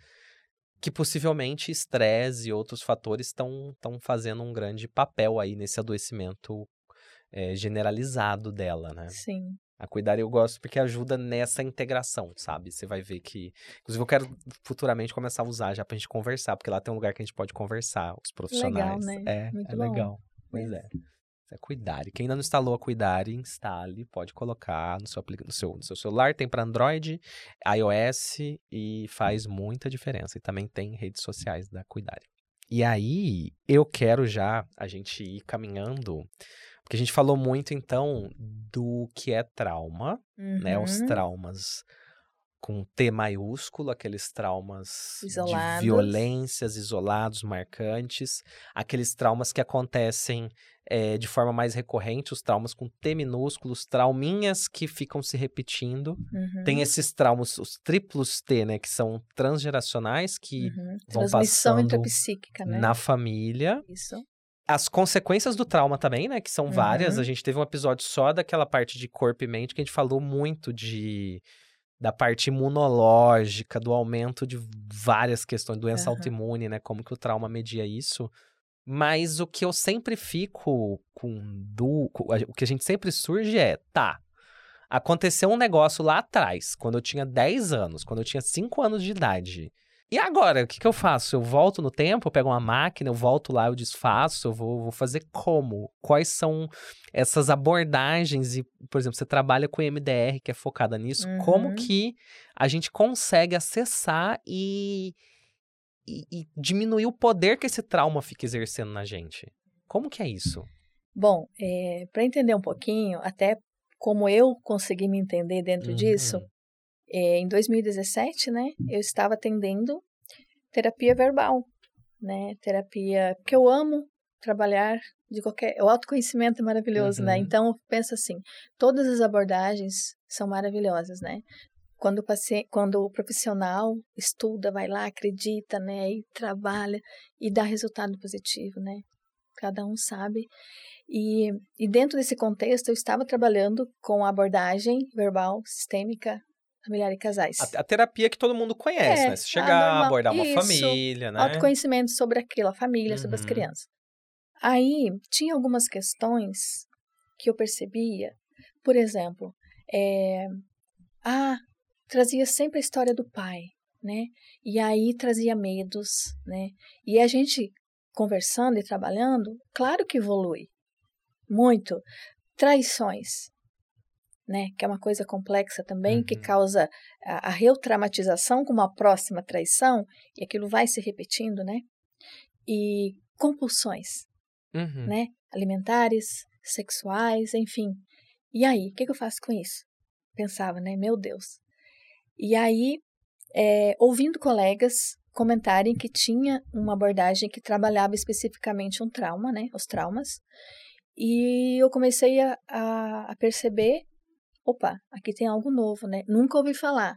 que 0.79 0.91
possivelmente 0.91 1.71
estresse 1.71 2.49
e 2.49 2.53
outros 2.53 2.81
fatores 2.81 3.27
estão 3.27 3.75
fazendo 4.01 4.43
um 4.43 4.53
grande 4.53 4.87
papel 4.87 5.39
aí 5.39 5.55
nesse 5.55 5.79
adoecimento 5.79 6.67
é, 7.31 7.55
generalizado 7.55 8.51
dela, 8.51 8.93
né? 8.93 9.07
Sim. 9.09 9.55
A 9.81 9.87
cuidar 9.87 10.19
eu 10.19 10.29
gosto 10.29 10.61
porque 10.61 10.79
ajuda 10.79 11.17
nessa 11.17 11.63
integração, 11.63 12.31
sabe? 12.37 12.71
Você 12.71 12.85
vai 12.85 13.01
ver 13.01 13.19
que. 13.19 13.51
Inclusive, 13.81 14.03
eu 14.03 14.05
quero 14.05 14.37
futuramente 14.63 15.11
começar 15.11 15.41
a 15.41 15.45
usar 15.47 15.73
já 15.73 15.83
pra 15.83 15.97
gente 15.97 16.07
conversar, 16.07 16.55
porque 16.55 16.69
lá 16.69 16.79
tem 16.79 16.91
um 16.91 16.95
lugar 16.95 17.15
que 17.15 17.23
a 17.23 17.25
gente 17.25 17.33
pode 17.33 17.51
conversar, 17.51 18.13
os 18.23 18.31
profissionais. 18.31 19.03
Legal, 19.03 19.23
né? 19.23 19.47
É, 19.47 19.51
Muito 19.51 19.71
é 19.71 19.75
bom. 19.75 19.81
legal. 19.81 20.21
Pois 20.51 20.71
é. 20.71 20.83
É 21.51 21.57
cuidar. 21.59 22.07
E 22.07 22.11
quem 22.11 22.25
ainda 22.25 22.35
não 22.35 22.41
instalou 22.41 22.75
a 22.75 22.79
cuidar, 22.79 23.27
instale, 23.27 24.05
pode 24.05 24.35
colocar 24.35 25.01
no 25.01 25.07
seu, 25.07 25.25
no 25.47 25.51
seu, 25.51 25.75
no 25.75 25.83
seu 25.83 25.95
celular. 25.95 26.35
Tem 26.35 26.47
para 26.47 26.61
Android, 26.61 27.19
iOS 27.75 28.37
e 28.71 29.07
faz 29.09 29.47
muita 29.47 29.89
diferença. 29.89 30.37
E 30.37 30.41
também 30.41 30.67
tem 30.67 30.95
redes 30.95 31.23
sociais 31.23 31.67
da 31.67 31.83
Cuidar. 31.85 32.19
E 32.69 32.83
aí, 32.83 33.51
eu 33.67 33.83
quero 33.83 34.27
já 34.27 34.63
a 34.77 34.87
gente 34.87 35.23
ir 35.23 35.41
caminhando 35.41 36.23
porque 36.91 36.97
a 36.97 36.99
gente 36.99 37.13
falou 37.13 37.37
muito, 37.37 37.73
então, 37.73 38.29
do 38.37 39.07
que 39.15 39.31
é 39.31 39.43
trauma, 39.43 40.19
uhum. 40.37 40.59
né? 40.59 40.77
Os 40.77 40.99
uhum. 40.99 41.07
traumas 41.07 41.85
com 42.59 42.83
T 42.83 43.09
maiúsculo, 43.09 43.91
aqueles 43.91 44.29
traumas 44.29 45.23
Isolados. 45.23 45.79
de 45.79 45.85
violências 45.85 46.75
isolados, 46.75 47.43
marcantes, 47.43 48.43
aqueles 48.75 49.15
traumas 49.15 49.53
que 49.53 49.61
acontecem 49.61 50.49
é, 50.85 51.17
de 51.17 51.29
forma 51.29 51.53
mais 51.53 51.73
recorrente, 51.73 52.33
os 52.33 52.41
traumas 52.41 52.73
com 52.73 52.89
T 52.99 53.15
minúsculo, 53.15 53.71
os 53.71 53.85
trauminhas 53.85 54.67
que 54.67 54.85
ficam 54.85 55.23
se 55.23 55.37
repetindo. 55.37 56.17
Uhum. 56.33 56.63
Tem 56.65 56.81
esses 56.81 57.13
traumas, 57.13 57.57
os 57.57 57.79
triplos 57.81 58.41
T, 58.41 58.65
né, 58.65 58.77
que 58.77 58.89
são 58.89 59.23
transgeracionais, 59.33 60.37
que 60.37 60.67
uhum. 60.67 60.97
vão 61.07 61.29
passando 61.29 61.97
né? 62.65 62.79
na 62.79 62.93
família. 62.93 63.81
Isso 63.87 64.21
as 64.67 64.87
consequências 64.87 65.55
do 65.55 65.65
trauma 65.65 65.97
também, 65.97 66.27
né? 66.27 66.39
Que 66.39 66.51
são 66.51 66.65
uhum. 66.65 66.71
várias. 66.71 67.19
A 67.19 67.23
gente 67.23 67.43
teve 67.43 67.57
um 67.57 67.63
episódio 67.63 68.05
só 68.05 68.31
daquela 68.31 68.65
parte 68.65 68.97
de 68.97 69.07
corpo 69.07 69.43
e 69.43 69.47
mente 69.47 69.73
que 69.73 69.81
a 69.81 69.83
gente 69.83 69.93
falou 69.93 70.19
muito 70.19 70.71
de 70.71 71.41
da 71.99 72.11
parte 72.11 72.47
imunológica, 72.47 73.79
do 73.79 73.93
aumento 73.93 74.47
de 74.47 74.59
várias 74.91 75.45
questões, 75.45 75.77
doença 75.77 76.09
uhum. 76.09 76.15
autoimune, 76.15 76.67
né? 76.67 76.79
Como 76.79 77.03
que 77.03 77.13
o 77.13 77.17
trauma 77.17 77.47
media 77.47 77.85
isso. 77.85 78.29
Mas 78.83 79.39
o 79.39 79.45
que 79.45 79.63
eu 79.63 79.71
sempre 79.71 80.15
fico 80.15 80.99
com 81.13 81.39
do, 81.67 82.09
o 82.15 82.53
que 82.53 82.63
a 82.63 82.67
gente 82.67 82.83
sempre 82.83 83.11
surge 83.11 83.55
é, 83.55 83.77
tá, 83.93 84.19
aconteceu 84.89 85.49
um 85.49 85.57
negócio 85.57 86.03
lá 86.03 86.17
atrás, 86.17 86.73
quando 86.75 86.95
eu 86.95 87.01
tinha 87.01 87.23
10 87.23 87.71
anos, 87.71 88.03
quando 88.03 88.19
eu 88.21 88.25
tinha 88.25 88.41
5 88.41 88.81
anos 88.81 89.03
de 89.03 89.11
idade. 89.11 89.71
E 90.11 90.19
agora, 90.19 90.63
o 90.63 90.67
que, 90.67 90.77
que 90.77 90.85
eu 90.85 90.91
faço? 90.91 91.37
Eu 91.37 91.41
volto 91.41 91.81
no 91.81 91.89
tempo, 91.89 92.27
eu 92.27 92.31
pego 92.31 92.49
uma 92.49 92.59
máquina, 92.59 93.09
eu 93.09 93.13
volto 93.13 93.53
lá, 93.53 93.67
eu 93.67 93.75
desfaço, 93.75 94.49
eu 94.49 94.51
vou, 94.51 94.81
vou 94.81 94.91
fazer 94.91 95.25
como? 95.31 95.89
Quais 96.01 96.27
são 96.27 96.67
essas 97.13 97.49
abordagens? 97.49 98.57
E, 98.57 98.63
por 98.89 98.97
exemplo, 98.97 99.15
você 99.15 99.25
trabalha 99.25 99.69
com 99.69 99.81
MDR, 99.81 100.41
que 100.43 100.51
é 100.51 100.53
focada 100.53 100.97
nisso. 100.97 101.29
Uhum. 101.29 101.37
Como 101.37 101.75
que 101.75 102.13
a 102.53 102.67
gente 102.67 102.91
consegue 102.91 103.55
acessar 103.55 104.41
e, 104.45 105.15
e, 106.05 106.25
e 106.29 106.47
diminuir 106.57 107.05
o 107.05 107.13
poder 107.13 107.57
que 107.57 107.65
esse 107.65 107.81
trauma 107.81 108.21
fica 108.21 108.45
exercendo 108.45 108.91
na 108.91 109.05
gente? 109.05 109.49
Como 109.87 110.09
que 110.09 110.21
é 110.21 110.27
isso? 110.27 110.61
Bom, 111.15 111.47
é, 111.57 112.05
para 112.11 112.25
entender 112.25 112.53
um 112.53 112.61
pouquinho, 112.61 113.17
até 113.23 113.57
como 113.97 114.27
eu 114.27 114.55
consegui 114.61 115.07
me 115.07 115.19
entender 115.19 115.63
dentro 115.63 115.91
uhum. 115.91 115.95
disso, 115.95 116.41
é, 117.11 117.39
em 117.39 117.47
2017, 117.47 118.51
né, 118.51 118.71
eu 118.89 118.99
estava 118.99 119.33
atendendo 119.33 120.01
terapia 120.71 121.13
verbal, 121.13 121.65
né, 122.21 122.55
terapia, 122.61 123.35
porque 123.37 123.55
eu 123.55 123.67
amo 123.67 124.07
trabalhar 124.39 124.97
de 125.29 125.41
qualquer, 125.41 125.75
o 125.81 125.89
autoconhecimento 125.89 126.61
é 126.61 126.65
maravilhoso, 126.65 127.21
né, 127.21 127.33
uhum. 127.33 127.39
né, 127.39 127.45
então 127.45 127.67
eu 127.67 127.75
penso 127.89 128.13
assim, 128.13 128.35
todas 128.77 129.07
as 129.07 129.19
abordagens 129.19 130.15
são 130.27 130.47
maravilhosas, 130.47 131.19
né, 131.21 131.41
quando 131.97 132.19
o 132.19 132.23
paciente, 132.23 132.67
quando 132.71 132.95
o 132.95 133.11
profissional 133.11 133.93
estuda, 134.17 134.71
vai 134.71 134.87
lá, 134.87 135.05
acredita, 135.05 135.79
né, 135.79 136.09
e 136.09 136.25
trabalha 136.33 136.99
e 137.39 137.51
dá 137.51 137.63
resultado 137.63 138.17
positivo, 138.19 138.79
né, 138.79 139.01
cada 139.57 139.85
um 139.85 139.95
sabe. 139.95 140.47
E, 141.07 141.51
e 141.77 141.89
dentro 141.89 142.17
desse 142.17 142.35
contexto, 142.35 142.87
eu 142.87 142.93
estava 142.93 143.25
trabalhando 143.25 143.85
com 144.01 144.23
a 144.23 144.29
abordagem 144.29 144.97
verbal 145.13 145.61
sistêmica 145.65 146.41
familiar 146.85 147.11
e 147.11 147.17
casais. 147.17 147.59
A, 147.59 147.79
a, 147.79 147.83
terapia 147.83 148.29
que 148.29 148.37
todo 148.37 148.55
mundo 148.55 148.75
conhece, 148.75 149.23
é, 149.23 149.29
né? 149.29 149.35
Se 149.35 149.47
chegar 149.47 149.79
a 149.79 150.05
abordar 150.07 150.33
uma 150.33 150.45
família, 150.45 151.31
né? 151.31 151.39
Autoconhecimento 151.39 152.11
sobre 152.11 152.39
aquela 152.39 152.73
família, 152.73 153.15
uhum. 153.15 153.17
sobre 153.17 153.35
as 153.35 153.41
uhum. 153.41 153.47
crianças. 153.47 153.87
Aí, 154.61 155.11
tinha 155.29 155.53
algumas 155.53 155.87
questões 155.87 156.87
que 157.37 157.49
eu 157.49 157.55
percebia, 157.55 158.33
por 158.83 158.95
exemplo, 158.95 159.55
é, 159.91 160.47
ah, 161.23 161.57
trazia 162.07 162.45
sempre 162.45 162.77
a 162.77 162.81
história 162.81 163.13
do 163.13 163.27
pai, 163.29 163.61
né? 164.03 164.25
E 164.63 164.79
aí 164.79 165.15
trazia 165.17 165.55
medos, 165.55 166.33
né? 166.45 166.69
E 167.05 167.19
a 167.19 167.27
gente 167.27 167.71
conversando 168.13 168.77
e 168.77 168.83
trabalhando, 168.83 169.57
claro 169.73 170.05
que 170.05 170.17
evolui. 170.17 170.67
Muito. 171.49 172.01
Traições, 172.55 173.50
né? 174.51 174.67
Que 174.77 174.85
é 174.85 174.87
uma 174.87 174.99
coisa 174.99 175.25
complexa 175.25 175.83
também, 175.83 176.17
uhum. 176.17 176.23
que 176.23 176.35
causa 176.35 176.89
a, 177.25 177.47
a 177.47 177.49
retraumatização 177.49 178.63
com 178.63 178.73
uma 178.73 178.93
próxima 178.93 179.41
traição, 179.41 180.05
e 180.37 180.43
aquilo 180.43 180.67
vai 180.67 180.85
se 180.85 181.01
repetindo, 181.01 181.63
né? 181.63 181.79
E 182.67 183.15
compulsões, 183.37 184.27
uhum. 184.73 185.07
né? 185.07 185.27
Alimentares, 185.51 186.45
sexuais, 186.63 187.53
enfim. 187.53 187.93
E 188.53 188.65
aí, 188.65 188.89
o 188.89 188.93
que, 188.93 189.05
que 189.05 189.11
eu 189.11 189.15
faço 189.15 189.37
com 189.41 189.51
isso? 189.51 189.85
Pensava, 190.35 190.79
né? 190.79 190.95
Meu 190.95 191.17
Deus. 191.17 191.59
E 192.37 192.55
aí, 192.55 192.99
é, 193.55 193.95
ouvindo 193.99 194.39
colegas 194.39 195.15
comentarem 195.33 195.95
que 195.95 196.09
tinha 196.09 196.61
uma 196.73 196.93
abordagem 196.93 197.49
que 197.49 197.61
trabalhava 197.61 198.15
especificamente 198.15 199.01
um 199.01 199.09
trauma, 199.09 199.51
né? 199.51 199.67
Os 199.73 199.85
traumas. 199.85 200.41
E 201.17 201.81
eu 201.81 201.89
comecei 201.89 202.39
a, 202.39 202.57
a, 202.67 203.31
a 203.31 203.35
perceber, 203.35 204.01
opa, 204.65 204.99
aqui 205.11 205.33
tem 205.33 205.47
algo 205.47 205.71
novo, 205.71 206.07
né? 206.07 206.23
Nunca 206.27 206.57
ouvi 206.57 206.73
falar, 206.73 207.15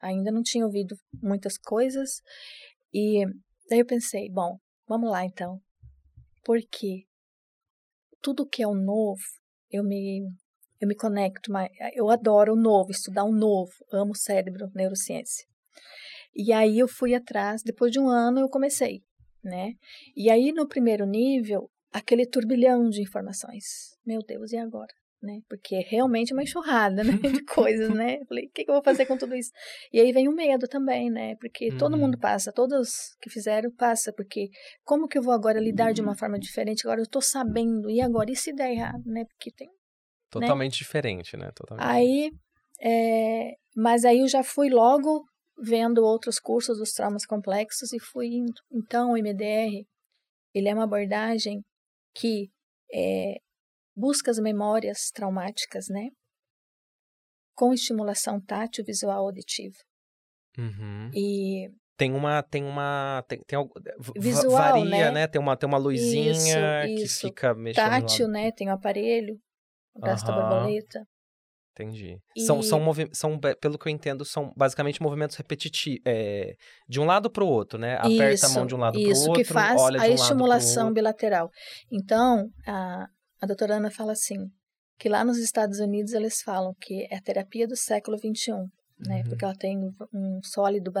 ainda 0.00 0.30
não 0.30 0.42
tinha 0.42 0.64
ouvido 0.64 0.96
muitas 1.22 1.58
coisas. 1.58 2.20
E 2.92 3.24
daí 3.68 3.80
eu 3.80 3.86
pensei, 3.86 4.30
bom, 4.30 4.58
vamos 4.86 5.10
lá 5.10 5.24
então. 5.24 5.60
Porque 6.44 7.04
tudo 8.20 8.46
que 8.46 8.62
é 8.62 8.66
o 8.66 8.74
novo, 8.74 9.22
eu 9.70 9.82
me 9.82 10.22
eu 10.80 10.88
me 10.88 10.94
conecto, 10.94 11.50
eu 11.94 12.10
adoro 12.10 12.52
o 12.52 12.60
novo, 12.60 12.90
estudar 12.90 13.24
o 13.24 13.32
novo, 13.32 13.72
amo 13.90 14.12
o 14.12 14.16
cérebro, 14.16 14.70
neurociência. 14.74 15.46
E 16.34 16.52
aí 16.52 16.78
eu 16.78 16.86
fui 16.86 17.14
atrás, 17.14 17.62
depois 17.62 17.90
de 17.90 17.98
um 17.98 18.08
ano 18.08 18.40
eu 18.40 18.48
comecei, 18.50 19.02
né? 19.42 19.72
E 20.14 20.28
aí 20.28 20.52
no 20.52 20.68
primeiro 20.68 21.06
nível, 21.06 21.70
aquele 21.90 22.26
turbilhão 22.26 22.90
de 22.90 23.00
informações. 23.00 23.96
Meu 24.04 24.20
Deus, 24.20 24.52
e 24.52 24.58
agora? 24.58 24.92
Né? 25.24 25.40
Porque 25.48 25.76
é 25.76 25.80
realmente 25.80 26.34
uma 26.34 26.42
enxurrada, 26.42 27.02
né, 27.02 27.14
de 27.14 27.42
coisas, 27.46 27.88
né? 27.88 28.18
Eu 28.20 28.26
falei, 28.26 28.44
o 28.44 28.50
que, 28.50 28.62
que, 28.62 28.70
eu 28.70 28.74
vou 28.74 28.84
fazer 28.84 29.06
com 29.06 29.16
tudo 29.16 29.34
isso? 29.34 29.50
E 29.90 29.98
aí 29.98 30.12
vem 30.12 30.28
o 30.28 30.32
medo 30.32 30.68
também, 30.68 31.10
né? 31.10 31.34
Porque 31.36 31.70
uhum. 31.70 31.78
todo 31.78 31.96
mundo 31.96 32.18
passa, 32.18 32.52
todos 32.52 33.16
que 33.22 33.30
fizeram 33.30 33.70
passa, 33.70 34.12
porque 34.12 34.50
como 34.84 35.08
que 35.08 35.16
eu 35.16 35.22
vou 35.22 35.32
agora 35.32 35.58
lidar 35.58 35.94
de 35.94 36.02
uma 36.02 36.14
forma 36.14 36.38
diferente? 36.38 36.86
Agora 36.86 37.00
eu 37.00 37.08
tô 37.08 37.22
sabendo, 37.22 37.88
e 37.88 38.02
agora? 38.02 38.30
E 38.30 38.36
se 38.36 38.52
der 38.52 38.72
errado, 38.72 39.02
né? 39.06 39.24
Porque 39.24 39.50
tem... 39.50 39.66
Né? 39.66 39.74
Totalmente 40.30 40.74
né? 40.74 40.78
diferente, 40.78 41.36
né? 41.38 41.50
Totalmente. 41.54 41.86
Aí, 41.86 42.30
é... 42.82 43.54
mas 43.74 44.04
aí 44.04 44.18
eu 44.18 44.28
já 44.28 44.42
fui 44.42 44.68
logo 44.68 45.24
vendo 45.56 46.04
outros 46.04 46.38
cursos 46.38 46.76
dos 46.76 46.92
traumas 46.92 47.24
complexos 47.24 47.94
e 47.94 47.98
fui 47.98 48.26
indo. 48.26 48.60
Então, 48.70 49.12
o 49.12 49.16
MDR, 49.16 49.86
ele 50.52 50.68
é 50.68 50.74
uma 50.74 50.84
abordagem 50.84 51.62
que 52.14 52.50
é, 52.92 53.38
busca 53.96 54.30
as 54.30 54.38
memórias 54.38 55.10
traumáticas, 55.12 55.88
né? 55.88 56.08
Com 57.54 57.72
estimulação 57.72 58.40
tátil, 58.40 58.84
visual, 58.84 59.24
auditiva. 59.24 59.76
Uhum. 60.58 61.10
E 61.14 61.68
tem 61.96 62.12
uma 62.12 62.42
tem 62.42 62.64
uma 62.64 63.24
tem, 63.28 63.40
tem 63.46 63.58
visual, 64.16 64.50
varia, 64.50 64.84
né? 64.84 65.10
né? 65.10 65.26
Tem 65.26 65.40
uma 65.40 65.56
tem 65.56 65.68
uma 65.68 65.78
luzinha 65.78 66.32
isso, 66.86 67.02
isso. 67.02 67.20
que 67.20 67.28
fica 67.28 67.54
mexendo 67.54 67.84
tátil, 67.84 68.28
né? 68.28 68.50
Tem 68.50 68.68
o 68.68 68.70
um 68.70 68.74
aparelho, 68.74 69.38
o 69.94 70.00
braço 70.00 70.26
uhum. 70.26 70.34
da 70.34 70.40
borboleta. 70.40 71.06
Entendi. 71.74 72.20
E... 72.36 72.42
São, 72.42 72.62
são, 72.62 72.80
são, 73.12 73.40
pelo 73.60 73.76
que 73.76 73.88
eu 73.88 73.90
entendo, 73.90 74.24
são 74.24 74.52
basicamente 74.56 75.02
movimentos 75.02 75.34
repetitivos. 75.34 76.00
É, 76.06 76.54
de 76.88 77.00
um 77.00 77.04
lado 77.04 77.28
para 77.28 77.42
o 77.42 77.48
outro, 77.48 77.76
né? 77.78 77.96
Aperta 77.96 78.32
isso, 78.32 78.46
a 78.46 78.48
mão 78.50 78.64
de 78.64 78.76
um 78.76 78.78
lado 78.78 78.92
para 78.92 79.00
o 79.00 79.06
outro. 79.08 79.20
Isso, 79.20 79.32
que 79.32 79.44
faz 79.44 79.80
a 79.80 79.86
um 79.86 80.14
estimulação 80.14 80.92
bilateral. 80.92 81.50
Então, 81.90 82.48
a, 82.64 83.08
a 83.40 83.46
doutora 83.46 83.76
Ana 83.76 83.90
fala 83.90 84.12
assim: 84.12 84.50
que 84.98 85.08
lá 85.08 85.24
nos 85.24 85.38
Estados 85.38 85.78
Unidos 85.80 86.12
eles 86.12 86.42
falam 86.42 86.74
que 86.80 87.06
é 87.10 87.16
a 87.16 87.22
terapia 87.22 87.66
do 87.66 87.76
século 87.76 88.16
XXI, 88.16 88.52
né? 88.98 89.18
Uhum. 89.18 89.28
Porque 89.28 89.44
ela 89.44 89.56
tem 89.56 89.78
um 90.12 90.40
sólido 90.42 90.92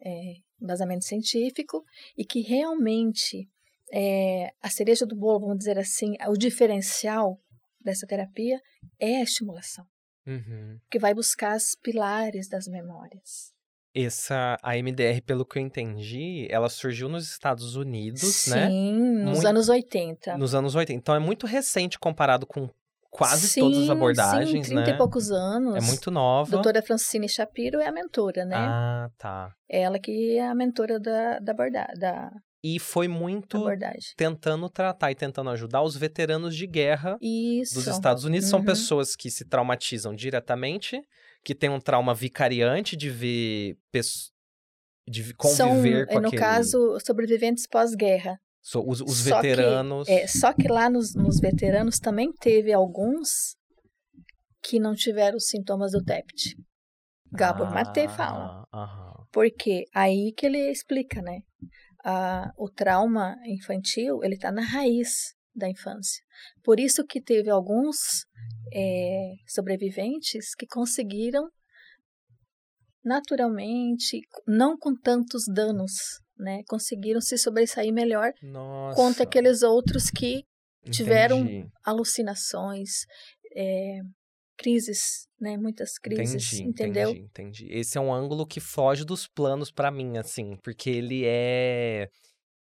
é, 0.00 0.34
basamento 0.60 1.04
científico 1.04 1.84
e 2.16 2.24
que 2.24 2.40
realmente 2.40 3.48
é, 3.92 4.50
a 4.60 4.70
cereja 4.70 5.06
do 5.06 5.16
bolo, 5.16 5.40
vamos 5.40 5.58
dizer 5.58 5.78
assim, 5.78 6.14
o 6.28 6.36
diferencial 6.36 7.40
dessa 7.80 8.06
terapia 8.06 8.60
é 8.98 9.16
a 9.18 9.22
estimulação 9.22 9.86
uhum. 10.26 10.78
que 10.90 10.98
vai 10.98 11.14
buscar 11.14 11.56
os 11.56 11.76
pilares 11.80 12.48
das 12.48 12.66
memórias. 12.66 13.54
Essa, 14.04 14.58
a 14.62 14.74
MDR, 14.74 15.22
pelo 15.24 15.44
que 15.44 15.58
eu 15.58 15.62
entendi, 15.62 16.46
ela 16.50 16.68
surgiu 16.68 17.08
nos 17.08 17.30
Estados 17.30 17.76
Unidos, 17.76 18.20
Sim, 18.20 18.50
né? 18.50 18.68
Sim, 18.68 18.92
nos 19.24 19.32
muito, 19.34 19.48
anos 19.48 19.68
80. 19.68 20.36
Nos 20.36 20.54
anos 20.54 20.74
80. 20.74 20.98
Então 20.98 21.14
é 21.14 21.18
muito 21.18 21.46
recente 21.46 21.98
comparado 21.98 22.46
com 22.46 22.68
quase 23.10 23.48
sim, 23.48 23.60
todas 23.60 23.78
as 23.78 23.90
abordagens, 23.90 24.66
sim, 24.66 24.74
30 24.74 24.90
né? 24.90 24.94
e 24.94 24.98
poucos 24.98 25.30
anos. 25.30 25.76
É 25.76 25.80
muito 25.80 26.10
nova. 26.10 26.50
Doutora 26.50 26.82
Francine 26.82 27.28
Shapiro 27.28 27.80
é 27.80 27.86
a 27.86 27.92
mentora, 27.92 28.44
né? 28.44 28.56
Ah, 28.56 29.10
tá. 29.16 29.54
Ela 29.68 29.98
que 29.98 30.36
é 30.36 30.46
a 30.46 30.54
mentora 30.54 31.00
da, 31.00 31.38
da 31.38 31.52
abordagem, 31.52 31.98
da, 31.98 32.30
e 32.68 32.80
foi 32.80 33.06
muito 33.06 33.64
tentando 34.16 34.68
tratar 34.68 35.12
e 35.12 35.14
tentando 35.14 35.50
ajudar 35.50 35.82
os 35.82 35.96
veteranos 35.96 36.56
de 36.56 36.66
guerra 36.66 37.16
Isso. 37.22 37.74
dos 37.74 37.86
Estados 37.86 38.24
Unidos. 38.24 38.46
Uhum. 38.46 38.58
São 38.58 38.64
pessoas 38.64 39.14
que 39.14 39.30
se 39.30 39.44
traumatizam 39.44 40.12
diretamente, 40.12 41.00
que 41.46 41.54
têm 41.54 41.70
um 41.70 41.78
trauma 41.78 42.12
vicariante 42.12 42.96
de 42.96 43.08
ver 43.08 43.78
de 45.08 45.32
conviver 45.34 46.06
São, 46.06 46.14
com 46.14 46.20
no 46.20 46.26
aquele... 46.26 46.42
caso, 46.42 46.98
sobreviventes 47.06 47.64
pós-guerra. 47.68 48.40
So, 48.60 48.82
os, 48.84 49.00
os 49.00 49.20
veteranos. 49.20 50.08
Que, 50.08 50.12
é, 50.12 50.26
só 50.26 50.52
que 50.52 50.66
lá 50.66 50.90
nos, 50.90 51.14
nos 51.14 51.38
veteranos 51.38 52.00
também 52.00 52.32
teve 52.32 52.72
alguns 52.72 53.54
que 54.60 54.80
não 54.80 54.96
tiveram 54.96 55.36
os 55.36 55.46
sintomas 55.46 55.92
do 55.92 56.02
TEPT. 56.02 56.56
Gabor 57.30 57.68
ah, 57.68 57.70
Maté 57.70 58.08
fala. 58.08 58.66
Aham. 58.74 59.26
Porque 59.30 59.84
aí 59.94 60.32
que 60.36 60.46
ele 60.46 60.68
explica, 60.72 61.22
né? 61.22 61.42
a, 62.06 62.52
o 62.56 62.68
trauma 62.68 63.36
infantil 63.44 64.22
ele 64.22 64.34
está 64.34 64.52
na 64.52 64.62
raiz 64.62 65.34
da 65.54 65.68
infância. 65.68 66.22
Por 66.62 66.80
isso 66.80 67.04
que 67.04 67.20
teve 67.20 67.50
alguns 67.50 68.24
é, 68.72 69.32
sobreviventes 69.46 70.54
que 70.54 70.66
conseguiram 70.66 71.48
naturalmente, 73.06 74.20
não 74.48 74.76
com 74.76 74.92
tantos 74.92 75.44
danos, 75.46 75.92
né? 76.36 76.62
Conseguiram 76.66 77.20
se 77.20 77.38
sobressair 77.38 77.92
melhor 77.92 78.32
Nossa. 78.42 78.96
contra 78.96 79.22
aqueles 79.22 79.62
outros 79.62 80.10
que 80.10 80.42
tiveram 80.90 81.70
alucinações, 81.84 83.06
é, 83.54 84.00
crises, 84.58 85.28
né? 85.40 85.56
Muitas 85.56 85.98
crises, 85.98 86.52
entendi, 86.52 86.68
entendeu? 86.68 87.10
Entendi, 87.10 87.24
entendi. 87.26 87.66
Esse 87.70 87.96
é 87.96 88.00
um 88.00 88.12
ângulo 88.12 88.44
que 88.44 88.58
foge 88.58 89.04
dos 89.04 89.28
planos 89.28 89.70
para 89.70 89.90
mim, 89.90 90.18
assim, 90.18 90.56
porque 90.62 90.90
ele 90.90 91.22
é 91.24 92.08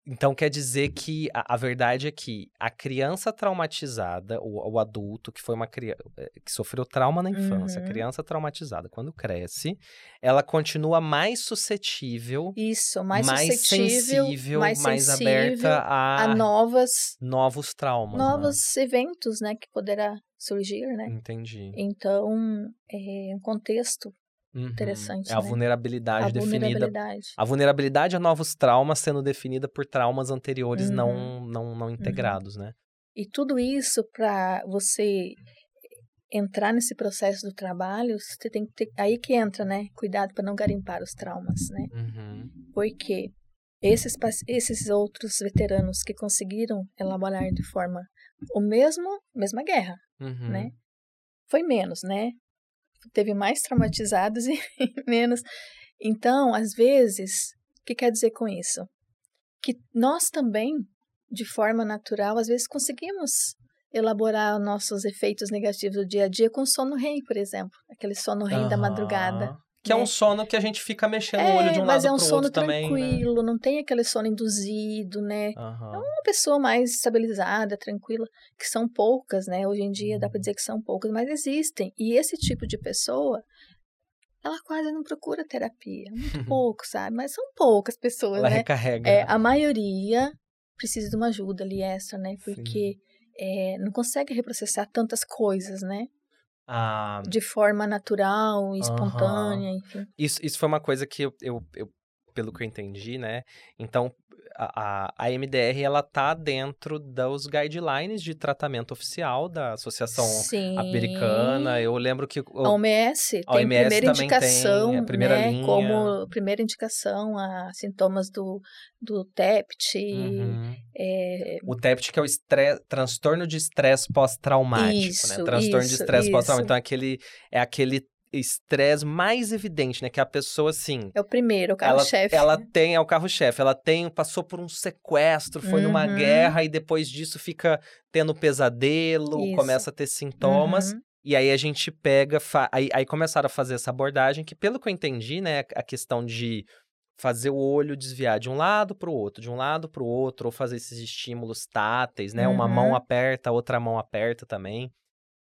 então 0.07 0.35
quer 0.35 0.51
dizer 0.51 0.91
que 0.91 1.29
a, 1.33 1.55
a, 1.55 1.57
verdade 1.57 2.07
é 2.07 2.11
que 2.11 2.51
a 2.61 2.71
criança 2.71 3.33
traumatizada, 3.33 4.39
o, 4.41 4.73
o 4.73 4.79
adulto 4.79 5.33
que 5.33 5.41
foi 5.41 5.55
uma 5.55 5.67
criança 5.67 6.03
eh, 6.19 6.31
que 6.45 6.53
sofreu 6.53 6.85
trauma 6.85 7.23
na 7.23 7.31
infância, 7.31 7.81
uhum. 7.81 7.87
a 7.87 7.89
criança 7.89 8.23
traumatizada, 8.23 8.89
quando 8.89 9.13
cresce, 9.13 9.79
ela 10.21 10.43
continua 10.43 11.01
mais 11.01 11.41
suscetível, 11.41 12.53
isso, 12.57 13.03
mais, 13.03 13.27
mais 13.27 13.61
suscetível, 13.61 14.27
sensível, 14.27 14.61
mais, 14.61 14.83
mais 14.83 15.09
aberta 15.09 15.79
a, 15.79 16.25
a, 16.25 16.35
novas 16.35 17.17
novos 17.21 17.73
traumas, 17.75 18.19
novos 18.19 18.75
né? 18.77 18.83
eventos, 18.83 19.41
né, 19.41 19.55
que 19.55 19.69
poderá 19.73 20.15
surgir, 20.37 20.87
né? 20.97 21.09
Entendi. 21.09 21.73
Então 21.75 22.29
é 22.93 23.35
um 23.35 23.41
contexto 23.41 24.15
Uhum. 24.55 24.69
Interessante. 24.69 25.31
É 25.31 25.35
a 25.35 25.43
né? 25.43 25.49
vulnerabilidade 25.49 26.27
a 26.27 26.31
definida. 26.31 26.67
Vulnerabilidade. 26.67 27.27
A 27.37 27.45
vulnerabilidade 27.45 28.17
a 28.17 28.21
novos 28.21 28.55
traumas 28.55 29.01
sendo 29.01 29.23
definida 29.23 29.69
por 29.69 29.85
traumas 29.85 30.31
anteriores 30.31 30.89
uhum. 30.89 30.95
não, 30.95 31.47
não, 31.47 31.77
não 31.77 31.91
integrados, 31.91 32.57
uhum. 32.57 32.63
né? 32.63 32.73
E 33.17 33.29
tudo 33.29 33.59
isso 33.59 34.05
para 34.13 34.65
você 34.67 35.35
entrar 36.33 36.73
nesse 36.73 36.95
processo 36.95 37.47
do 37.47 37.55
trabalho, 37.55 38.19
você 38.19 38.51
tem 38.51 38.67
que 38.67 38.73
ter. 38.73 38.91
Aí 38.99 39.19
que 39.19 39.35
entra, 39.35 39.65
né? 39.65 39.87
Cuidado 39.95 40.35
para 40.35 40.45
não 40.45 40.55
garimpar 40.55 41.03
os 41.03 41.13
traumas, 41.13 41.69
né? 41.71 41.87
Uhum. 41.93 42.51
Porque 42.73 43.31
esses, 43.81 44.15
esses 44.49 44.89
outros 44.89 45.39
veteranos 45.41 46.03
que 46.03 46.15
conseguiram 46.15 46.83
elaborar 46.99 47.51
de 47.53 47.63
forma 47.71 48.01
o 48.55 48.61
mesmo, 48.61 49.09
mesma 49.35 49.63
guerra, 49.63 49.97
uhum. 50.21 50.49
né? 50.49 50.71
Foi 51.49 51.63
menos, 51.63 52.01
né? 52.03 52.31
Teve 53.13 53.35
mais 53.35 53.61
traumatizados 53.61 54.47
e 54.47 54.61
menos. 55.07 55.41
Então, 56.01 56.55
às 56.55 56.73
vezes, 56.73 57.53
o 57.81 57.85
que 57.87 57.95
quer 57.95 58.11
dizer 58.11 58.31
com 58.31 58.49
isso? 58.49 58.87
Que 59.63 59.75
nós 59.95 60.25
também, 60.31 60.73
de 61.31 61.45
forma 61.45 61.85
natural, 61.85 62.39
às 62.39 62.47
vezes 62.47 62.67
conseguimos 62.67 63.55
elaborar 63.93 64.59
nossos 64.59 65.05
efeitos 65.05 65.51
negativos 65.51 65.97
do 65.97 66.07
dia 66.07 66.25
a 66.25 66.29
dia 66.29 66.51
com 66.51 66.67
sono 66.67 66.97
REM, 66.97 67.23
por 67.25 67.37
exemplo. 67.37 67.79
Aquele 67.91 68.15
sono 68.15 68.45
REM 68.45 68.65
uhum, 68.65 68.69
da 68.69 68.77
madrugada. 68.77 69.57
Que 69.85 69.93
é 69.93 69.97
né? 69.97 70.03
um 70.03 70.07
sono 70.07 70.47
que 70.47 70.57
a 70.57 70.61
gente 70.61 70.81
fica 70.83 71.07
mexendo 71.07 71.43
o 71.43 71.57
olho 71.57 71.71
de 71.71 71.79
um 71.79 71.85
mas 71.85 72.05
lado 72.05 72.13
é 72.13 72.17
um 72.17 72.19
sono 72.19 72.37
outro 72.37 72.51
também, 72.51 72.91
né? 72.91 72.97
tranquilo, 72.97 73.43
não 73.43 73.59
tem 73.59 73.79
aquele 73.79 74.03
sono 74.03 74.27
induzido, 74.27 75.21
né? 75.21 75.53
Aham. 75.59 75.99
Uma 75.99 76.23
pessoa 76.25 76.59
mais 76.59 76.95
estabilizada, 76.95 77.77
tranquila, 77.77 78.27
que 78.59 78.67
são 78.67 78.89
poucas, 78.89 79.47
né? 79.47 79.69
Hoje 79.69 79.83
em 79.83 79.91
dia 79.91 80.19
dá 80.19 80.31
para 80.31 80.41
dizer 80.41 80.55
que 80.55 80.63
são 80.63 80.81
poucas, 80.81 81.11
mas 81.11 81.29
existem. 81.29 81.93
E 81.99 82.17
esse 82.17 82.35
tipo 82.39 82.67
de 82.67 82.79
pessoa, 82.79 83.45
ela 84.43 84.57
quase 84.65 84.91
não 84.91 85.03
procura 85.03 85.47
terapia, 85.47 86.11
muito 86.11 86.43
pouco, 86.49 86.87
sabe? 86.87 87.15
Mas 87.15 87.35
são 87.35 87.45
poucas 87.55 87.99
pessoas, 87.99 88.39
Ela 88.39 88.49
né? 88.49 88.57
recarrega. 88.57 89.11
É, 89.11 89.17
né? 89.19 89.27
a 89.29 89.39
maioria 89.39 90.33
precisa 90.79 91.11
de 91.11 91.17
uma 91.17 91.27
ajuda 91.27 91.63
ali 91.63 91.83
extra, 91.83 92.19
né? 92.19 92.37
Porque 92.43 92.97
é, 93.39 93.77
não 93.81 93.93
consegue 93.93 94.33
reprocessar 94.33 94.89
tantas 94.91 95.25
coisas, 95.25 95.83
né? 95.83 96.07
Ah, 96.67 97.23
De 97.29 97.41
forma 97.41 97.87
natural, 97.87 98.75
espontânea, 98.77 99.71
enfim. 99.71 100.07
isso, 100.19 100.39
isso 100.43 100.59
foi 100.59 100.67
uma 100.69 100.81
coisa 100.81 101.07
que 101.07 101.23
eu, 101.23 101.35
eu, 101.43 101.63
eu- 101.75 101.91
pelo 102.35 102.53
que 102.53 102.63
eu 102.63 102.67
entendi, 102.67 103.17
né? 103.19 103.43
Então, 103.79 104.13
a, 104.57 105.13
a, 105.19 105.31
MDR, 105.31 105.81
ela 105.83 106.03
tá 106.03 106.33
dentro 106.35 106.99
dos 106.99 107.47
guidelines 107.47 108.23
de 108.23 108.35
tratamento 108.35 108.93
oficial 108.93 109.49
da 109.49 109.73
Associação 109.73 110.25
Sim. 110.25 110.77
Americana. 110.79 111.81
Eu 111.81 111.97
lembro 111.97 112.27
que... 112.29 112.41
o- 112.41 112.65
A 112.67 112.71
OMS 112.71 113.43
A 113.47 113.53
tem 113.53 113.65
OMS 113.67 113.81
primeira 113.89 114.07
também 114.07 114.15
tem, 114.17 114.25
indicação, 114.27 114.95
é 114.95 114.99
a 114.99 115.03
primeira 115.03 115.37
né, 115.37 115.51
linha. 115.51 115.65
como 115.67 116.29
primeira 116.29 116.63
indicação 116.63 117.37
a 117.37 117.71
sintomas 117.73 118.31
do, 118.31 118.61
do 119.01 119.25
TEPT, 119.35 119.99
Uhum. 120.15 120.77
é, 120.97 121.59
O 121.67 121.75
TEPT, 121.77 122.13
que 122.13 122.19
é 122.19 122.23
o 122.23 122.25
estre- 122.25 122.79
transtorno 122.89 123.47
de 123.47 123.57
estresse 123.57 124.07
pós-traumático, 124.13 124.93
né? 124.95 125.09
Isso, 125.09 125.45
Transtorno 125.45 125.81
de 125.87 125.95
isso, 125.95 126.03
estresse 126.03 126.31
pós-traumático. 126.31 126.67
Então, 126.67 126.77
aquele, 126.77 127.19
é 127.51 127.61
aquele 127.61 128.03
estresse 128.39 129.05
mais 129.05 129.53
evidente, 129.53 130.03
né? 130.03 130.11
Que 130.11 130.21
a 130.21 130.27
pessoa, 130.27 130.71
assim, 130.71 131.11
é 131.15 131.21
o 131.21 131.25
primeiro, 131.25 131.75
o 131.75 131.77
ela, 131.81 131.97
carro-chefe. 131.99 132.35
ela 132.35 132.57
tem, 132.73 132.95
é 132.95 133.01
o 133.01 133.07
carro-chefe, 133.07 133.61
ela 133.61 133.75
tem, 133.75 134.09
passou 134.09 134.43
por 134.45 134.61
um 134.61 134.69
sequestro, 134.69 135.61
foi 135.63 135.81
numa 135.81 136.07
Uhum. 136.07 136.15
guerra 136.15 136.65
e 136.65 136.69
depois 136.69 137.09
disso 137.09 137.39
fica 137.39 137.81
tendo 138.13 138.35
pesadelo, 138.35 139.41
Isso. 139.47 139.57
começa 139.57 139.91
a 139.91 139.93
ter 139.93 140.07
sintomas. 140.07 140.93
Uhum. 140.93 141.01
E 141.25 141.35
aí 141.35 141.51
a 141.51 141.57
gente 141.57 141.91
pega, 141.91 142.39
fa- 142.39 142.69
aí, 142.71 142.89
aí 142.93 143.07
começaram 143.07 143.47
a 143.47 143.51
fazer 143.51 143.75
essa 143.75 143.91
abordagem, 143.91 144.45
que 144.45 144.55
pelo 144.55 144.79
que 144.79 144.89
eu 144.89 144.93
entendi, 144.93 145.41
né, 145.41 145.61
a 145.75 145.83
questão 145.83 146.25
de 146.25 146.65
fazer 147.19 147.49
o 147.51 147.57
olho 147.57 147.97
desviar 147.97 148.39
de 148.41 148.51
um 148.51 148.57
lado 148.57 148.95
para 148.95 149.09
o 149.09 149.15
outro, 149.15 149.41
de 149.41 149.49
um 149.49 149.55
lado 149.55 149.89
para 149.89 150.03
o 150.03 150.07
outro, 150.07 150.49
ou 150.49 150.53
fazer 150.53 150.77
esses 150.77 150.99
estímulos 150.99 151.65
táteis, 151.65 152.35
né? 152.35 152.47
Uma 152.49 152.67
Uhum. 152.67 152.71
mão 152.75 152.95
aperta, 152.95 153.53
outra 153.53 153.79
mão 153.81 153.99
aperta 153.99 154.45
também. 154.45 154.91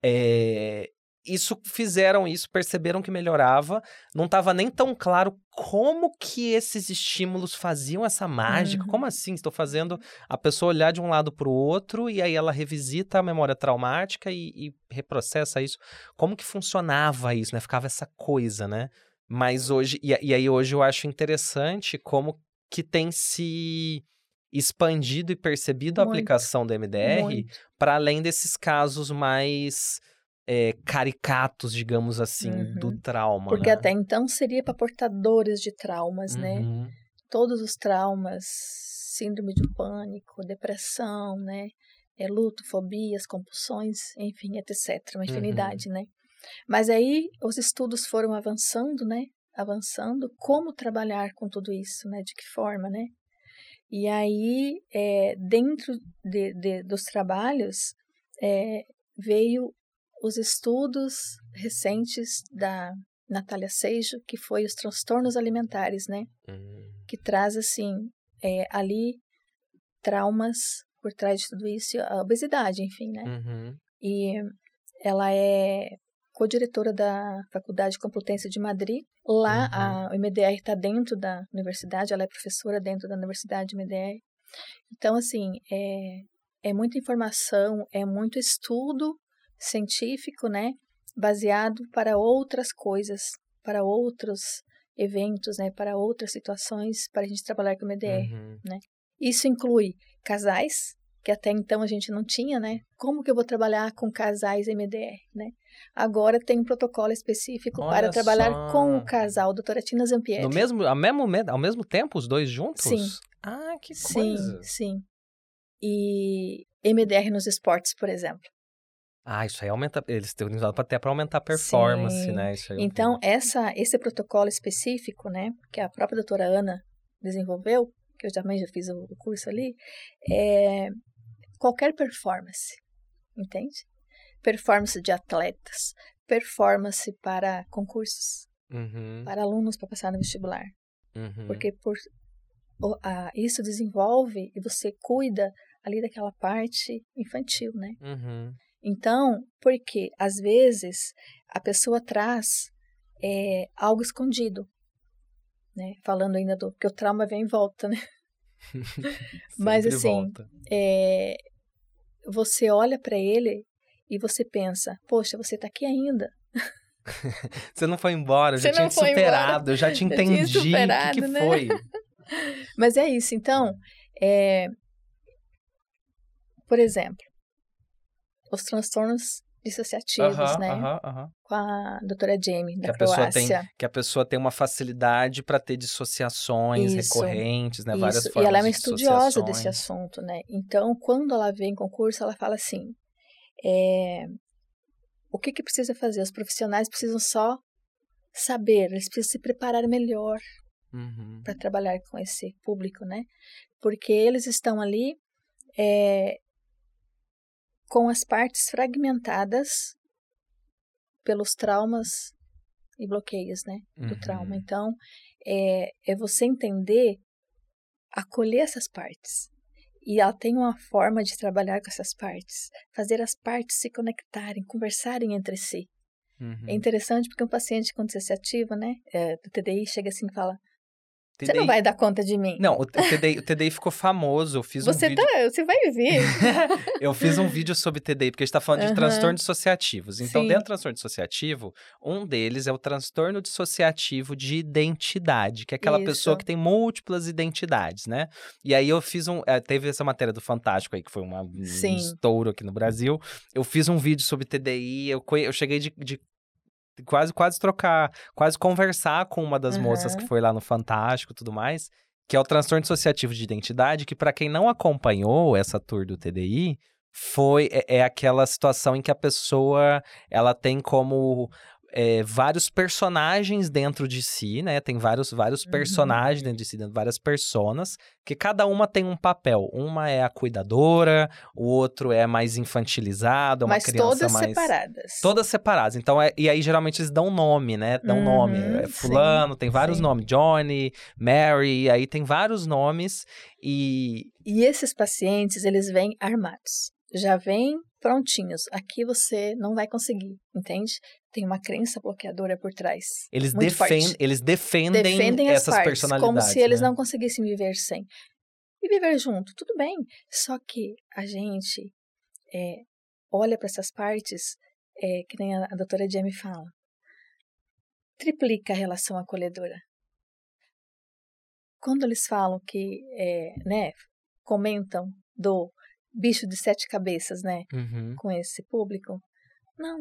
É, 0.04 0.90
Isso 1.24 1.60
fizeram 1.64 2.26
isso, 2.26 2.48
perceberam 2.50 3.02
que 3.02 3.10
melhorava. 3.10 3.82
Não 4.14 4.24
estava 4.24 4.54
nem 4.54 4.70
tão 4.70 4.94
claro 4.94 5.38
como 5.50 6.10
que 6.18 6.52
esses 6.52 6.88
estímulos 6.88 7.54
faziam 7.54 8.04
essa 8.04 8.26
mágica. 8.26 8.84
Uhum. 8.84 8.90
Como 8.90 9.06
assim? 9.06 9.34
Estou 9.34 9.52
fazendo 9.52 10.00
a 10.28 10.38
pessoa 10.38 10.70
olhar 10.70 10.92
de 10.92 11.00
um 11.00 11.08
lado 11.08 11.30
para 11.30 11.48
o 11.48 11.52
outro 11.52 12.08
e 12.08 12.22
aí 12.22 12.34
ela 12.34 12.52
revisita 12.52 13.18
a 13.18 13.22
memória 13.22 13.54
traumática 13.54 14.30
e, 14.30 14.50
e 14.54 14.74
reprocessa 14.90 15.60
isso. 15.60 15.76
Como 16.16 16.36
que 16.36 16.44
funcionava 16.44 17.34
isso, 17.34 17.54
né? 17.54 17.60
Ficava 17.60 17.86
essa 17.86 18.06
coisa, 18.16 18.66
né? 18.66 18.88
Mas 19.28 19.70
hoje, 19.70 20.00
e, 20.02 20.16
e 20.22 20.34
aí 20.34 20.48
hoje 20.48 20.74
eu 20.74 20.82
acho 20.82 21.06
interessante 21.06 21.98
como 21.98 22.40
que 22.70 22.82
tem 22.82 23.12
se 23.12 24.02
expandido 24.52 25.32
e 25.32 25.36
percebido 25.36 26.00
a 26.00 26.04
Muito, 26.04 26.16
aplicação 26.16 26.66
do 26.66 26.74
MDR 26.74 27.44
para 27.78 27.94
além 27.94 28.20
desses 28.20 28.56
casos 28.56 29.10
mais 29.10 30.00
é, 30.52 30.72
caricatos, 30.84 31.72
digamos 31.72 32.20
assim, 32.20 32.50
Uhum. 32.50 32.74
do 32.74 32.98
trauma. 32.98 33.50
Porque 33.50 33.68
né? 33.70 33.76
até 33.76 33.90
então 33.92 34.26
seria 34.26 34.64
para 34.64 34.74
portadores 34.74 35.60
de 35.60 35.70
traumas, 35.72 36.36
né? 36.36 36.58
Uhum. 36.58 36.90
Todos 37.30 37.60
os 37.60 37.76
traumas, 37.76 38.44
síndrome 39.16 39.54
de 39.54 39.62
pânico, 39.76 40.44
depressão, 40.44 41.36
né? 41.38 41.68
É, 42.18 42.26
luto, 42.26 42.64
fobias, 42.68 43.26
compulsões, 43.26 43.98
enfim, 44.18 44.58
etc. 44.58 45.14
Uma 45.14 45.24
infinidade, 45.24 45.88
né? 45.88 46.02
Mas 46.68 46.90
aí 46.90 47.28
os 47.40 47.56
estudos 47.56 48.04
foram 48.04 48.34
avançando, 48.34 49.06
né? 49.06 49.26
Avançando, 49.54 50.28
como 50.36 50.72
trabalhar 50.72 51.30
com 51.34 51.48
tudo 51.48 51.72
isso, 51.72 52.08
né? 52.08 52.22
De 52.24 52.34
que 52.34 52.44
forma, 52.52 52.90
né? 52.90 53.06
E 53.88 54.08
aí, 54.08 54.82
é, 54.92 55.36
dentro 55.38 55.94
de, 56.24 56.52
de- 56.54 56.82
dos 56.82 57.04
trabalhos, 57.04 57.94
é, 58.42 58.84
veio 59.16 59.72
os 60.22 60.36
estudos 60.36 61.14
recentes 61.54 62.42
da 62.52 62.92
Natália 63.28 63.68
Seijo, 63.68 64.18
que 64.26 64.36
foi 64.36 64.64
os 64.64 64.74
transtornos 64.74 65.36
alimentares, 65.36 66.04
né? 66.08 66.24
Uhum. 66.48 66.90
Que 67.06 67.16
traz, 67.16 67.56
assim, 67.56 67.94
é, 68.42 68.64
ali 68.70 69.18
traumas 70.02 70.58
por 71.00 71.12
trás 71.12 71.40
de 71.40 71.48
tudo 71.48 71.66
isso, 71.66 71.98
a 72.00 72.20
obesidade, 72.20 72.82
enfim, 72.82 73.10
né? 73.12 73.24
Uhum. 73.24 73.76
E 74.02 74.42
ela 75.02 75.32
é 75.32 75.88
co-diretora 76.32 76.92
da 76.92 77.40
Faculdade 77.52 77.98
Complutense 77.98 78.48
de 78.48 78.58
Madrid. 78.58 79.02
Lá, 79.26 79.68
Uhum. 79.68 80.08
a 80.12 80.18
MDR 80.18 80.54
está 80.54 80.74
dentro 80.74 81.16
da 81.16 81.42
universidade, 81.52 82.12
ela 82.12 82.24
é 82.24 82.26
professora 82.26 82.80
dentro 82.80 83.08
da 83.08 83.14
Universidade 83.16 83.76
MDR. 83.76 84.18
Então, 84.92 85.14
assim, 85.14 85.52
é, 85.70 86.70
é 86.70 86.72
muita 86.72 86.98
informação, 86.98 87.86
é 87.92 88.04
muito 88.04 88.38
estudo 88.38 89.16
científico, 89.60 90.48
né? 90.48 90.72
Baseado 91.16 91.82
para 91.92 92.16
outras 92.16 92.72
coisas, 92.72 93.22
para 93.62 93.82
outros 93.84 94.62
eventos, 94.96 95.58
né? 95.58 95.70
Para 95.70 95.96
outras 95.96 96.32
situações, 96.32 97.08
para 97.12 97.22
a 97.22 97.26
gente 97.26 97.44
trabalhar 97.44 97.76
com 97.76 97.84
MDR. 97.86 98.32
Uhum. 98.32 98.58
Isso 99.20 99.46
inclui 99.46 99.94
casais, 100.24 100.94
que 101.22 101.30
até 101.30 101.50
então 101.50 101.82
a 101.82 101.86
gente 101.86 102.10
não 102.10 102.24
tinha, 102.24 102.58
né? 102.58 102.78
Como 102.96 103.22
que 103.22 103.30
eu 103.30 103.34
vou 103.34 103.44
trabalhar 103.44 103.92
com 103.92 104.10
casais 104.10 104.66
MDR, 104.66 105.18
né? 105.34 105.50
Agora 105.94 106.38
tem 106.40 106.58
um 106.58 106.64
protocolo 106.64 107.12
específico 107.12 107.82
Olha 107.82 107.90
para 107.90 108.10
trabalhar 108.10 108.52
só. 108.54 108.72
com 108.72 108.96
o 108.96 109.04
casal, 109.04 109.52
doutora 109.52 109.82
Tina 109.82 110.06
Zampieri. 110.06 110.42
No 110.42 110.48
mesmo, 110.48 110.82
ao, 110.84 110.96
mesmo, 110.96 111.26
me- 111.26 111.44
ao 111.50 111.58
mesmo 111.58 111.84
tempo, 111.84 112.18
os 112.18 112.26
dois 112.26 112.48
juntos? 112.48 112.82
Sim. 112.84 113.06
Ah, 113.42 113.74
que 113.82 113.94
Sim, 113.94 114.14
coisa. 114.14 114.60
sim. 114.62 115.02
E 115.82 116.66
MDR 116.84 117.30
nos 117.30 117.46
esportes, 117.46 117.94
por 117.94 118.08
exemplo. 118.08 118.42
Ah, 119.24 119.44
isso 119.46 119.62
aí 119.62 119.70
aumenta. 119.70 120.02
Eles 120.08 120.32
têm 120.34 120.48
usado 120.54 120.80
até 120.80 120.98
para 120.98 121.10
aumentar 121.10 121.38
a 121.38 121.40
performance, 121.42 122.24
Sim. 122.24 122.32
né? 122.32 122.54
Então, 122.78 123.18
essa, 123.22 123.72
esse 123.76 123.98
protocolo 123.98 124.48
específico, 124.48 125.28
né, 125.28 125.50
que 125.72 125.80
a 125.80 125.88
própria 125.88 126.16
doutora 126.16 126.44
Ana 126.46 126.82
desenvolveu, 127.20 127.92
que 128.18 128.26
eu 128.26 128.32
também 128.32 128.58
já 128.58 128.66
fiz 128.72 128.88
o, 128.88 129.04
o 129.04 129.16
curso 129.16 129.48
ali, 129.50 129.74
é 130.30 130.88
qualquer 131.58 131.94
performance, 131.94 132.74
entende? 133.36 133.84
Performance 134.42 135.00
de 135.00 135.12
atletas, 135.12 135.92
performance 136.26 137.12
para 137.22 137.64
concursos, 137.70 138.48
Uhum, 138.72 139.24
para 139.24 139.42
alunos 139.42 139.76
para 139.76 139.88
passar 139.88 140.12
no 140.12 140.18
vestibular. 140.18 140.64
uhum. 141.16 141.46
Porque 141.46 141.72
por, 141.72 141.96
o- 142.80 142.96
a- 143.02 143.30
isso 143.34 143.62
desenvolve 143.62 144.50
e 144.54 144.60
você 144.60 144.94
cuida 145.02 145.52
ali 145.84 146.00
daquela 146.00 146.32
parte 146.32 147.04
infantil, 147.16 147.72
né? 147.74 147.94
Uhum. 148.00 148.54
Então, 148.82 149.44
porque 149.60 150.10
às 150.18 150.36
vezes 150.36 151.12
a 151.48 151.60
pessoa 151.60 152.00
traz 152.00 152.70
é, 153.22 153.66
algo 153.76 154.02
escondido, 154.02 154.66
né? 155.76 155.94
Falando 156.04 156.36
ainda 156.36 156.56
do 156.56 156.72
que 156.72 156.86
o 156.86 156.90
trauma 156.90 157.26
vem 157.26 157.42
em 157.42 157.46
volta, 157.46 157.88
né? 157.88 158.00
Mas, 159.58 159.86
assim. 159.86 160.32
É, 160.70 161.36
você 162.26 162.70
olha 162.70 162.98
para 162.98 163.18
ele 163.18 163.64
e 164.08 164.18
você 164.18 164.44
pensa, 164.44 164.96
poxa, 165.08 165.36
você 165.36 165.56
tá 165.56 165.66
aqui 165.66 165.84
ainda. 165.84 166.28
Você 167.74 167.86
não 167.86 167.96
foi 167.96 168.12
embora, 168.12 168.56
eu 168.56 168.60
já 168.60 168.70
tinha 168.70 168.86
embora. 168.86 169.08
superado, 169.08 169.70
eu 169.70 169.76
já 169.76 169.90
te 169.90 170.04
entendi. 170.04 170.42
O 170.42 170.62
que, 170.62 171.20
que 171.20 171.20
né? 171.26 171.40
foi? 171.40 171.68
Mas 172.76 172.96
é 172.96 173.08
isso. 173.08 173.34
Então, 173.34 173.72
é, 174.20 174.68
por 176.68 176.78
exemplo, 176.78 177.24
os 178.56 178.64
transtornos 178.64 179.42
dissociativos, 179.64 180.56
Aham, 180.56 180.58
né? 180.58 180.68
aham, 180.68 181.00
aham. 181.04 181.30
Com 181.44 181.54
a 181.54 182.00
doutora 182.02 182.36
Jamie, 182.42 182.76
Que 182.76 182.86
da 182.86 182.90
a 182.90 182.94
pessoa 182.94 183.30
tem 183.30 183.46
Croácia. 183.46 183.62
que 183.78 183.84
a 183.84 183.88
pessoa 183.88 184.24
tem 184.24 184.38
uma 184.38 184.50
facilidade 184.50 185.42
para 185.42 185.58
ter 185.60 185.76
dissociações 185.76 186.94
Isso, 186.94 186.96
recorrentes, 186.96 187.84
né? 187.84 187.96
Várias 187.96 188.24
Isso, 188.24 188.32
formas 188.32 188.44
e 188.44 188.48
ela 188.48 188.58
é 188.58 188.62
uma 188.62 188.68
estudiosa 188.70 189.42
desse 189.42 189.68
assunto, 189.68 190.22
né? 190.22 190.40
Então, 190.48 190.94
quando 190.94 191.34
ela 191.34 191.52
vem 191.52 191.70
em 191.72 191.74
concurso, 191.74 192.22
ela 192.22 192.34
fala 192.36 192.54
assim: 192.54 192.94
é, 193.64 194.26
o 195.30 195.38
que, 195.38 195.52
que 195.52 195.62
precisa 195.62 195.94
fazer? 195.94 196.22
Os 196.22 196.30
profissionais 196.30 196.88
precisam 196.88 197.18
só 197.18 197.58
saber, 198.32 198.90
eles 198.90 199.08
precisam 199.08 199.32
se 199.32 199.38
preparar 199.38 199.86
melhor 199.88 200.38
Uhum. 200.92 201.40
para 201.44 201.54
trabalhar 201.54 201.98
com 202.10 202.18
esse 202.18 202.54
público, 202.62 203.04
né? 203.04 203.22
Porque 203.80 204.12
eles 204.12 204.46
estão 204.46 204.80
ali 204.80 205.16
é, 205.78 206.38
com 207.90 208.08
as 208.08 208.22
partes 208.24 208.70
fragmentadas 208.70 209.96
pelos 211.24 211.54
traumas 211.54 212.32
e 212.98 213.06
bloqueios, 213.06 213.64
né, 213.66 213.80
do 213.96 214.14
Uhum. 214.14 214.20
trauma. 214.20 214.56
Então, 214.56 214.94
é, 215.44 215.90
é 216.06 216.14
você 216.16 216.44
entender, 216.44 217.16
acolher 218.12 218.60
essas 218.60 218.86
partes. 218.86 219.50
E 220.06 220.20
ela 220.20 220.32
tem 220.32 220.56
uma 220.56 220.78
forma 220.78 221.22
de 221.22 221.36
trabalhar 221.36 221.80
com 221.80 221.90
essas 221.90 222.14
partes, 222.14 222.70
fazer 222.94 223.20
as 223.20 223.34
partes 223.34 223.78
se 223.80 223.90
conectarem, 223.90 224.64
conversarem 224.64 225.34
entre 225.34 225.56
si. 225.56 225.88
Uhum. 226.40 226.66
É 226.68 226.72
interessante 226.72 227.28
porque 227.28 227.44
um 227.44 227.48
paciente 227.48 227.92
com 227.92 228.04
dissociativo, 228.04 228.76
né, 228.76 228.94
é, 229.12 229.36
do 229.36 229.50
TDI, 229.50 229.84
chega 229.86 230.10
assim 230.10 230.26
e 230.30 230.32
fala: 230.32 230.56
Você 231.40 231.52
não 231.52 231.60
TDI 231.62 231.66
vai 231.66 231.82
dar 231.82 231.94
conta 231.94 232.22
de 232.24 232.36
mim. 232.36 232.56
Não, 232.60 232.78
o 232.78 232.84
TDI, 232.84 233.38
o 233.38 233.42
TDI 233.42 233.70
ficou 233.70 233.90
famoso. 233.92 234.58
Eu 234.58 234.62
fiz 234.62 234.86
um 234.86 234.92
Você 234.92 235.08
vídeo. 235.08 235.24
tá, 235.24 235.50
você 235.50 235.64
vai 235.64 235.76
ver. 235.92 236.22
eu 237.00 237.12
fiz 237.14 237.38
um 237.38 237.48
vídeo 237.48 237.74
sobre 237.74 238.00
TDI, 238.00 238.30
porque 238.30 238.42
a 238.42 238.46
gente 238.46 238.52
tá 238.52 238.60
falando 238.60 238.80
de 238.80 238.86
Aham. 238.86 238.94
transtornos 238.94 239.40
dissociativos. 239.40 240.20
Então, 240.20 240.42
Sim. 240.42 240.48
dentro 240.48 240.64
do 240.64 240.66
transtorno 240.66 240.94
dissociativo, 240.94 241.74
um 242.02 242.26
deles 242.26 242.66
é 242.66 242.72
o 242.72 242.78
transtorno 242.78 243.40
dissociativo 243.40 244.34
de 244.36 244.56
identidade, 244.56 245.64
que 245.66 245.74
é 245.74 245.76
aquela 245.76 245.98
pessoa 245.98 246.32
Isso. 246.34 246.38
que 246.38 246.44
tem 246.44 246.56
múltiplas 246.56 247.26
identidades, 247.28 248.06
né? 248.06 248.28
E 248.64 248.74
aí 248.74 248.88
eu 248.88 249.00
fiz 249.00 249.28
um. 249.28 249.42
eh, 249.46 249.60
Teve 249.60 249.88
essa 249.88 250.04
matéria 250.04 250.32
do 250.32 250.40
Fantástico 250.40 250.96
aí, 250.96 251.02
que 251.02 251.10
foi 251.10 251.22
uma, 251.22 251.42
um 251.42 251.62
estouro 251.62 252.50
aqui 252.50 252.64
no 252.64 252.72
Brasil. 252.72 253.20
Eu 253.54 253.62
fiz 253.64 253.88
um 253.88 253.96
vídeo 253.96 254.24
sobre 254.24 254.44
TDI, 254.46 255.08
eu, 255.10 255.24
eu 255.38 255.52
cheguei 255.52 255.78
de. 255.78 255.92
de 255.96 256.20
Quase, 257.02 257.32
quase 257.32 257.58
trocar, 257.58 258.10
quase 258.34 258.58
conversar 258.58 259.26
com 259.26 259.42
uma 259.42 259.58
das 259.58 259.76
moças 259.76 260.14
que 260.14 260.26
foi 260.26 260.40
lá 260.40 260.52
no 260.52 260.60
Fantástico 260.60 261.32
e 261.32 261.36
tudo 261.36 261.52
mais, 261.52 261.88
que 262.28 262.36
é 262.36 262.40
o 262.40 262.44
transtorno 262.44 262.82
dissociativo 262.82 263.34
de 263.34 263.42
identidade, 263.42 264.06
que 264.06 264.14
para 264.14 264.32
quem 264.32 264.48
não 264.48 264.68
acompanhou 264.68 265.56
essa 265.56 265.80
tour 265.80 266.06
do 266.06 266.16
TDI, 266.16 266.78
foi 267.12 267.68
é, 267.72 267.96
é 267.98 268.04
aquela 268.04 268.46
situação 268.46 268.94
em 268.94 269.02
que 269.02 269.10
a 269.10 269.14
pessoa 269.14 270.02
ela 270.30 270.54
tem 270.54 270.80
como 270.80 271.50
é, 271.92 272.22
vários 272.22 272.70
personagens 272.70 273.68
dentro 273.70 274.06
de 274.06 274.22
si, 274.22 274.62
né? 274.62 274.80
Tem 274.80 274.96
vários, 274.98 275.30
vários 275.30 275.64
Uhum. 275.64 275.70
personagens 275.70 276.42
dentro 276.42 276.58
de 276.58 276.64
si, 276.64 276.76
dentro, 276.76 276.92
várias 276.92 277.18
personas, 277.18 277.96
que 278.24 278.34
cada 278.34 278.66
uma 278.66 278.86
tem 278.86 279.04
um 279.04 279.16
papel. 279.16 279.68
Uma 279.72 280.08
é 280.08 280.22
a 280.22 280.28
cuidadora, 280.28 281.28
o 281.54 281.64
outro 281.66 282.12
é 282.12 282.26
mais 282.26 282.56
infantilizado, 282.56 283.64
é 283.64 283.66
uma 283.66 283.74
Mas 283.74 283.84
criança 283.84 284.08
todas 284.08 284.32
mais. 284.32 284.48
separadas. 284.48 285.12
Todas 285.22 285.46
separadas. 285.46 285.96
Então, 285.96 286.20
é, 286.20 286.32
e 286.36 286.48
aí 286.48 286.62
geralmente 286.62 287.00
eles 287.00 287.10
dão 287.10 287.30
nome, 287.30 287.76
né? 287.76 287.98
Dão 287.98 288.18
Uhum, 288.18 288.24
nome. 288.24 288.58
É 288.58 288.86
sim, 288.86 288.92
fulano, 288.92 289.56
tem 289.56 289.70
vários 289.70 289.98
sim. 289.98 290.02
nomes. 290.02 290.24
Johnny, 290.26 290.92
Mary, 291.18 291.90
aí 291.90 292.06
tem 292.06 292.22
vários 292.24 292.66
nomes. 292.66 293.24
E. 293.62 294.26
E 294.44 294.64
esses 294.64 294.94
pacientes, 294.94 295.64
eles 295.64 295.88
vêm 295.90 296.16
armados. 296.20 296.92
Já 297.14 297.36
vêm 297.36 297.76
prontinhos. 298.00 298.64
Aqui 298.72 299.04
você 299.04 299.54
não 299.56 299.74
vai 299.74 299.86
conseguir, 299.86 300.38
entende? 300.54 300.98
Tem 301.30 301.44
uma 301.44 301.60
crença 301.60 302.00
bloqueadora 302.00 302.58
por 302.58 302.72
trás. 302.72 303.28
Eles, 303.30 303.52
forte. 303.76 304.16
eles 304.18 304.40
defendem, 304.40 305.02
Defendem 305.02 305.50
as 305.50 305.62
essas 305.62 305.74
partes, 305.74 306.00
personalidades. 306.00 306.26
como 306.26 306.40
se 306.40 306.58
eles 306.58 306.80
né? 306.80 306.88
não 306.88 306.94
conseguissem 306.94 307.44
viver 307.44 307.74
sem. 307.74 308.04
E 308.82 308.88
viver 308.88 309.18
junto, 309.18 309.52
tudo 309.54 309.74
bem. 309.76 309.94
Só 310.30 310.58
que 310.58 310.94
a 311.14 311.26
gente 311.26 311.92
é, 312.52 312.76
olha 313.30 313.58
para 313.58 313.66
essas 313.66 313.90
partes, 313.92 314.56
é, 314.98 315.22
que 315.28 315.36
nem 315.38 315.54
a, 315.54 315.64
a 315.64 315.76
doutora 315.76 316.08
Jamie 316.10 316.34
fala, 316.34 316.64
triplica 318.16 318.72
a 318.72 318.76
relação 318.76 319.16
acolhedora. 319.18 319.76
Quando 321.78 322.04
eles 322.04 322.26
falam 322.26 322.60
que, 322.66 323.00
é, 323.16 323.54
né, 323.64 323.92
comentam 324.42 325.06
do 325.34 325.72
bicho 326.12 326.46
de 326.46 326.56
sete 326.56 326.86
cabeças, 326.88 327.42
né, 327.42 327.62
Uhum. 327.72 328.14
com 328.16 328.30
esse 328.30 328.62
público, 328.64 329.20
não, 329.78 329.98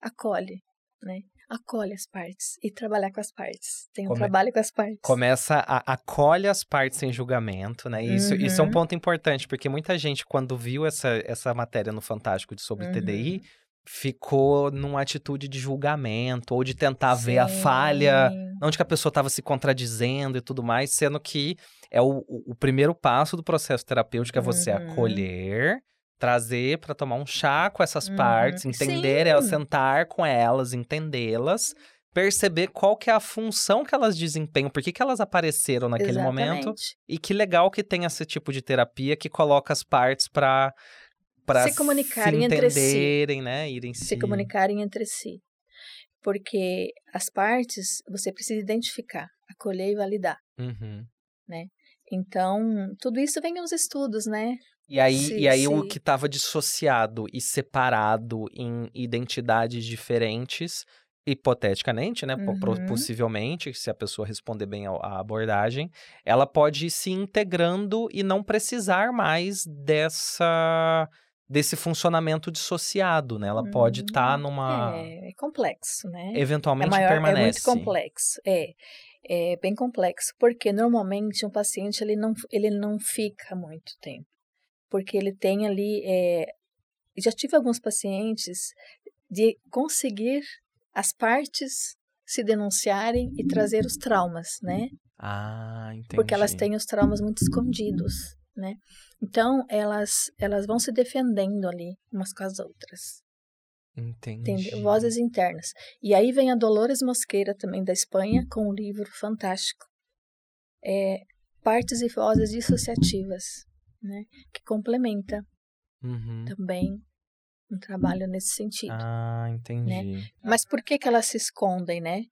acolhe, 0.00 0.62
né, 1.02 1.20
acolhe 1.48 1.92
as 1.92 2.06
partes 2.06 2.56
e 2.62 2.70
trabalhar 2.72 3.10
com 3.12 3.20
as 3.20 3.30
partes. 3.32 3.88
Tem 3.94 4.06
um 4.06 4.08
Come- 4.08 4.20
trabalho 4.20 4.52
com 4.52 4.58
as 4.58 4.70
partes. 4.70 4.98
Começa 5.02 5.56
a 5.66 5.92
acolhe 5.92 6.48
as 6.48 6.64
partes 6.64 6.98
sem 6.98 7.12
julgamento, 7.12 7.88
né? 7.90 8.02
Isso, 8.02 8.34
isso 8.34 8.60
é 8.60 8.64
um 8.64 8.66
Uhum. 8.68 8.72
ponto 8.72 8.94
importante, 8.94 9.46
porque 9.46 9.68
muita 9.68 9.98
gente, 9.98 10.24
quando 10.24 10.56
viu 10.56 10.86
essa, 10.86 11.08
essa 11.26 11.52
matéria 11.52 11.92
no 11.92 12.00
Fantástico 12.00 12.54
de- 12.54 12.62
sobre 12.62 12.86
Uhum. 12.86 12.92
TDI, 12.92 13.42
ficou 13.86 14.70
numa 14.70 15.00
atitude 15.02 15.46
de 15.48 15.58
julgamento 15.58 16.54
ou 16.54 16.64
de 16.64 16.74
tentar 16.74 17.14
ver 17.14 17.38
a 17.38 17.48
falha 17.48 18.30
Sim. 18.30 18.52
onde 18.62 18.76
que 18.78 18.82
a 18.82 18.86
pessoa 18.86 19.10
estava 19.10 19.28
se 19.28 19.42
contradizendo 19.42 20.38
e 20.38 20.40
tudo 20.40 20.62
mais, 20.62 20.94
sendo 20.94 21.20
que 21.20 21.56
é 21.90 22.00
o, 22.00 22.24
o- 22.28 22.54
primeiro 22.54 22.94
passo 22.94 23.36
do 23.36 23.42
processo 23.44 23.84
terapêutico 23.84 24.38
é 24.38 24.40
você 24.42 24.70
Uhum. 24.70 24.76
acolher, 24.76 25.78
trazer 26.18 26.78
para 26.78 26.94
tomar 26.94 27.16
um 27.16 27.26
chá 27.26 27.68
com 27.70 27.82
essas 27.82 28.08
Uhum. 28.08 28.16
partes, 28.16 28.64
entender 28.64 29.26
elas, 29.26 29.44
Sim. 29.44 29.50
sentar 29.50 30.06
com 30.06 30.24
elas, 30.24 30.72
entendê-las, 30.72 31.74
perceber 32.14 32.68
qual 32.68 32.96
que 32.96 33.10
é 33.10 33.12
a 33.12 33.18
função 33.20 33.84
que 33.84 33.94
elas 33.94 34.16
desempenham, 34.16 34.70
por 34.70 34.80
que, 34.82 34.92
que 34.92 35.02
elas 35.02 35.18
apareceram 35.20 35.88
naquele 35.88 36.22
momento 36.22 36.58
Exatamente. 36.70 36.96
e 37.08 37.18
que 37.18 37.34
legal 37.34 37.70
que 37.70 37.82
tem 37.82 38.04
esse 38.04 38.24
tipo 38.24 38.52
de 38.52 38.62
terapia 38.62 39.16
que 39.16 39.28
coloca 39.28 39.72
as 39.72 39.82
partes 39.82 40.28
para 40.28 40.72
para 41.46 41.68
Se 41.68 41.76
comunicarem 41.76 42.44
entre 42.44 42.70
si. 42.70 42.80
entenderem, 42.80 43.42
né, 43.42 43.70
irem 43.70 43.92
Se 43.94 44.18
comunicarem 44.18 44.82
entre 44.82 45.04
si. 45.06 45.40
Porque 46.22 46.88
as 47.12 47.28
partes 47.30 48.02
você 48.10 48.32
precisa 48.32 48.60
identificar, 48.60 49.28
acolher 49.50 49.90
e 49.92 49.94
validar. 49.96 50.38
Uhum. 50.58 51.04
Então, 52.10 52.60
tudo 53.00 53.18
isso 53.20 53.40
vem 53.40 53.54
nos 53.54 53.72
estudos, 53.72 54.26
né? 54.26 54.54
E 54.88 55.00
aí, 55.00 55.16
Se- 55.18 55.38
e 55.38 55.48
aí 55.48 55.66
o 55.66 55.82
se- 55.82 55.88
que 55.88 55.98
estava 55.98 56.28
dissociado 56.28 57.24
e 57.32 57.40
separado 57.40 58.44
em 58.52 58.90
identidades 58.94 59.84
diferentes, 59.84 60.84
hipoteticamente, 61.26 62.26
né? 62.26 62.34
Uhum. 62.36 62.86
Possivelmente, 62.86 63.72
se 63.72 63.88
a 63.88 63.94
pessoa 63.94 64.26
responder 64.28 64.66
bem 64.66 64.86
à 64.86 65.18
abordagem, 65.18 65.90
ela 66.24 66.46
pode 66.46 66.86
ir 66.86 66.90
se 66.90 67.10
integrando 67.10 68.08
e 68.12 68.22
não 68.22 68.42
precisar 68.42 69.10
mais 69.10 69.64
dessa 69.66 71.08
desse 71.48 71.76
funcionamento 71.76 72.50
dissociado, 72.50 73.38
né? 73.38 73.48
Ela 73.48 73.68
pode 73.70 74.00
estar 74.02 74.38
Hum, 74.38 74.42
numa 74.42 74.92
É, 74.96 75.28
é 75.28 75.32
complexo, 75.34 76.08
né? 76.08 76.32
eventualmente 76.34 76.88
é 76.88 76.90
maior, 76.90 77.08
permanece. 77.08 77.38
é 77.68 77.70
muito 77.70 77.84
complexo. 77.84 78.40
É, 78.46 78.74
é 79.28 79.56
bem 79.56 79.74
complexo, 79.74 80.32
porque 80.38 80.72
normalmente 80.72 81.44
um 81.46 81.50
paciente 81.50 82.02
ele 82.02 82.16
não, 82.16 82.32
ele 82.50 82.70
não 82.70 82.98
fica 82.98 83.54
muito 83.54 83.92
tempo, 84.00 84.26
porque 84.90 85.16
ele 85.16 85.34
tem 85.34 85.66
ali, 85.66 86.02
é, 86.04 86.46
já 87.18 87.30
tive 87.30 87.56
alguns 87.56 87.78
pacientes 87.78 88.72
de 89.30 89.58
conseguir 89.70 90.42
as 90.94 91.12
partes 91.12 91.96
se 92.26 92.42
denunciarem 92.42 93.30
e 93.36 93.46
trazer 93.46 93.84
os 93.84 93.96
traumas, 93.96 94.58
né? 94.62 94.88
Ah, 95.18 95.90
entendi. 95.92 96.16
Porque 96.16 96.34
elas 96.34 96.54
têm 96.54 96.74
os 96.74 96.84
traumas 96.84 97.20
muito 97.20 97.42
escondidos, 97.42 98.14
né? 98.56 98.74
Então 99.24 99.64
elas 99.70 100.30
elas 100.38 100.66
vão 100.66 100.78
se 100.78 100.92
defendendo 100.92 101.66
ali 101.66 101.96
umas 102.12 102.32
com 102.32 102.44
as 102.44 102.58
outras. 102.58 103.22
Entendi. 103.96 104.50
Entende? 104.52 104.82
Vozes 104.82 105.16
internas. 105.16 105.68
E 106.02 106.12
aí 106.14 106.32
vem 106.32 106.50
a 106.50 106.56
Dolores 106.56 107.00
Mosqueira, 107.00 107.54
também 107.56 107.82
da 107.82 107.92
Espanha, 107.92 108.44
com 108.50 108.68
um 108.68 108.72
livro 108.72 109.08
fantástico. 109.18 109.86
É, 110.84 111.20
Partes 111.62 112.02
e 112.02 112.08
Vozes 112.08 112.50
Dissociativas, 112.50 113.44
né? 114.02 114.24
que 114.52 114.62
complementa 114.64 115.40
Uhum. 116.02 116.44
também 116.44 117.00
um 117.72 117.78
trabalho 117.78 118.26
nesse 118.28 118.54
sentido. 118.54 118.92
Ah, 118.92 119.46
entendi. 119.50 120.30
Mas 120.42 120.66
por 120.66 120.82
que, 120.82 120.98
que 120.98 121.08
elas 121.08 121.26
se 121.26 121.38
escondem, 121.38 122.00
né? 122.00 122.24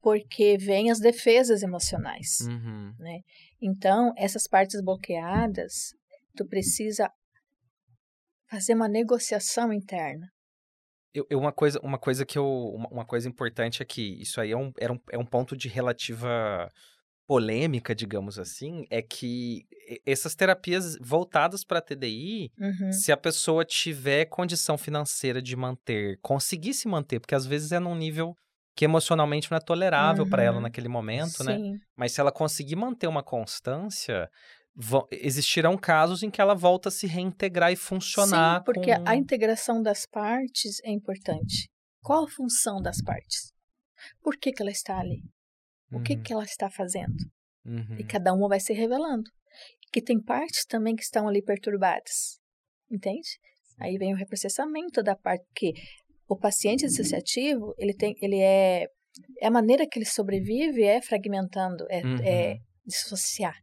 Porque 0.00 0.58
vêm 0.58 0.90
as 0.90 0.98
defesas 0.98 1.62
emocionais. 1.62 2.40
Uhum. 2.40 2.92
Então, 3.60 4.12
essas 4.16 4.48
partes 4.48 4.80
bloqueadas, 4.82 5.94
tu 6.36 6.46
precisa 6.46 7.10
fazer 8.50 8.74
uma 8.74 8.88
negociação 8.88 9.72
interna. 9.72 10.28
Eu, 11.14 11.26
eu- 11.28 11.38
uma, 11.38 11.52
coisa, 11.52 11.78
uma 11.82 11.98
coisa 11.98 12.24
que 12.24 12.38
eu. 12.38 12.46
Uma, 12.74 12.88
uma 12.88 13.04
coisa 13.04 13.28
importante 13.28 13.82
é 13.82 13.84
que 13.84 14.20
isso 14.20 14.40
aí 14.40 14.50
é 14.52 14.56
um, 14.56 14.72
era 14.78 14.92
um, 14.92 14.98
é 15.10 15.18
um 15.18 15.26
ponto 15.26 15.56
de 15.56 15.68
relativa 15.68 16.70
polêmica, 17.26 17.94
digamos 17.94 18.38
assim, 18.38 18.84
é 18.90 19.00
que 19.00 19.62
essas 20.04 20.34
terapias 20.34 20.96
voltadas 21.00 21.64
para 21.64 21.80
TDI, 21.80 22.50
Uhum. 22.58 22.92
se 22.92 23.12
a 23.12 23.16
pessoa 23.16 23.64
tiver 23.64 24.26
condição 24.26 24.76
financeira 24.76 25.40
de 25.40 25.54
manter, 25.56 26.18
conseguir 26.20 26.74
se 26.74 26.88
manter, 26.88 27.20
porque 27.20 27.34
às 27.34 27.46
vezes 27.46 27.72
é 27.72 27.78
num 27.78 27.94
nível 27.94 28.34
que 28.76 28.84
emocionalmente 28.84 29.50
não 29.50 29.56
é 29.56 29.60
tolerável 29.60 30.26
para 30.28 30.42
ela 30.42 30.56
Uhum. 30.56 30.62
naquele 30.62 30.88
momento, 30.88 31.44
né? 31.44 31.56
Sim. 31.58 31.78
Mas 31.96 32.12
se 32.12 32.20
ela 32.20 32.32
conseguir 32.32 32.74
manter 32.76 33.06
uma 33.06 33.22
constância, 33.22 34.28
existirão 35.10 35.76
casos 35.76 36.22
em 36.22 36.30
que 36.30 36.40
ela 36.40 36.54
volta 36.54 36.88
a 36.88 36.92
se 36.92 37.06
reintegrar 37.06 37.72
e 37.72 37.76
funcionar. 37.76 38.58
Sim, 38.58 38.64
porque 38.64 38.96
com... 38.96 39.08
a 39.08 39.14
integração 39.16 39.82
das 39.82 40.06
partes 40.06 40.80
é 40.84 40.90
importante. 40.90 41.68
Qual 42.02 42.24
a 42.24 42.28
função 42.30 42.80
das 42.80 43.00
partes? 43.02 43.52
Por 44.20 44.36
que, 44.36 44.50
que 44.52 44.62
ela 44.62 44.70
está 44.70 44.98
ali? 44.98 45.22
O 45.92 46.00
que, 46.00 46.14
Uhum, 46.14 46.22
que 46.22 46.32
ela 46.32 46.44
está 46.44 46.70
fazendo? 46.70 47.14
uhum. 47.64 47.96
E 47.98 48.04
cada 48.04 48.32
uma 48.32 48.48
vai 48.48 48.58
se 48.60 48.72
revelando. 48.72 49.30
Que 49.92 50.00
tem 50.02 50.20
partes 50.20 50.64
também 50.64 50.96
que 50.96 51.02
estão 51.02 51.28
ali 51.28 51.42
perturbadas. 51.42 52.40
Entende? 52.90 53.28
Aí 53.78 53.96
vem 53.98 54.12
o 54.14 54.16
reprocessamento 54.16 55.02
da 55.02 55.14
parte 55.14 55.44
que 55.54 55.72
o 56.26 56.36
paciente 56.36 56.86
dissociativo, 56.86 57.74
ele 57.78 57.94
tem, 57.94 58.14
ele 58.22 58.40
é 58.40 58.86
a 59.42 59.50
maneira 59.50 59.86
que 59.86 59.98
ele 59.98 60.06
sobrevive 60.06 60.82
é 60.82 61.02
fragmentando, 61.02 61.84
é, 61.90 62.02
Uhum. 62.02 62.16
é 62.24 62.56
dissociar. 62.86 63.54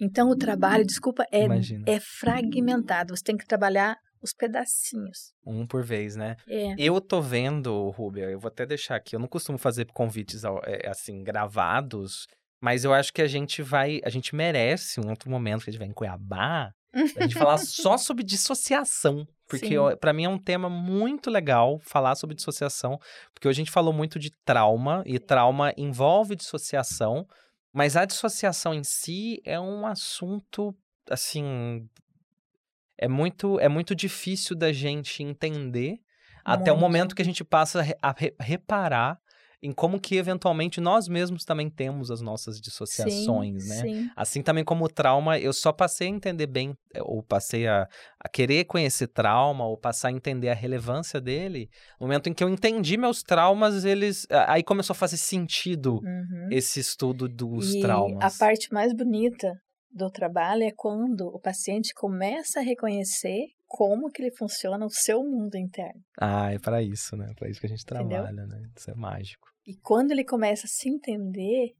Então 0.00 0.30
o 0.30 0.36
trabalho, 0.36 0.84
desculpa, 0.84 1.24
é, 1.30 1.44
Imagina. 1.44 1.84
é 1.86 2.00
fragmentado. 2.00 3.14
Você 3.16 3.22
tem 3.22 3.36
que 3.36 3.46
trabalhar 3.46 3.98
os 4.22 4.32
pedacinhos. 4.32 5.32
Um 5.46 5.66
por 5.66 5.82
vez, 5.82 6.16
né? 6.16 6.36
É. 6.48 6.74
Eu 6.78 7.00
tô 7.00 7.20
vendo, 7.20 7.90
Ruber, 7.90 8.28
eu 8.28 8.38
vou 8.38 8.48
até 8.48 8.66
deixar 8.66 8.96
aqui, 8.96 9.16
eu 9.16 9.20
não 9.20 9.28
costumo 9.28 9.58
fazer 9.58 9.86
convites 9.92 10.42
é, 10.44 10.88
assim, 10.88 11.22
gravados, 11.22 12.26
mas 12.60 12.84
eu 12.84 12.92
acho 12.92 13.12
que 13.12 13.22
a 13.22 13.26
gente 13.26 13.62
vai, 13.62 14.00
a 14.04 14.10
gente 14.10 14.34
merece 14.34 15.00
um 15.00 15.08
outro 15.08 15.30
momento 15.30 15.64
que 15.64 15.70
a 15.70 15.72
gente 15.72 15.80
vai 15.80 15.88
em 15.88 15.94
Cuiabá, 15.94 16.72
a 16.92 17.22
gente 17.22 17.34
falar 17.34 17.58
só 17.58 17.96
sobre 17.96 18.24
dissociação. 18.24 19.26
Porque 19.48 19.74
pra 20.00 20.12
mim 20.12 20.24
é 20.24 20.28
um 20.28 20.38
tema 20.38 20.70
muito 20.70 21.28
legal 21.28 21.80
falar 21.80 22.14
sobre 22.14 22.36
dissociação, 22.36 23.00
porque 23.34 23.48
hoje 23.48 23.60
a 23.60 23.64
gente 23.64 23.72
falou 23.72 23.92
muito 23.92 24.16
de 24.16 24.30
trauma, 24.44 25.02
e 25.04 25.18
trauma 25.18 25.72
envolve 25.76 26.36
dissociação, 26.36 27.26
mas 27.72 27.96
a 27.96 28.04
dissociação 28.04 28.74
em 28.74 28.84
si 28.84 29.40
é 29.44 29.58
um 29.60 29.86
assunto, 29.86 30.76
assim, 31.08 31.88
é 32.98 33.08
muito, 33.08 33.58
é 33.60 33.68
muito 33.68 33.94
difícil 33.94 34.54
da 34.56 34.72
gente 34.72 35.22
entender 35.22 35.98
até 36.44 36.72
o 36.72 36.76
momento 36.76 37.14
que 37.14 37.22
a 37.22 37.24
gente 37.24 37.44
passa 37.44 37.80
a 37.80 37.82
re- 37.82 37.96
a 38.02 38.12
re- 38.12 38.34
reparar 38.40 39.20
em 39.62 39.72
como 39.72 40.00
que 40.00 40.16
eventualmente 40.16 40.80
nós 40.80 41.06
mesmos 41.06 41.44
também 41.44 41.68
temos 41.68 42.10
as 42.10 42.20
nossas 42.20 42.60
dissociações, 42.60 43.62
sim, 43.64 43.68
né? 43.68 43.82
Sim. 43.82 44.10
Assim 44.16 44.42
também 44.42 44.64
como 44.64 44.84
o 44.84 44.88
trauma, 44.88 45.38
eu 45.38 45.52
só 45.52 45.72
passei 45.72 46.06
a 46.08 46.10
entender 46.10 46.46
bem, 46.46 46.74
eh, 46.94 47.02
ou 47.02 47.22
passei 47.22 47.66
a, 47.68 47.86
a 48.18 48.28
querer 48.28 48.64
conhecer 48.64 49.08
trauma, 49.08 49.66
ou 49.66 49.76
passar 49.76 50.08
a 50.08 50.12
entender 50.12 50.48
a 50.48 50.54
relevância 50.54 51.20
dele, 51.20 51.68
no 52.00 52.06
momento 52.06 52.28
em 52.28 52.32
que 52.34 52.42
eu 52.42 52.48
entendi 52.48 52.96
meus 52.96 53.22
traumas, 53.22 53.84
eles. 53.84 54.26
Aí 54.48 54.62
começou 54.62 54.92
a 54.94 54.96
fazer 54.96 55.16
sentido 55.18 56.00
Uhum. 56.02 56.48
esse 56.50 56.80
estudo 56.80 57.28
dos 57.28 57.74
e 57.74 57.80
traumas. 57.80 58.34
a 58.34 58.38
parte 58.38 58.72
mais 58.72 58.94
bonita 58.94 59.52
do 59.92 60.08
trabalho 60.10 60.62
é 60.62 60.70
quando 60.74 61.26
o 61.26 61.40
paciente 61.40 61.92
começa 61.94 62.60
a 62.60 62.62
reconhecer 62.62 63.46
como 63.72 64.10
que 64.10 64.20
ele 64.20 64.32
funciona 64.32 64.84
o 64.84 64.90
seu 64.90 65.22
mundo 65.22 65.54
interno. 65.56 66.02
Ah, 66.20 66.52
é 66.52 66.58
para 66.58 66.82
isso, 66.82 67.16
né? 67.16 67.32
Para 67.38 67.48
isso 67.48 67.60
que 67.60 67.66
a 67.66 67.68
gente 67.68 67.84
Entendeu? 67.84 68.08
trabalha, 68.08 68.44
né? 68.44 68.68
Isso 68.76 68.90
é 68.90 68.94
mágico. 68.96 69.46
E 69.64 69.76
quando 69.76 70.10
ele 70.10 70.24
começa 70.24 70.66
a 70.66 70.68
se 70.68 70.88
entender, 70.88 71.76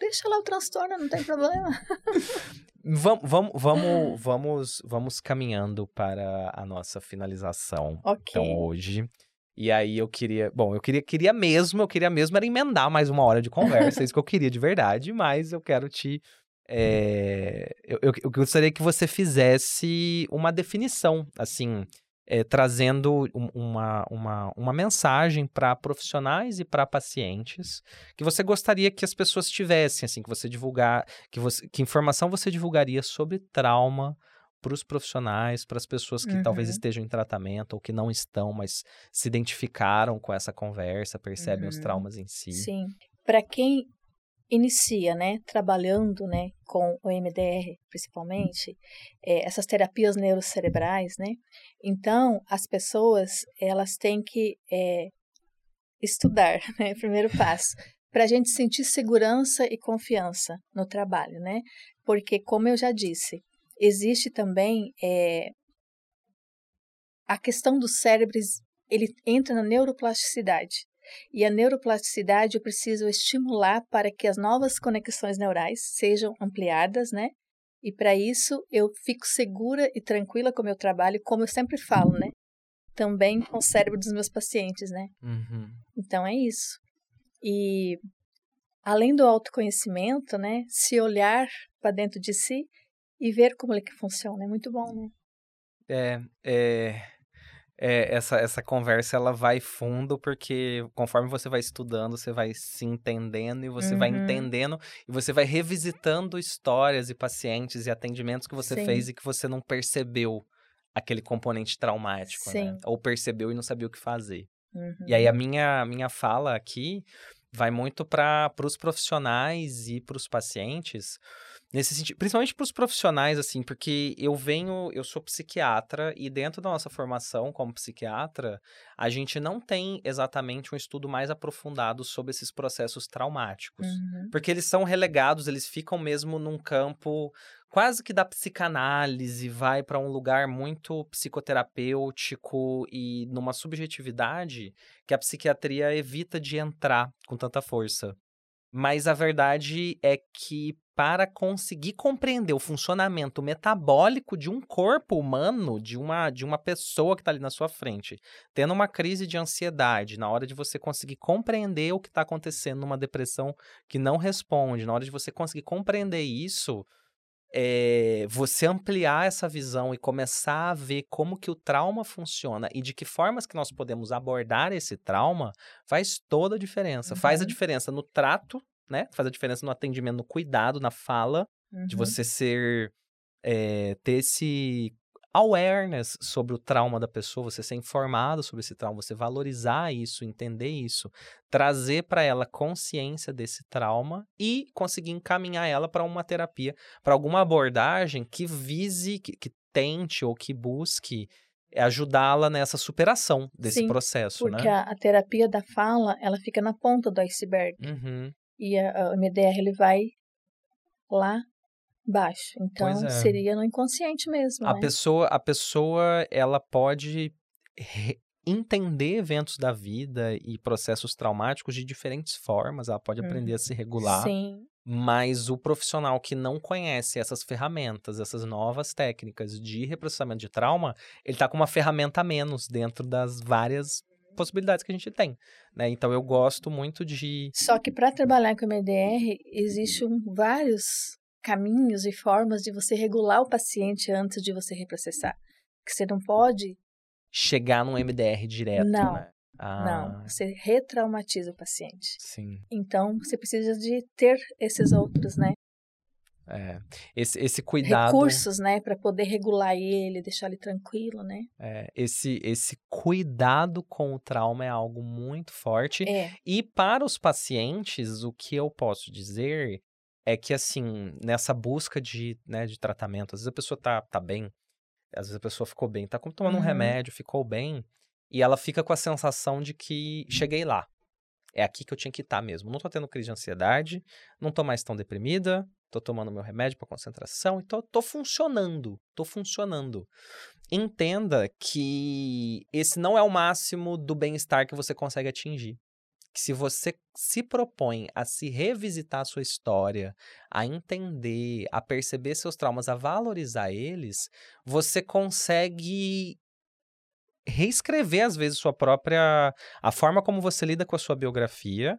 deixa 0.00 0.26
lá 0.26 0.38
o 0.38 0.42
transtorno, 0.42 0.96
não 0.96 1.08
tem 1.08 1.22
problema. 1.22 1.68
Vamos, 2.86 3.22
vamos, 3.30 3.52
vamos, 3.54 4.20
vamos, 4.20 4.82
vamos 4.84 5.18
caminhando 5.18 5.86
para 5.86 6.52
a 6.54 6.66
nossa 6.66 7.00
finalização. 7.00 7.98
Ok. 8.04 8.22
Então, 8.28 8.58
hoje. 8.58 9.08
E 9.56 9.72
aí 9.72 9.96
eu 9.96 10.06
queria. 10.06 10.50
Bom, 10.54 10.74
eu 10.74 10.80
queria, 10.82 11.00
queria 11.00 11.32
mesmo, 11.32 11.80
eu 11.80 11.88
queria 11.88 12.10
mesmo 12.10 12.36
era 12.36 12.44
emendar 12.44 12.90
mais 12.90 13.08
uma 13.08 13.22
hora 13.24 13.40
de 13.40 13.48
conversa. 13.48 14.02
é 14.02 14.04
isso 14.04 14.12
que 14.12 14.18
eu 14.18 14.22
queria 14.22 14.50
de 14.50 14.58
verdade, 14.58 15.14
mas 15.14 15.50
eu 15.50 15.62
quero 15.62 15.88
te. 15.88 16.20
É, 16.68 17.74
eu, 17.84 17.98
eu, 18.02 18.12
eu 18.24 18.30
gostaria 18.30 18.70
que 18.72 18.82
você 18.82 19.06
fizesse 19.06 20.26
uma 20.30 20.50
definição, 20.52 21.26
assim, 21.38 21.84
é, 22.26 22.42
trazendo 22.42 23.28
um- 23.34 23.48
uma, 23.54 24.04
uma, 24.10 24.52
uma 24.56 24.72
mensagem 24.72 25.46
para 25.46 25.76
profissionais 25.76 26.58
e 26.58 26.64
para 26.64 26.86
pacientes 26.86 27.82
que 28.16 28.24
você 28.24 28.42
gostaria 28.42 28.90
que 28.90 29.04
as 29.04 29.12
pessoas 29.14 29.48
tivessem, 29.50 30.06
assim, 30.06 30.22
que 30.22 30.28
você 30.28 30.48
divulgar, 30.48 31.04
que, 31.30 31.38
você, 31.38 31.68
que 31.68 31.82
informação 31.82 32.30
você 32.30 32.50
divulgaria 32.50 33.02
sobre 33.02 33.38
trauma 33.52 34.16
para 34.62 34.72
os 34.72 34.82
profissionais, 34.82 35.66
para 35.66 35.76
as 35.76 35.84
pessoas 35.84 36.24
que 36.24 36.38
talvez 36.42 36.68
Uhum. 36.68 36.72
estejam 36.72 37.04
em 37.04 37.08
tratamento 37.08 37.74
ou 37.74 37.80
que 37.80 37.92
não 37.92 38.10
estão, 38.10 38.50
mas 38.54 38.82
se 39.12 39.28
identificaram 39.28 40.18
com 40.18 40.32
essa 40.32 40.50
conversa, 40.54 41.18
percebem 41.18 41.68
os 41.68 41.76
Uhum. 41.76 41.82
traumas 41.82 42.16
em 42.16 42.26
si. 42.26 42.52
Sim. 42.52 42.86
Para 43.26 43.42
quem 43.42 43.86
inicia, 44.54 45.14
né, 45.14 45.38
trabalhando, 45.46 46.26
né, 46.26 46.50
com 46.64 46.98
o 47.02 47.10
MDR, 47.10 47.78
principalmente, 47.88 48.76
é, 49.24 49.46
essas 49.46 49.66
terapias 49.66 50.16
neurocerebrais, 50.16 51.14
né, 51.18 51.34
então 51.82 52.40
as 52.48 52.66
pessoas 52.66 53.44
elas 53.60 53.96
têm 53.96 54.22
que 54.22 54.56
é, 54.70 55.08
estudar, 56.02 56.60
né, 56.78 56.94
primeiro 56.94 57.28
passo, 57.36 57.74
para 58.10 58.24
a 58.24 58.26
gente 58.26 58.50
sentir 58.50 58.84
segurança 58.84 59.66
e 59.66 59.76
confiança 59.76 60.56
no 60.74 60.86
trabalho, 60.86 61.40
né, 61.40 61.60
porque 62.04 62.40
como 62.40 62.68
eu 62.68 62.76
já 62.76 62.92
disse, 62.92 63.42
existe 63.80 64.30
também 64.30 64.92
é, 65.02 65.48
a 67.26 67.38
questão 67.38 67.78
dos 67.78 68.00
cérebros, 68.00 68.60
ele 68.90 69.08
entra 69.26 69.54
na 69.54 69.62
neuroplasticidade. 69.62 70.86
E 71.32 71.44
a 71.44 71.50
neuroplasticidade 71.50 72.56
eu 72.56 72.62
preciso 72.62 73.08
estimular 73.08 73.82
para 73.90 74.10
que 74.10 74.26
as 74.26 74.36
novas 74.36 74.78
conexões 74.78 75.38
neurais 75.38 75.80
sejam 75.94 76.34
ampliadas, 76.40 77.10
né? 77.12 77.30
E 77.82 77.92
para 77.92 78.14
isso 78.14 78.64
eu 78.70 78.90
fico 79.04 79.26
segura 79.26 79.90
e 79.94 80.00
tranquila 80.00 80.52
com 80.52 80.62
o 80.62 80.64
meu 80.64 80.76
trabalho, 80.76 81.20
como 81.22 81.42
eu 81.42 81.48
sempre 81.48 81.78
falo, 81.78 82.12
né? 82.12 82.30
Também 82.94 83.40
com 83.40 83.58
o 83.58 83.62
cérebro 83.62 83.98
dos 83.98 84.12
meus 84.12 84.28
pacientes, 84.28 84.90
né? 84.90 85.08
Uhum. 85.22 85.68
Então 85.96 86.26
é 86.26 86.34
isso. 86.34 86.78
E 87.42 87.98
além 88.82 89.14
do 89.14 89.26
autoconhecimento, 89.26 90.38
né? 90.38 90.64
Se 90.68 91.00
olhar 91.00 91.46
para 91.80 91.90
dentro 91.90 92.20
de 92.20 92.32
si 92.32 92.66
e 93.20 93.32
ver 93.32 93.54
como 93.56 93.74
é 93.74 93.80
que 93.80 93.92
funciona, 93.92 94.44
é 94.44 94.48
muito 94.48 94.70
bom, 94.70 94.92
né? 94.94 95.08
É, 95.88 96.20
é, 96.42 97.02
é, 97.76 98.14
essa, 98.14 98.36
essa 98.36 98.62
conversa 98.62 99.16
ela 99.16 99.32
vai 99.32 99.58
fundo 99.60 100.18
porque 100.18 100.86
conforme 100.94 101.28
você 101.28 101.48
vai 101.48 101.60
estudando, 101.60 102.16
você 102.16 102.32
vai 102.32 102.52
se 102.54 102.84
entendendo 102.84 103.64
e 103.64 103.68
você 103.68 103.96
vai 103.96 104.10
Uhum. 104.10 104.22
entendendo 104.22 104.78
e 105.08 105.12
você 105.12 105.32
vai 105.32 105.44
revisitando 105.44 106.38
histórias 106.38 107.10
e 107.10 107.14
pacientes 107.14 107.86
e 107.86 107.90
atendimentos 107.90 108.46
que 108.46 108.54
você 108.54 108.74
Sim. 108.74 108.84
fez 108.84 109.08
e 109.08 109.14
que 109.14 109.24
você 109.24 109.48
não 109.48 109.60
percebeu 109.60 110.46
aquele 110.94 111.20
componente 111.20 111.76
traumático, 111.76 112.48
né? 112.50 112.78
Ou 112.84 112.96
percebeu 112.96 113.50
e 113.50 113.54
não 113.54 113.62
sabia 113.62 113.88
o 113.88 113.90
que 113.90 113.98
fazer. 113.98 114.46
Uhum. 114.72 114.94
E 115.06 115.14
aí 115.14 115.26
a 115.26 115.32
minha, 115.32 115.80
a 115.82 115.86
minha 115.86 116.08
fala 116.08 116.54
aqui 116.54 117.02
vai 117.52 117.70
muito 117.70 118.04
para 118.04 118.52
os 118.62 118.76
profissionais 118.76 119.88
e 119.88 120.00
para 120.00 120.16
os 120.16 120.28
pacientes, 120.28 121.18
nesse 121.74 121.92
sentido, 121.92 122.16
principalmente 122.16 122.54
para 122.54 122.62
os 122.62 122.70
profissionais, 122.70 123.36
assim, 123.36 123.60
porque 123.60 124.14
eu 124.16 124.32
venho, 124.36 124.90
eu 124.92 125.02
sou 125.02 125.20
psiquiatra 125.20 126.14
e 126.16 126.30
dentro 126.30 126.62
da 126.62 126.70
nossa 126.70 126.88
formação 126.88 127.52
como 127.52 127.74
psiquiatra, 127.74 128.62
a 128.96 129.10
gente 129.10 129.40
não 129.40 129.60
tem 129.60 130.00
exatamente 130.04 130.72
um 130.72 130.76
estudo 130.76 131.08
mais 131.08 131.30
aprofundado 131.30 132.04
sobre 132.04 132.30
esses 132.30 132.52
processos 132.52 133.08
traumáticos. 133.08 133.88
Uhum. 133.88 134.28
Porque 134.30 134.52
eles 134.52 134.66
são 134.66 134.84
relegados, 134.84 135.48
eles 135.48 135.66
ficam 135.66 135.98
mesmo 135.98 136.38
num 136.38 136.56
campo 136.56 137.32
quase 137.68 138.04
que 138.04 138.12
da 138.12 138.24
psicanálise, 138.24 139.48
vai 139.48 139.82
para 139.82 139.98
um 139.98 140.06
lugar 140.06 140.46
muito 140.46 141.04
psicoterapêutico 141.06 142.86
e 142.88 143.26
numa 143.26 143.52
subjetividade 143.52 144.72
que 145.04 145.12
a 145.12 145.18
psiquiatria 145.18 145.92
evita 145.92 146.38
de 146.38 146.56
entrar 146.56 147.10
com 147.26 147.36
tanta 147.36 147.60
força. 147.60 148.16
Mas 148.70 149.08
a 149.08 149.12
verdade 149.12 149.98
é 150.02 150.16
que 150.32 150.78
para 150.94 151.26
conseguir 151.26 151.94
compreender 151.94 152.52
o 152.52 152.58
funcionamento 152.60 153.42
metabólico 153.42 154.36
de 154.36 154.48
um 154.50 154.60
corpo 154.60 155.16
humano, 155.18 155.80
de 155.80 155.96
uma, 155.98 156.30
de 156.30 156.44
uma 156.44 156.58
pessoa 156.58 157.16
que 157.16 157.22
está 157.22 157.30
ali 157.32 157.40
na 157.40 157.50
sua 157.50 157.68
frente, 157.68 158.16
tendo 158.54 158.72
uma 158.72 158.86
crise 158.88 159.26
de 159.26 159.36
ansiedade, 159.36 160.18
na 160.18 160.28
hora 160.30 160.46
de 160.46 160.54
você 160.54 160.78
conseguir 160.78 161.16
compreender 161.16 161.92
o 161.92 162.00
que 162.00 162.08
está 162.08 162.22
acontecendo 162.22 162.80
numa 162.80 162.96
depressão 162.98 163.54
que 163.88 163.98
não 163.98 164.16
responde, 164.16 164.86
na 164.86 164.92
hora 164.94 165.04
de 165.04 165.10
você 165.10 165.32
conseguir 165.32 165.62
compreender 165.62 166.22
isso, 166.22 166.86
é, 167.52 168.26
você 168.28 168.66
ampliar 168.66 169.26
essa 169.26 169.48
visão 169.48 169.94
e 169.94 169.98
começar 169.98 170.70
a 170.70 170.74
ver 170.74 171.04
como 171.08 171.38
que 171.38 171.50
o 171.50 171.54
trauma 171.54 172.04
funciona 172.04 172.68
e 172.74 172.82
de 172.82 172.92
que 172.92 173.04
formas 173.04 173.46
que 173.46 173.54
nós 173.54 173.70
podemos 173.70 174.10
abordar 174.10 174.72
esse 174.72 174.96
trauma, 174.96 175.52
faz 175.88 176.18
toda 176.28 176.56
a 176.56 176.58
diferença. 176.58 177.14
Faz 177.14 177.40
a 177.40 177.44
Uhum. 177.44 177.46
diferença 177.46 177.92
no 177.92 178.02
trato, 178.02 178.60
né? 178.90 179.06
Faz 179.14 179.26
a 179.26 179.30
diferença 179.30 179.64
no 179.66 179.72
atendimento, 179.72 180.16
no 180.18 180.24
cuidado, 180.24 180.80
na 180.80 180.90
fala, 180.90 181.46
de 181.86 181.96
Uhum. 181.96 181.98
você 181.98 182.24
ser 182.24 182.92
é, 183.44 183.94
ter 184.02 184.14
esse 184.14 184.92
awareness 185.32 186.16
sobre 186.22 186.54
o 186.54 186.58
trauma 186.58 187.00
da 187.00 187.08
pessoa, 187.08 187.50
você 187.50 187.62
ser 187.62 187.74
informado 187.74 188.42
sobre 188.42 188.60
esse 188.60 188.74
trauma, 188.74 189.02
você 189.02 189.14
valorizar 189.14 189.92
isso, 189.92 190.24
entender 190.24 190.68
isso, 190.68 191.10
trazer 191.50 192.04
para 192.04 192.22
ela 192.22 192.46
consciência 192.46 193.32
desse 193.32 193.64
trauma 193.68 194.24
e 194.38 194.66
conseguir 194.74 195.10
encaminhar 195.10 195.66
ela 195.66 195.88
para 195.88 196.04
uma 196.04 196.22
terapia, 196.22 196.74
para 197.02 197.14
alguma 197.14 197.40
abordagem 197.40 198.24
que 198.24 198.46
vise, 198.46 199.18
que, 199.18 199.32
que 199.36 199.50
tente 199.72 200.24
ou 200.24 200.34
que 200.36 200.54
busque 200.54 201.26
ajudá-la 201.76 202.48
nessa 202.48 202.78
superação 202.78 203.48
desse 203.58 203.78
Sim, 203.80 203.86
processo, 203.88 204.48
Porque 204.48 204.66
né? 204.66 204.68
a, 204.68 204.82
a 204.82 204.94
terapia 204.96 205.48
da 205.48 205.60
fala, 205.74 206.16
ela 206.20 206.36
fica 206.38 206.60
na 206.62 206.72
ponta 206.72 207.10
do 207.10 207.20
iceberg. 207.20 207.76
Uhum. 207.80 208.32
E 208.58 208.78
a, 208.78 209.08
a 209.10 209.16
MDR, 209.16 209.58
ele 209.58 209.72
vai 209.72 210.00
lá 211.10 211.40
embaixo. 212.06 212.52
Então, 212.60 212.88
é. 212.88 213.10
seria 213.10 213.56
no 213.56 213.64
inconsciente 213.64 214.30
mesmo, 214.30 214.66
A 214.66 214.74
né? 214.74 214.80
pessoa, 214.80 215.26
a 215.26 215.38
pessoa, 215.38 216.26
ela 216.30 216.60
pode 216.60 217.32
entender 218.46 219.16
eventos 219.16 219.56
da 219.56 219.72
vida 219.72 220.34
e 220.34 220.58
processos 220.58 221.14
traumáticos 221.14 221.74
de 221.74 221.84
diferentes 221.84 222.36
formas, 222.36 222.88
ela 222.88 223.00
pode 223.00 223.20
aprender 223.20 223.52
Uhum. 223.52 223.56
a 223.56 223.58
se 223.58 223.74
regular. 223.74 224.22
Sim. 224.22 224.66
Mas 224.86 225.48
o 225.48 225.56
profissional 225.56 226.20
que 226.20 226.34
não 226.34 226.60
conhece 226.60 227.18
essas 227.18 227.42
ferramentas, 227.42 228.20
essas 228.20 228.44
novas 228.44 228.92
técnicas 228.92 229.58
de 229.58 229.86
reprocessamento 229.86 230.40
de 230.40 230.48
trauma, 230.50 230.94
ele 231.24 231.38
tá 231.38 231.48
com 231.48 231.56
uma 231.56 231.66
ferramenta 231.66 232.20
a 232.20 232.24
menos 232.24 232.68
dentro 232.68 233.06
das 233.06 233.40
várias 233.40 234.02
possibilidades 234.34 234.82
que 234.82 234.92
a 234.92 234.94
gente 234.94 235.10
tem, 235.10 235.36
né? 235.74 235.88
Então 235.88 236.12
eu 236.12 236.22
gosto 236.22 236.70
muito 236.70 237.04
de 237.04 237.50
Só 237.54 237.78
que 237.78 237.90
para 237.90 238.12
trabalhar 238.12 238.56
com 238.56 238.66
MDR, 238.66 239.38
existem 239.52 240.08
vários 240.34 241.16
caminhos 241.42 242.04
e 242.06 242.12
formas 242.12 242.62
de 242.62 242.72
você 242.72 242.94
regular 242.94 243.42
o 243.42 243.48
paciente 243.48 244.10
antes 244.10 244.42
de 244.42 244.52
você 244.52 244.74
reprocessar. 244.74 245.36
Que 245.86 245.92
você 245.92 246.06
não 246.06 246.18
pode, 246.18 246.76
chegar 247.30 247.84
num 247.84 247.98
MDR 247.98 248.46
direto, 248.46 248.88
Não, 248.88 249.12
né? 249.12 249.30
Ah, 249.58 249.84
não, 249.84 250.28
você 250.28 250.54
retraumatiza 250.62 251.50
o 251.50 251.54
paciente. 251.54 252.16
Sim. 252.18 252.60
Então, 252.70 253.18
você 253.18 253.36
precisa 253.36 253.78
de 253.78 254.04
ter 254.16 254.36
esses 254.60 254.92
outros, 254.92 255.36
né, 255.36 255.52
É. 256.46 256.78
Esse, 257.16 257.38
esse 257.40 257.62
cuidado. 257.62 258.12
recursos, 258.12 258.58
né, 258.58 258.80
para 258.80 258.96
poder 258.96 259.24
regular 259.24 259.74
ele, 259.74 260.20
deixar 260.20 260.46
ele 260.48 260.56
tranquilo, 260.58 261.22
né? 261.22 261.42
é, 261.58 261.90
esse, 261.96 262.38
esse 262.42 262.78
cuidado 262.90 263.82
com 263.82 264.14
o 264.14 264.18
trauma 264.18 264.64
é 264.64 264.68
algo 264.68 265.02
muito 265.02 265.52
forte. 265.52 266.04
É, 266.08 266.30
E 266.44 266.62
para 266.62 267.04
os 267.04 267.16
pacientes, 267.16 268.22
o 268.24 268.32
que 268.32 268.54
eu 268.56 268.70
posso 268.70 269.10
dizer 269.10 269.82
é 270.26 270.36
que, 270.36 270.52
assim, 270.54 271.16
nessa 271.24 271.52
busca 271.54 272.00
de, 272.00 272.38
né, 272.46 272.66
de 272.66 272.78
tratamento, 272.78 273.34
às 273.34 273.40
vezes 273.40 273.48
a 273.48 273.52
pessoa 273.52 273.78
tá, 273.80 274.00
tá 274.02 274.20
bem, 274.20 274.50
às 275.14 275.26
vezes 275.26 275.36
a 275.36 275.40
pessoa 275.40 275.66
ficou 275.66 275.88
bem, 275.88 276.06
tá 276.06 276.18
tomando 276.18 276.54
um 276.54 276.58
Uhum. 276.58 276.64
remédio, 276.64 277.12
ficou 277.12 277.44
bem, 277.44 277.84
e 278.30 278.42
ela 278.42 278.56
fica 278.56 278.82
com 278.82 278.92
a 278.92 278.96
sensação 278.96 279.62
de 279.62 279.72
que 279.72 280.26
cheguei 280.28 280.64
lá. 280.64 280.86
É 281.54 281.62
aqui 281.62 281.84
que 281.84 281.92
eu 281.92 281.96
tinha 281.96 282.10
que 282.10 282.22
estar 282.22 282.42
mesmo. 282.42 282.68
Não 282.68 282.80
tô 282.80 282.88
tendo 282.88 283.06
crise 283.06 283.26
de 283.26 283.30
ansiedade, 283.32 284.02
não 284.40 284.50
tô 284.50 284.64
mais 284.64 284.82
tão 284.82 284.96
deprimida, 284.96 285.64
tô 285.94 286.00
tomando 286.00 286.32
meu 286.32 286.42
remédio 286.42 286.76
para 286.76 286.88
concentração 286.88 287.60
e 287.60 287.62
tô, 287.62 287.80
tô 287.80 288.02
funcionando, 288.02 288.98
tô 289.14 289.24
funcionando. 289.24 290.06
Entenda 290.70 291.48
que 291.60 292.66
esse 292.72 292.98
não 292.98 293.16
é 293.16 293.22
o 293.22 293.30
máximo 293.30 293.96
do 293.96 294.14
bem-estar 294.14 294.66
que 294.66 294.74
você 294.74 294.94
consegue 294.94 295.28
atingir 295.28 295.78
que 296.34 296.40
se 296.40 296.52
você 296.52 296.92
se 297.16 297.44
propõe 297.44 298.08
a 298.12 298.24
se 298.24 298.50
revisitar 298.50 299.20
a 299.20 299.24
sua 299.24 299.40
história, 299.40 300.12
a 300.50 300.66
entender, 300.66 301.64
a 301.70 301.80
perceber 301.80 302.34
seus 302.34 302.56
traumas, 302.56 302.88
a 302.88 302.96
valorizar 302.96 303.70
eles, 303.70 304.28
você 304.66 305.00
consegue 305.00 306.36
reescrever 307.46 308.24
às 308.24 308.34
vezes 308.34 308.58
sua 308.58 308.72
própria 308.72 309.54
a 309.80 309.92
forma 309.92 310.20
como 310.20 310.40
você 310.40 310.66
lida 310.66 310.84
com 310.84 310.96
a 310.96 310.98
sua 310.98 311.14
biografia. 311.14 311.96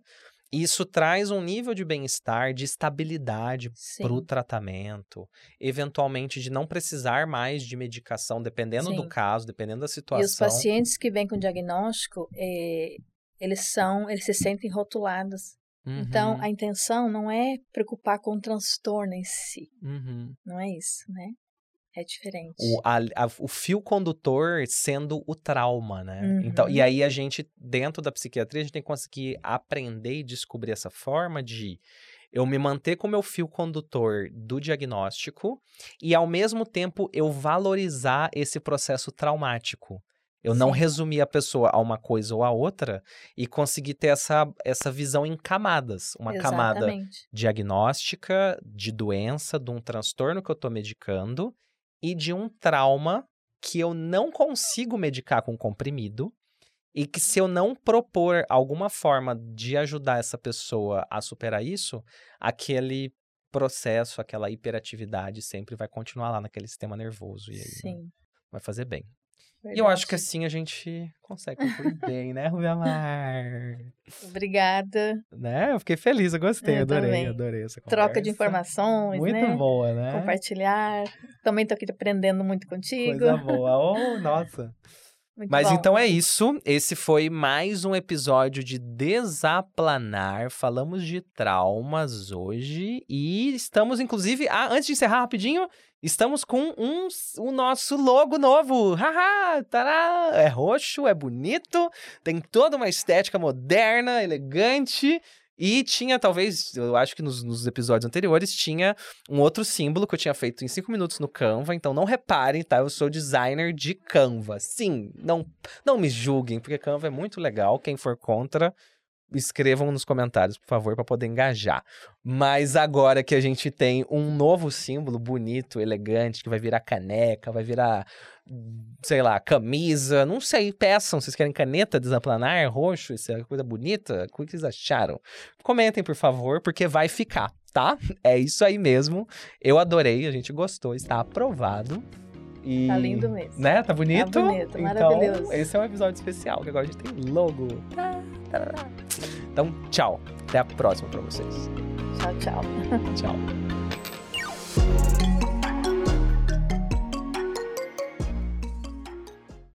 Isso 0.61 0.85
traz 0.85 1.31
um 1.31 1.41
nível 1.41 1.73
de 1.73 1.83
bem-estar, 1.83 2.53
de 2.53 2.63
estabilidade 2.63 3.69
para 3.99 4.13
o 4.13 4.21
tratamento, 4.21 5.27
eventualmente 5.59 6.39
de 6.39 6.49
não 6.49 6.65
precisar 6.65 7.27
mais 7.27 7.63
de 7.63 7.75
medicação, 7.75 8.41
dependendo 8.41 8.93
do 8.93 9.03
Sim. 9.03 9.09
caso, 9.09 9.45
dependendo 9.45 9.81
da 9.81 9.85
E 9.85 9.89
os 9.89 9.91
situação. 9.91 10.47
pacientes 10.47 10.97
que 10.97 11.11
vêm 11.11 11.27
com 11.27 11.37
diagnóstico, 11.37 12.29
é, 12.35 12.95
eles 13.39 13.71
são, 13.71 14.09
eles 14.09 14.23
se 14.23 14.33
sentem 14.33 14.71
rotulados. 14.71 15.57
Então, 15.87 16.33
Uhum, 16.33 16.41
a 16.41 16.49
intenção 16.49 17.07
não 17.11 17.29
é 17.29 17.57
preocupar 17.71 18.19
com 18.19 18.35
o 18.35 18.41
transtorno 18.41 19.13
em 19.13 19.23
si, 19.23 19.69
uhum. 19.83 20.33
não 20.43 20.59
é 20.59 20.67
isso, 20.69 21.03
né? 21.09 21.27
É 21.97 22.03
diferente. 22.03 22.55
o, 22.59 22.81
a- 22.83 22.97
a- 23.25 23.29
o 23.39 23.47
fio 23.47 23.81
condutor 23.81 24.63
sendo 24.67 25.23
o 25.27 25.35
trauma, 25.35 26.03
né? 26.03 26.41
Então, 26.43 26.67
e 26.69 26.79
Uhum. 26.79 26.83
aí 26.85 27.03
a 27.03 27.09
gente, 27.09 27.49
dentro 27.57 28.01
da 28.01 28.11
psiquiatria, 28.11 28.61
a 28.61 28.63
gente 28.63 28.73
tem 28.73 28.81
que 28.81 28.87
conseguir 28.87 29.37
aprender 29.43 30.15
e 30.19 30.23
descobrir 30.23 30.71
essa 30.71 30.89
forma 30.89 31.41
de 31.43 31.79
eu 32.31 32.45
me 32.45 32.57
manter 32.57 32.97
com 32.97 33.07
o 33.07 33.09
meu 33.09 33.21
fio 33.21 33.47
condutor 33.47 34.29
do 34.33 34.59
diagnóstico 34.59 35.61
e, 36.01 36.13
ao 36.13 36.27
mesmo 36.27 36.65
tempo, 36.65 37.09
eu 37.13 37.31
valorizar 37.31 38.29
esse 38.33 38.59
processo 38.59 39.11
traumático. 39.11 40.01
Eu 40.43 40.53
não 40.53 40.71
Sim. 40.73 40.79
resumir 40.79 41.21
a 41.21 41.25
pessoa 41.27 41.71
a 41.73 41.79
uma 41.79 41.97
coisa 41.97 42.35
ou 42.35 42.43
a 42.43 42.51
outra 42.51 43.01
e 43.35 43.47
conseguir 43.47 43.95
ter 43.95 44.07
essa, 44.07 44.45
essa 44.63 44.91
visão 44.91 45.25
em 45.25 45.35
camadas. 45.35 46.11
Uma 46.19 46.33
camada 46.37 46.77
Exatamente. 46.87 47.27
diagnóstica 47.33 48.59
de 48.63 48.91
doença, 48.91 49.57
de 49.59 49.71
um 49.71 49.81
transtorno 49.81 50.43
que 50.43 50.51
eu 50.51 50.53
estou 50.53 50.69
medicando 50.69 51.53
e 52.01 52.15
de 52.15 52.33
um 52.33 52.49
trauma 52.49 53.27
que 53.61 53.79
eu 53.79 53.93
não 53.93 54.31
consigo 54.31 54.97
medicar 54.97 55.41
com 55.41 55.57
comprimido 55.57 56.33
e 56.93 57.05
que 57.05 57.19
se 57.19 57.39
eu 57.39 57.47
não 57.47 57.75
propor 57.75 58.45
alguma 58.49 58.89
forma 58.89 59.35
de 59.35 59.75
ajudar 59.75 60.19
essa 60.19 60.37
pessoa 60.37 61.05
a 61.09 61.19
superar 61.19 61.63
isso, 61.63 62.03
aquele 62.39 63.13
processo, 63.51 64.21
aquela 64.21 64.49
hiperatividade 64.49 65.41
sempre 65.41 65.75
vai 65.75 65.87
continuar 65.87 66.31
lá 66.31 66.41
naquele 66.41 66.67
sistema 66.67 66.95
nervoso 66.95 67.51
e 67.51 67.55
aí 67.55 67.65
Sim. 67.65 68.11
vai 68.51 68.61
fazer 68.61 68.85
bem. 68.85 69.05
E 69.73 69.79
eu 69.79 69.87
acho 69.87 70.05
que 70.05 70.11
verdade. 70.11 70.27
assim 70.27 70.45
a 70.45 70.49
gente 70.49 71.11
consegue 71.21 71.61
concluir 71.61 71.93
bem, 72.05 72.33
né, 72.33 72.47
Rubiamar? 72.47 73.77
Obrigada. 74.23 75.19
Né? 75.31 75.71
Eu 75.73 75.79
fiquei 75.79 75.97
feliz, 75.97 76.33
eu 76.33 76.39
gostei, 76.39 76.77
Eu 76.77 76.81
adorei, 76.83 77.03
também. 77.09 77.27
adorei 77.27 77.63
essa 77.63 77.81
Troca 77.81 78.21
de 78.21 78.29
conversa. 78.31 78.31
informações, 78.31 79.19
Muito 79.19 79.33
né? 79.33 79.55
boa, 79.55 79.93
né? 79.93 80.11
Compartilhar. 80.19 81.03
Também 81.43 81.65
tô 81.65 81.73
aqui 81.73 81.85
aprendendo 81.89 82.43
muito 82.43 82.67
contigo. 82.67 83.17
Coisa 83.19 83.37
boa. 83.37 83.75
Oh, 83.95 84.19
nossa. 84.19 84.73
Muito 85.37 85.49
Mas 85.51 85.67
bom. 85.67 85.75
então 85.75 85.97
é 85.97 86.07
isso. 86.07 86.57
Esse 86.63 86.95
foi 86.95 87.29
mais 87.29 87.83
um 87.83 87.93
episódio 87.93 88.63
de 88.63 88.79
Desaplanar. 88.79 90.49
Falamos 90.49 91.03
de 91.03 91.19
traumas 91.19 92.31
hoje. 92.31 93.03
E 93.09 93.53
estamos, 93.53 93.99
inclusive. 93.99 94.47
Ah, 94.47 94.69
antes 94.71 94.85
de 94.85 94.93
encerrar 94.93 95.19
rapidinho, 95.19 95.67
estamos 96.01 96.45
com 96.45 96.73
um, 96.77 97.09
o 97.39 97.51
nosso 97.51 97.97
logo 97.97 98.37
novo. 98.37 98.93
Haha! 98.93 99.61
Tará! 99.63 100.29
É 100.35 100.47
roxo, 100.47 101.05
é 101.05 101.13
bonito, 101.13 101.89
tem 102.23 102.39
toda 102.39 102.77
uma 102.77 102.87
estética 102.87 103.37
moderna, 103.37 104.23
elegante. 104.23 105.21
E 105.57 105.83
tinha, 105.83 106.19
talvez, 106.19 106.75
eu 106.75 106.95
acho 106.95 107.15
que 107.15 107.21
nos, 107.21 107.43
nos 107.43 107.65
episódios 107.65 108.05
anteriores, 108.05 108.53
tinha 108.53 108.95
um 109.29 109.39
outro 109.39 109.63
símbolo 109.63 110.05
que 110.05 110.15
eu 110.15 110.19
tinha 110.19 110.33
feito 110.33 110.65
em 110.65 110.67
cinco 110.67 110.91
minutos 110.91 111.19
no 111.19 111.27
Canva. 111.27 111.73
Então 111.73 111.93
não 111.93 112.03
reparem, 112.03 112.63
tá? 112.63 112.77
Eu 112.77 112.89
sou 112.89 113.09
designer 113.09 113.73
de 113.73 113.93
Canva. 113.93 114.59
Sim, 114.59 115.11
não, 115.15 115.45
não 115.85 115.97
me 115.97 116.09
julguem, 116.09 116.59
porque 116.59 116.77
Canva 116.77 117.07
é 117.07 117.09
muito 117.09 117.39
legal. 117.39 117.79
Quem 117.79 117.95
for 117.95 118.17
contra, 118.17 118.73
escrevam 119.33 119.91
nos 119.91 120.05
comentários, 120.05 120.57
por 120.57 120.67
favor, 120.67 120.95
para 120.95 121.03
poder 121.03 121.25
engajar. 121.25 121.83
Mas 122.23 122.75
agora 122.75 123.23
que 123.23 123.35
a 123.35 123.41
gente 123.41 123.69
tem 123.71 124.05
um 124.09 124.33
novo 124.35 124.71
símbolo 124.71 125.19
bonito, 125.19 125.79
elegante, 125.79 126.43
que 126.43 126.49
vai 126.49 126.59
virar 126.59 126.79
caneca, 126.79 127.51
vai 127.51 127.63
virar, 127.63 128.05
sei 129.03 129.21
lá, 129.21 129.39
camisa, 129.39 130.25
não 130.25 130.39
sei, 130.39 130.71
peçam. 130.71 131.19
Vocês 131.19 131.35
querem 131.35 131.53
caneta 131.53 131.99
desaplanar, 131.99 132.71
roxo, 132.71 133.13
isso 133.13 133.31
é 133.31 133.43
coisa 133.43 133.63
bonita? 133.63 134.27
O 134.31 134.45
que 134.45 134.51
vocês 134.51 134.63
acharam? 134.63 135.19
Comentem, 135.63 136.03
por 136.03 136.15
favor, 136.15 136.61
porque 136.61 136.87
vai 136.87 137.07
ficar, 137.07 137.51
tá? 137.73 137.97
É 138.23 138.37
isso 138.37 138.63
aí 138.63 138.77
mesmo. 138.77 139.27
Eu 139.61 139.77
adorei, 139.77 140.27
a 140.27 140.31
gente 140.31 140.51
gostou, 140.53 140.95
está 140.95 141.19
aprovado. 141.19 142.03
E... 142.65 142.87
Tá 142.87 142.97
lindo 142.97 143.29
mesmo. 143.29 143.53
Né? 143.57 143.83
Tá 143.83 143.93
bonito? 143.93 144.31
Tá 144.31 144.41
bonito, 144.41 144.77
então, 144.79 144.81
maravilhoso. 144.81 145.53
esse 145.53 145.77
é 145.77 145.79
um 145.79 145.83
episódio 145.83 146.15
especial, 146.15 146.61
que 146.61 146.69
agora 146.69 146.83
a 146.83 146.91
gente 146.91 146.97
tem 146.97 147.31
logo. 147.31 147.67
Então, 149.51 149.73
tchau. 149.91 150.19
Até 150.49 150.59
a 150.59 150.65
próxima 150.65 151.07
pra 151.09 151.21
vocês. 151.21 151.69
Tchau, 152.19 152.33
tchau. 152.39 152.61
Tchau. 153.15 153.84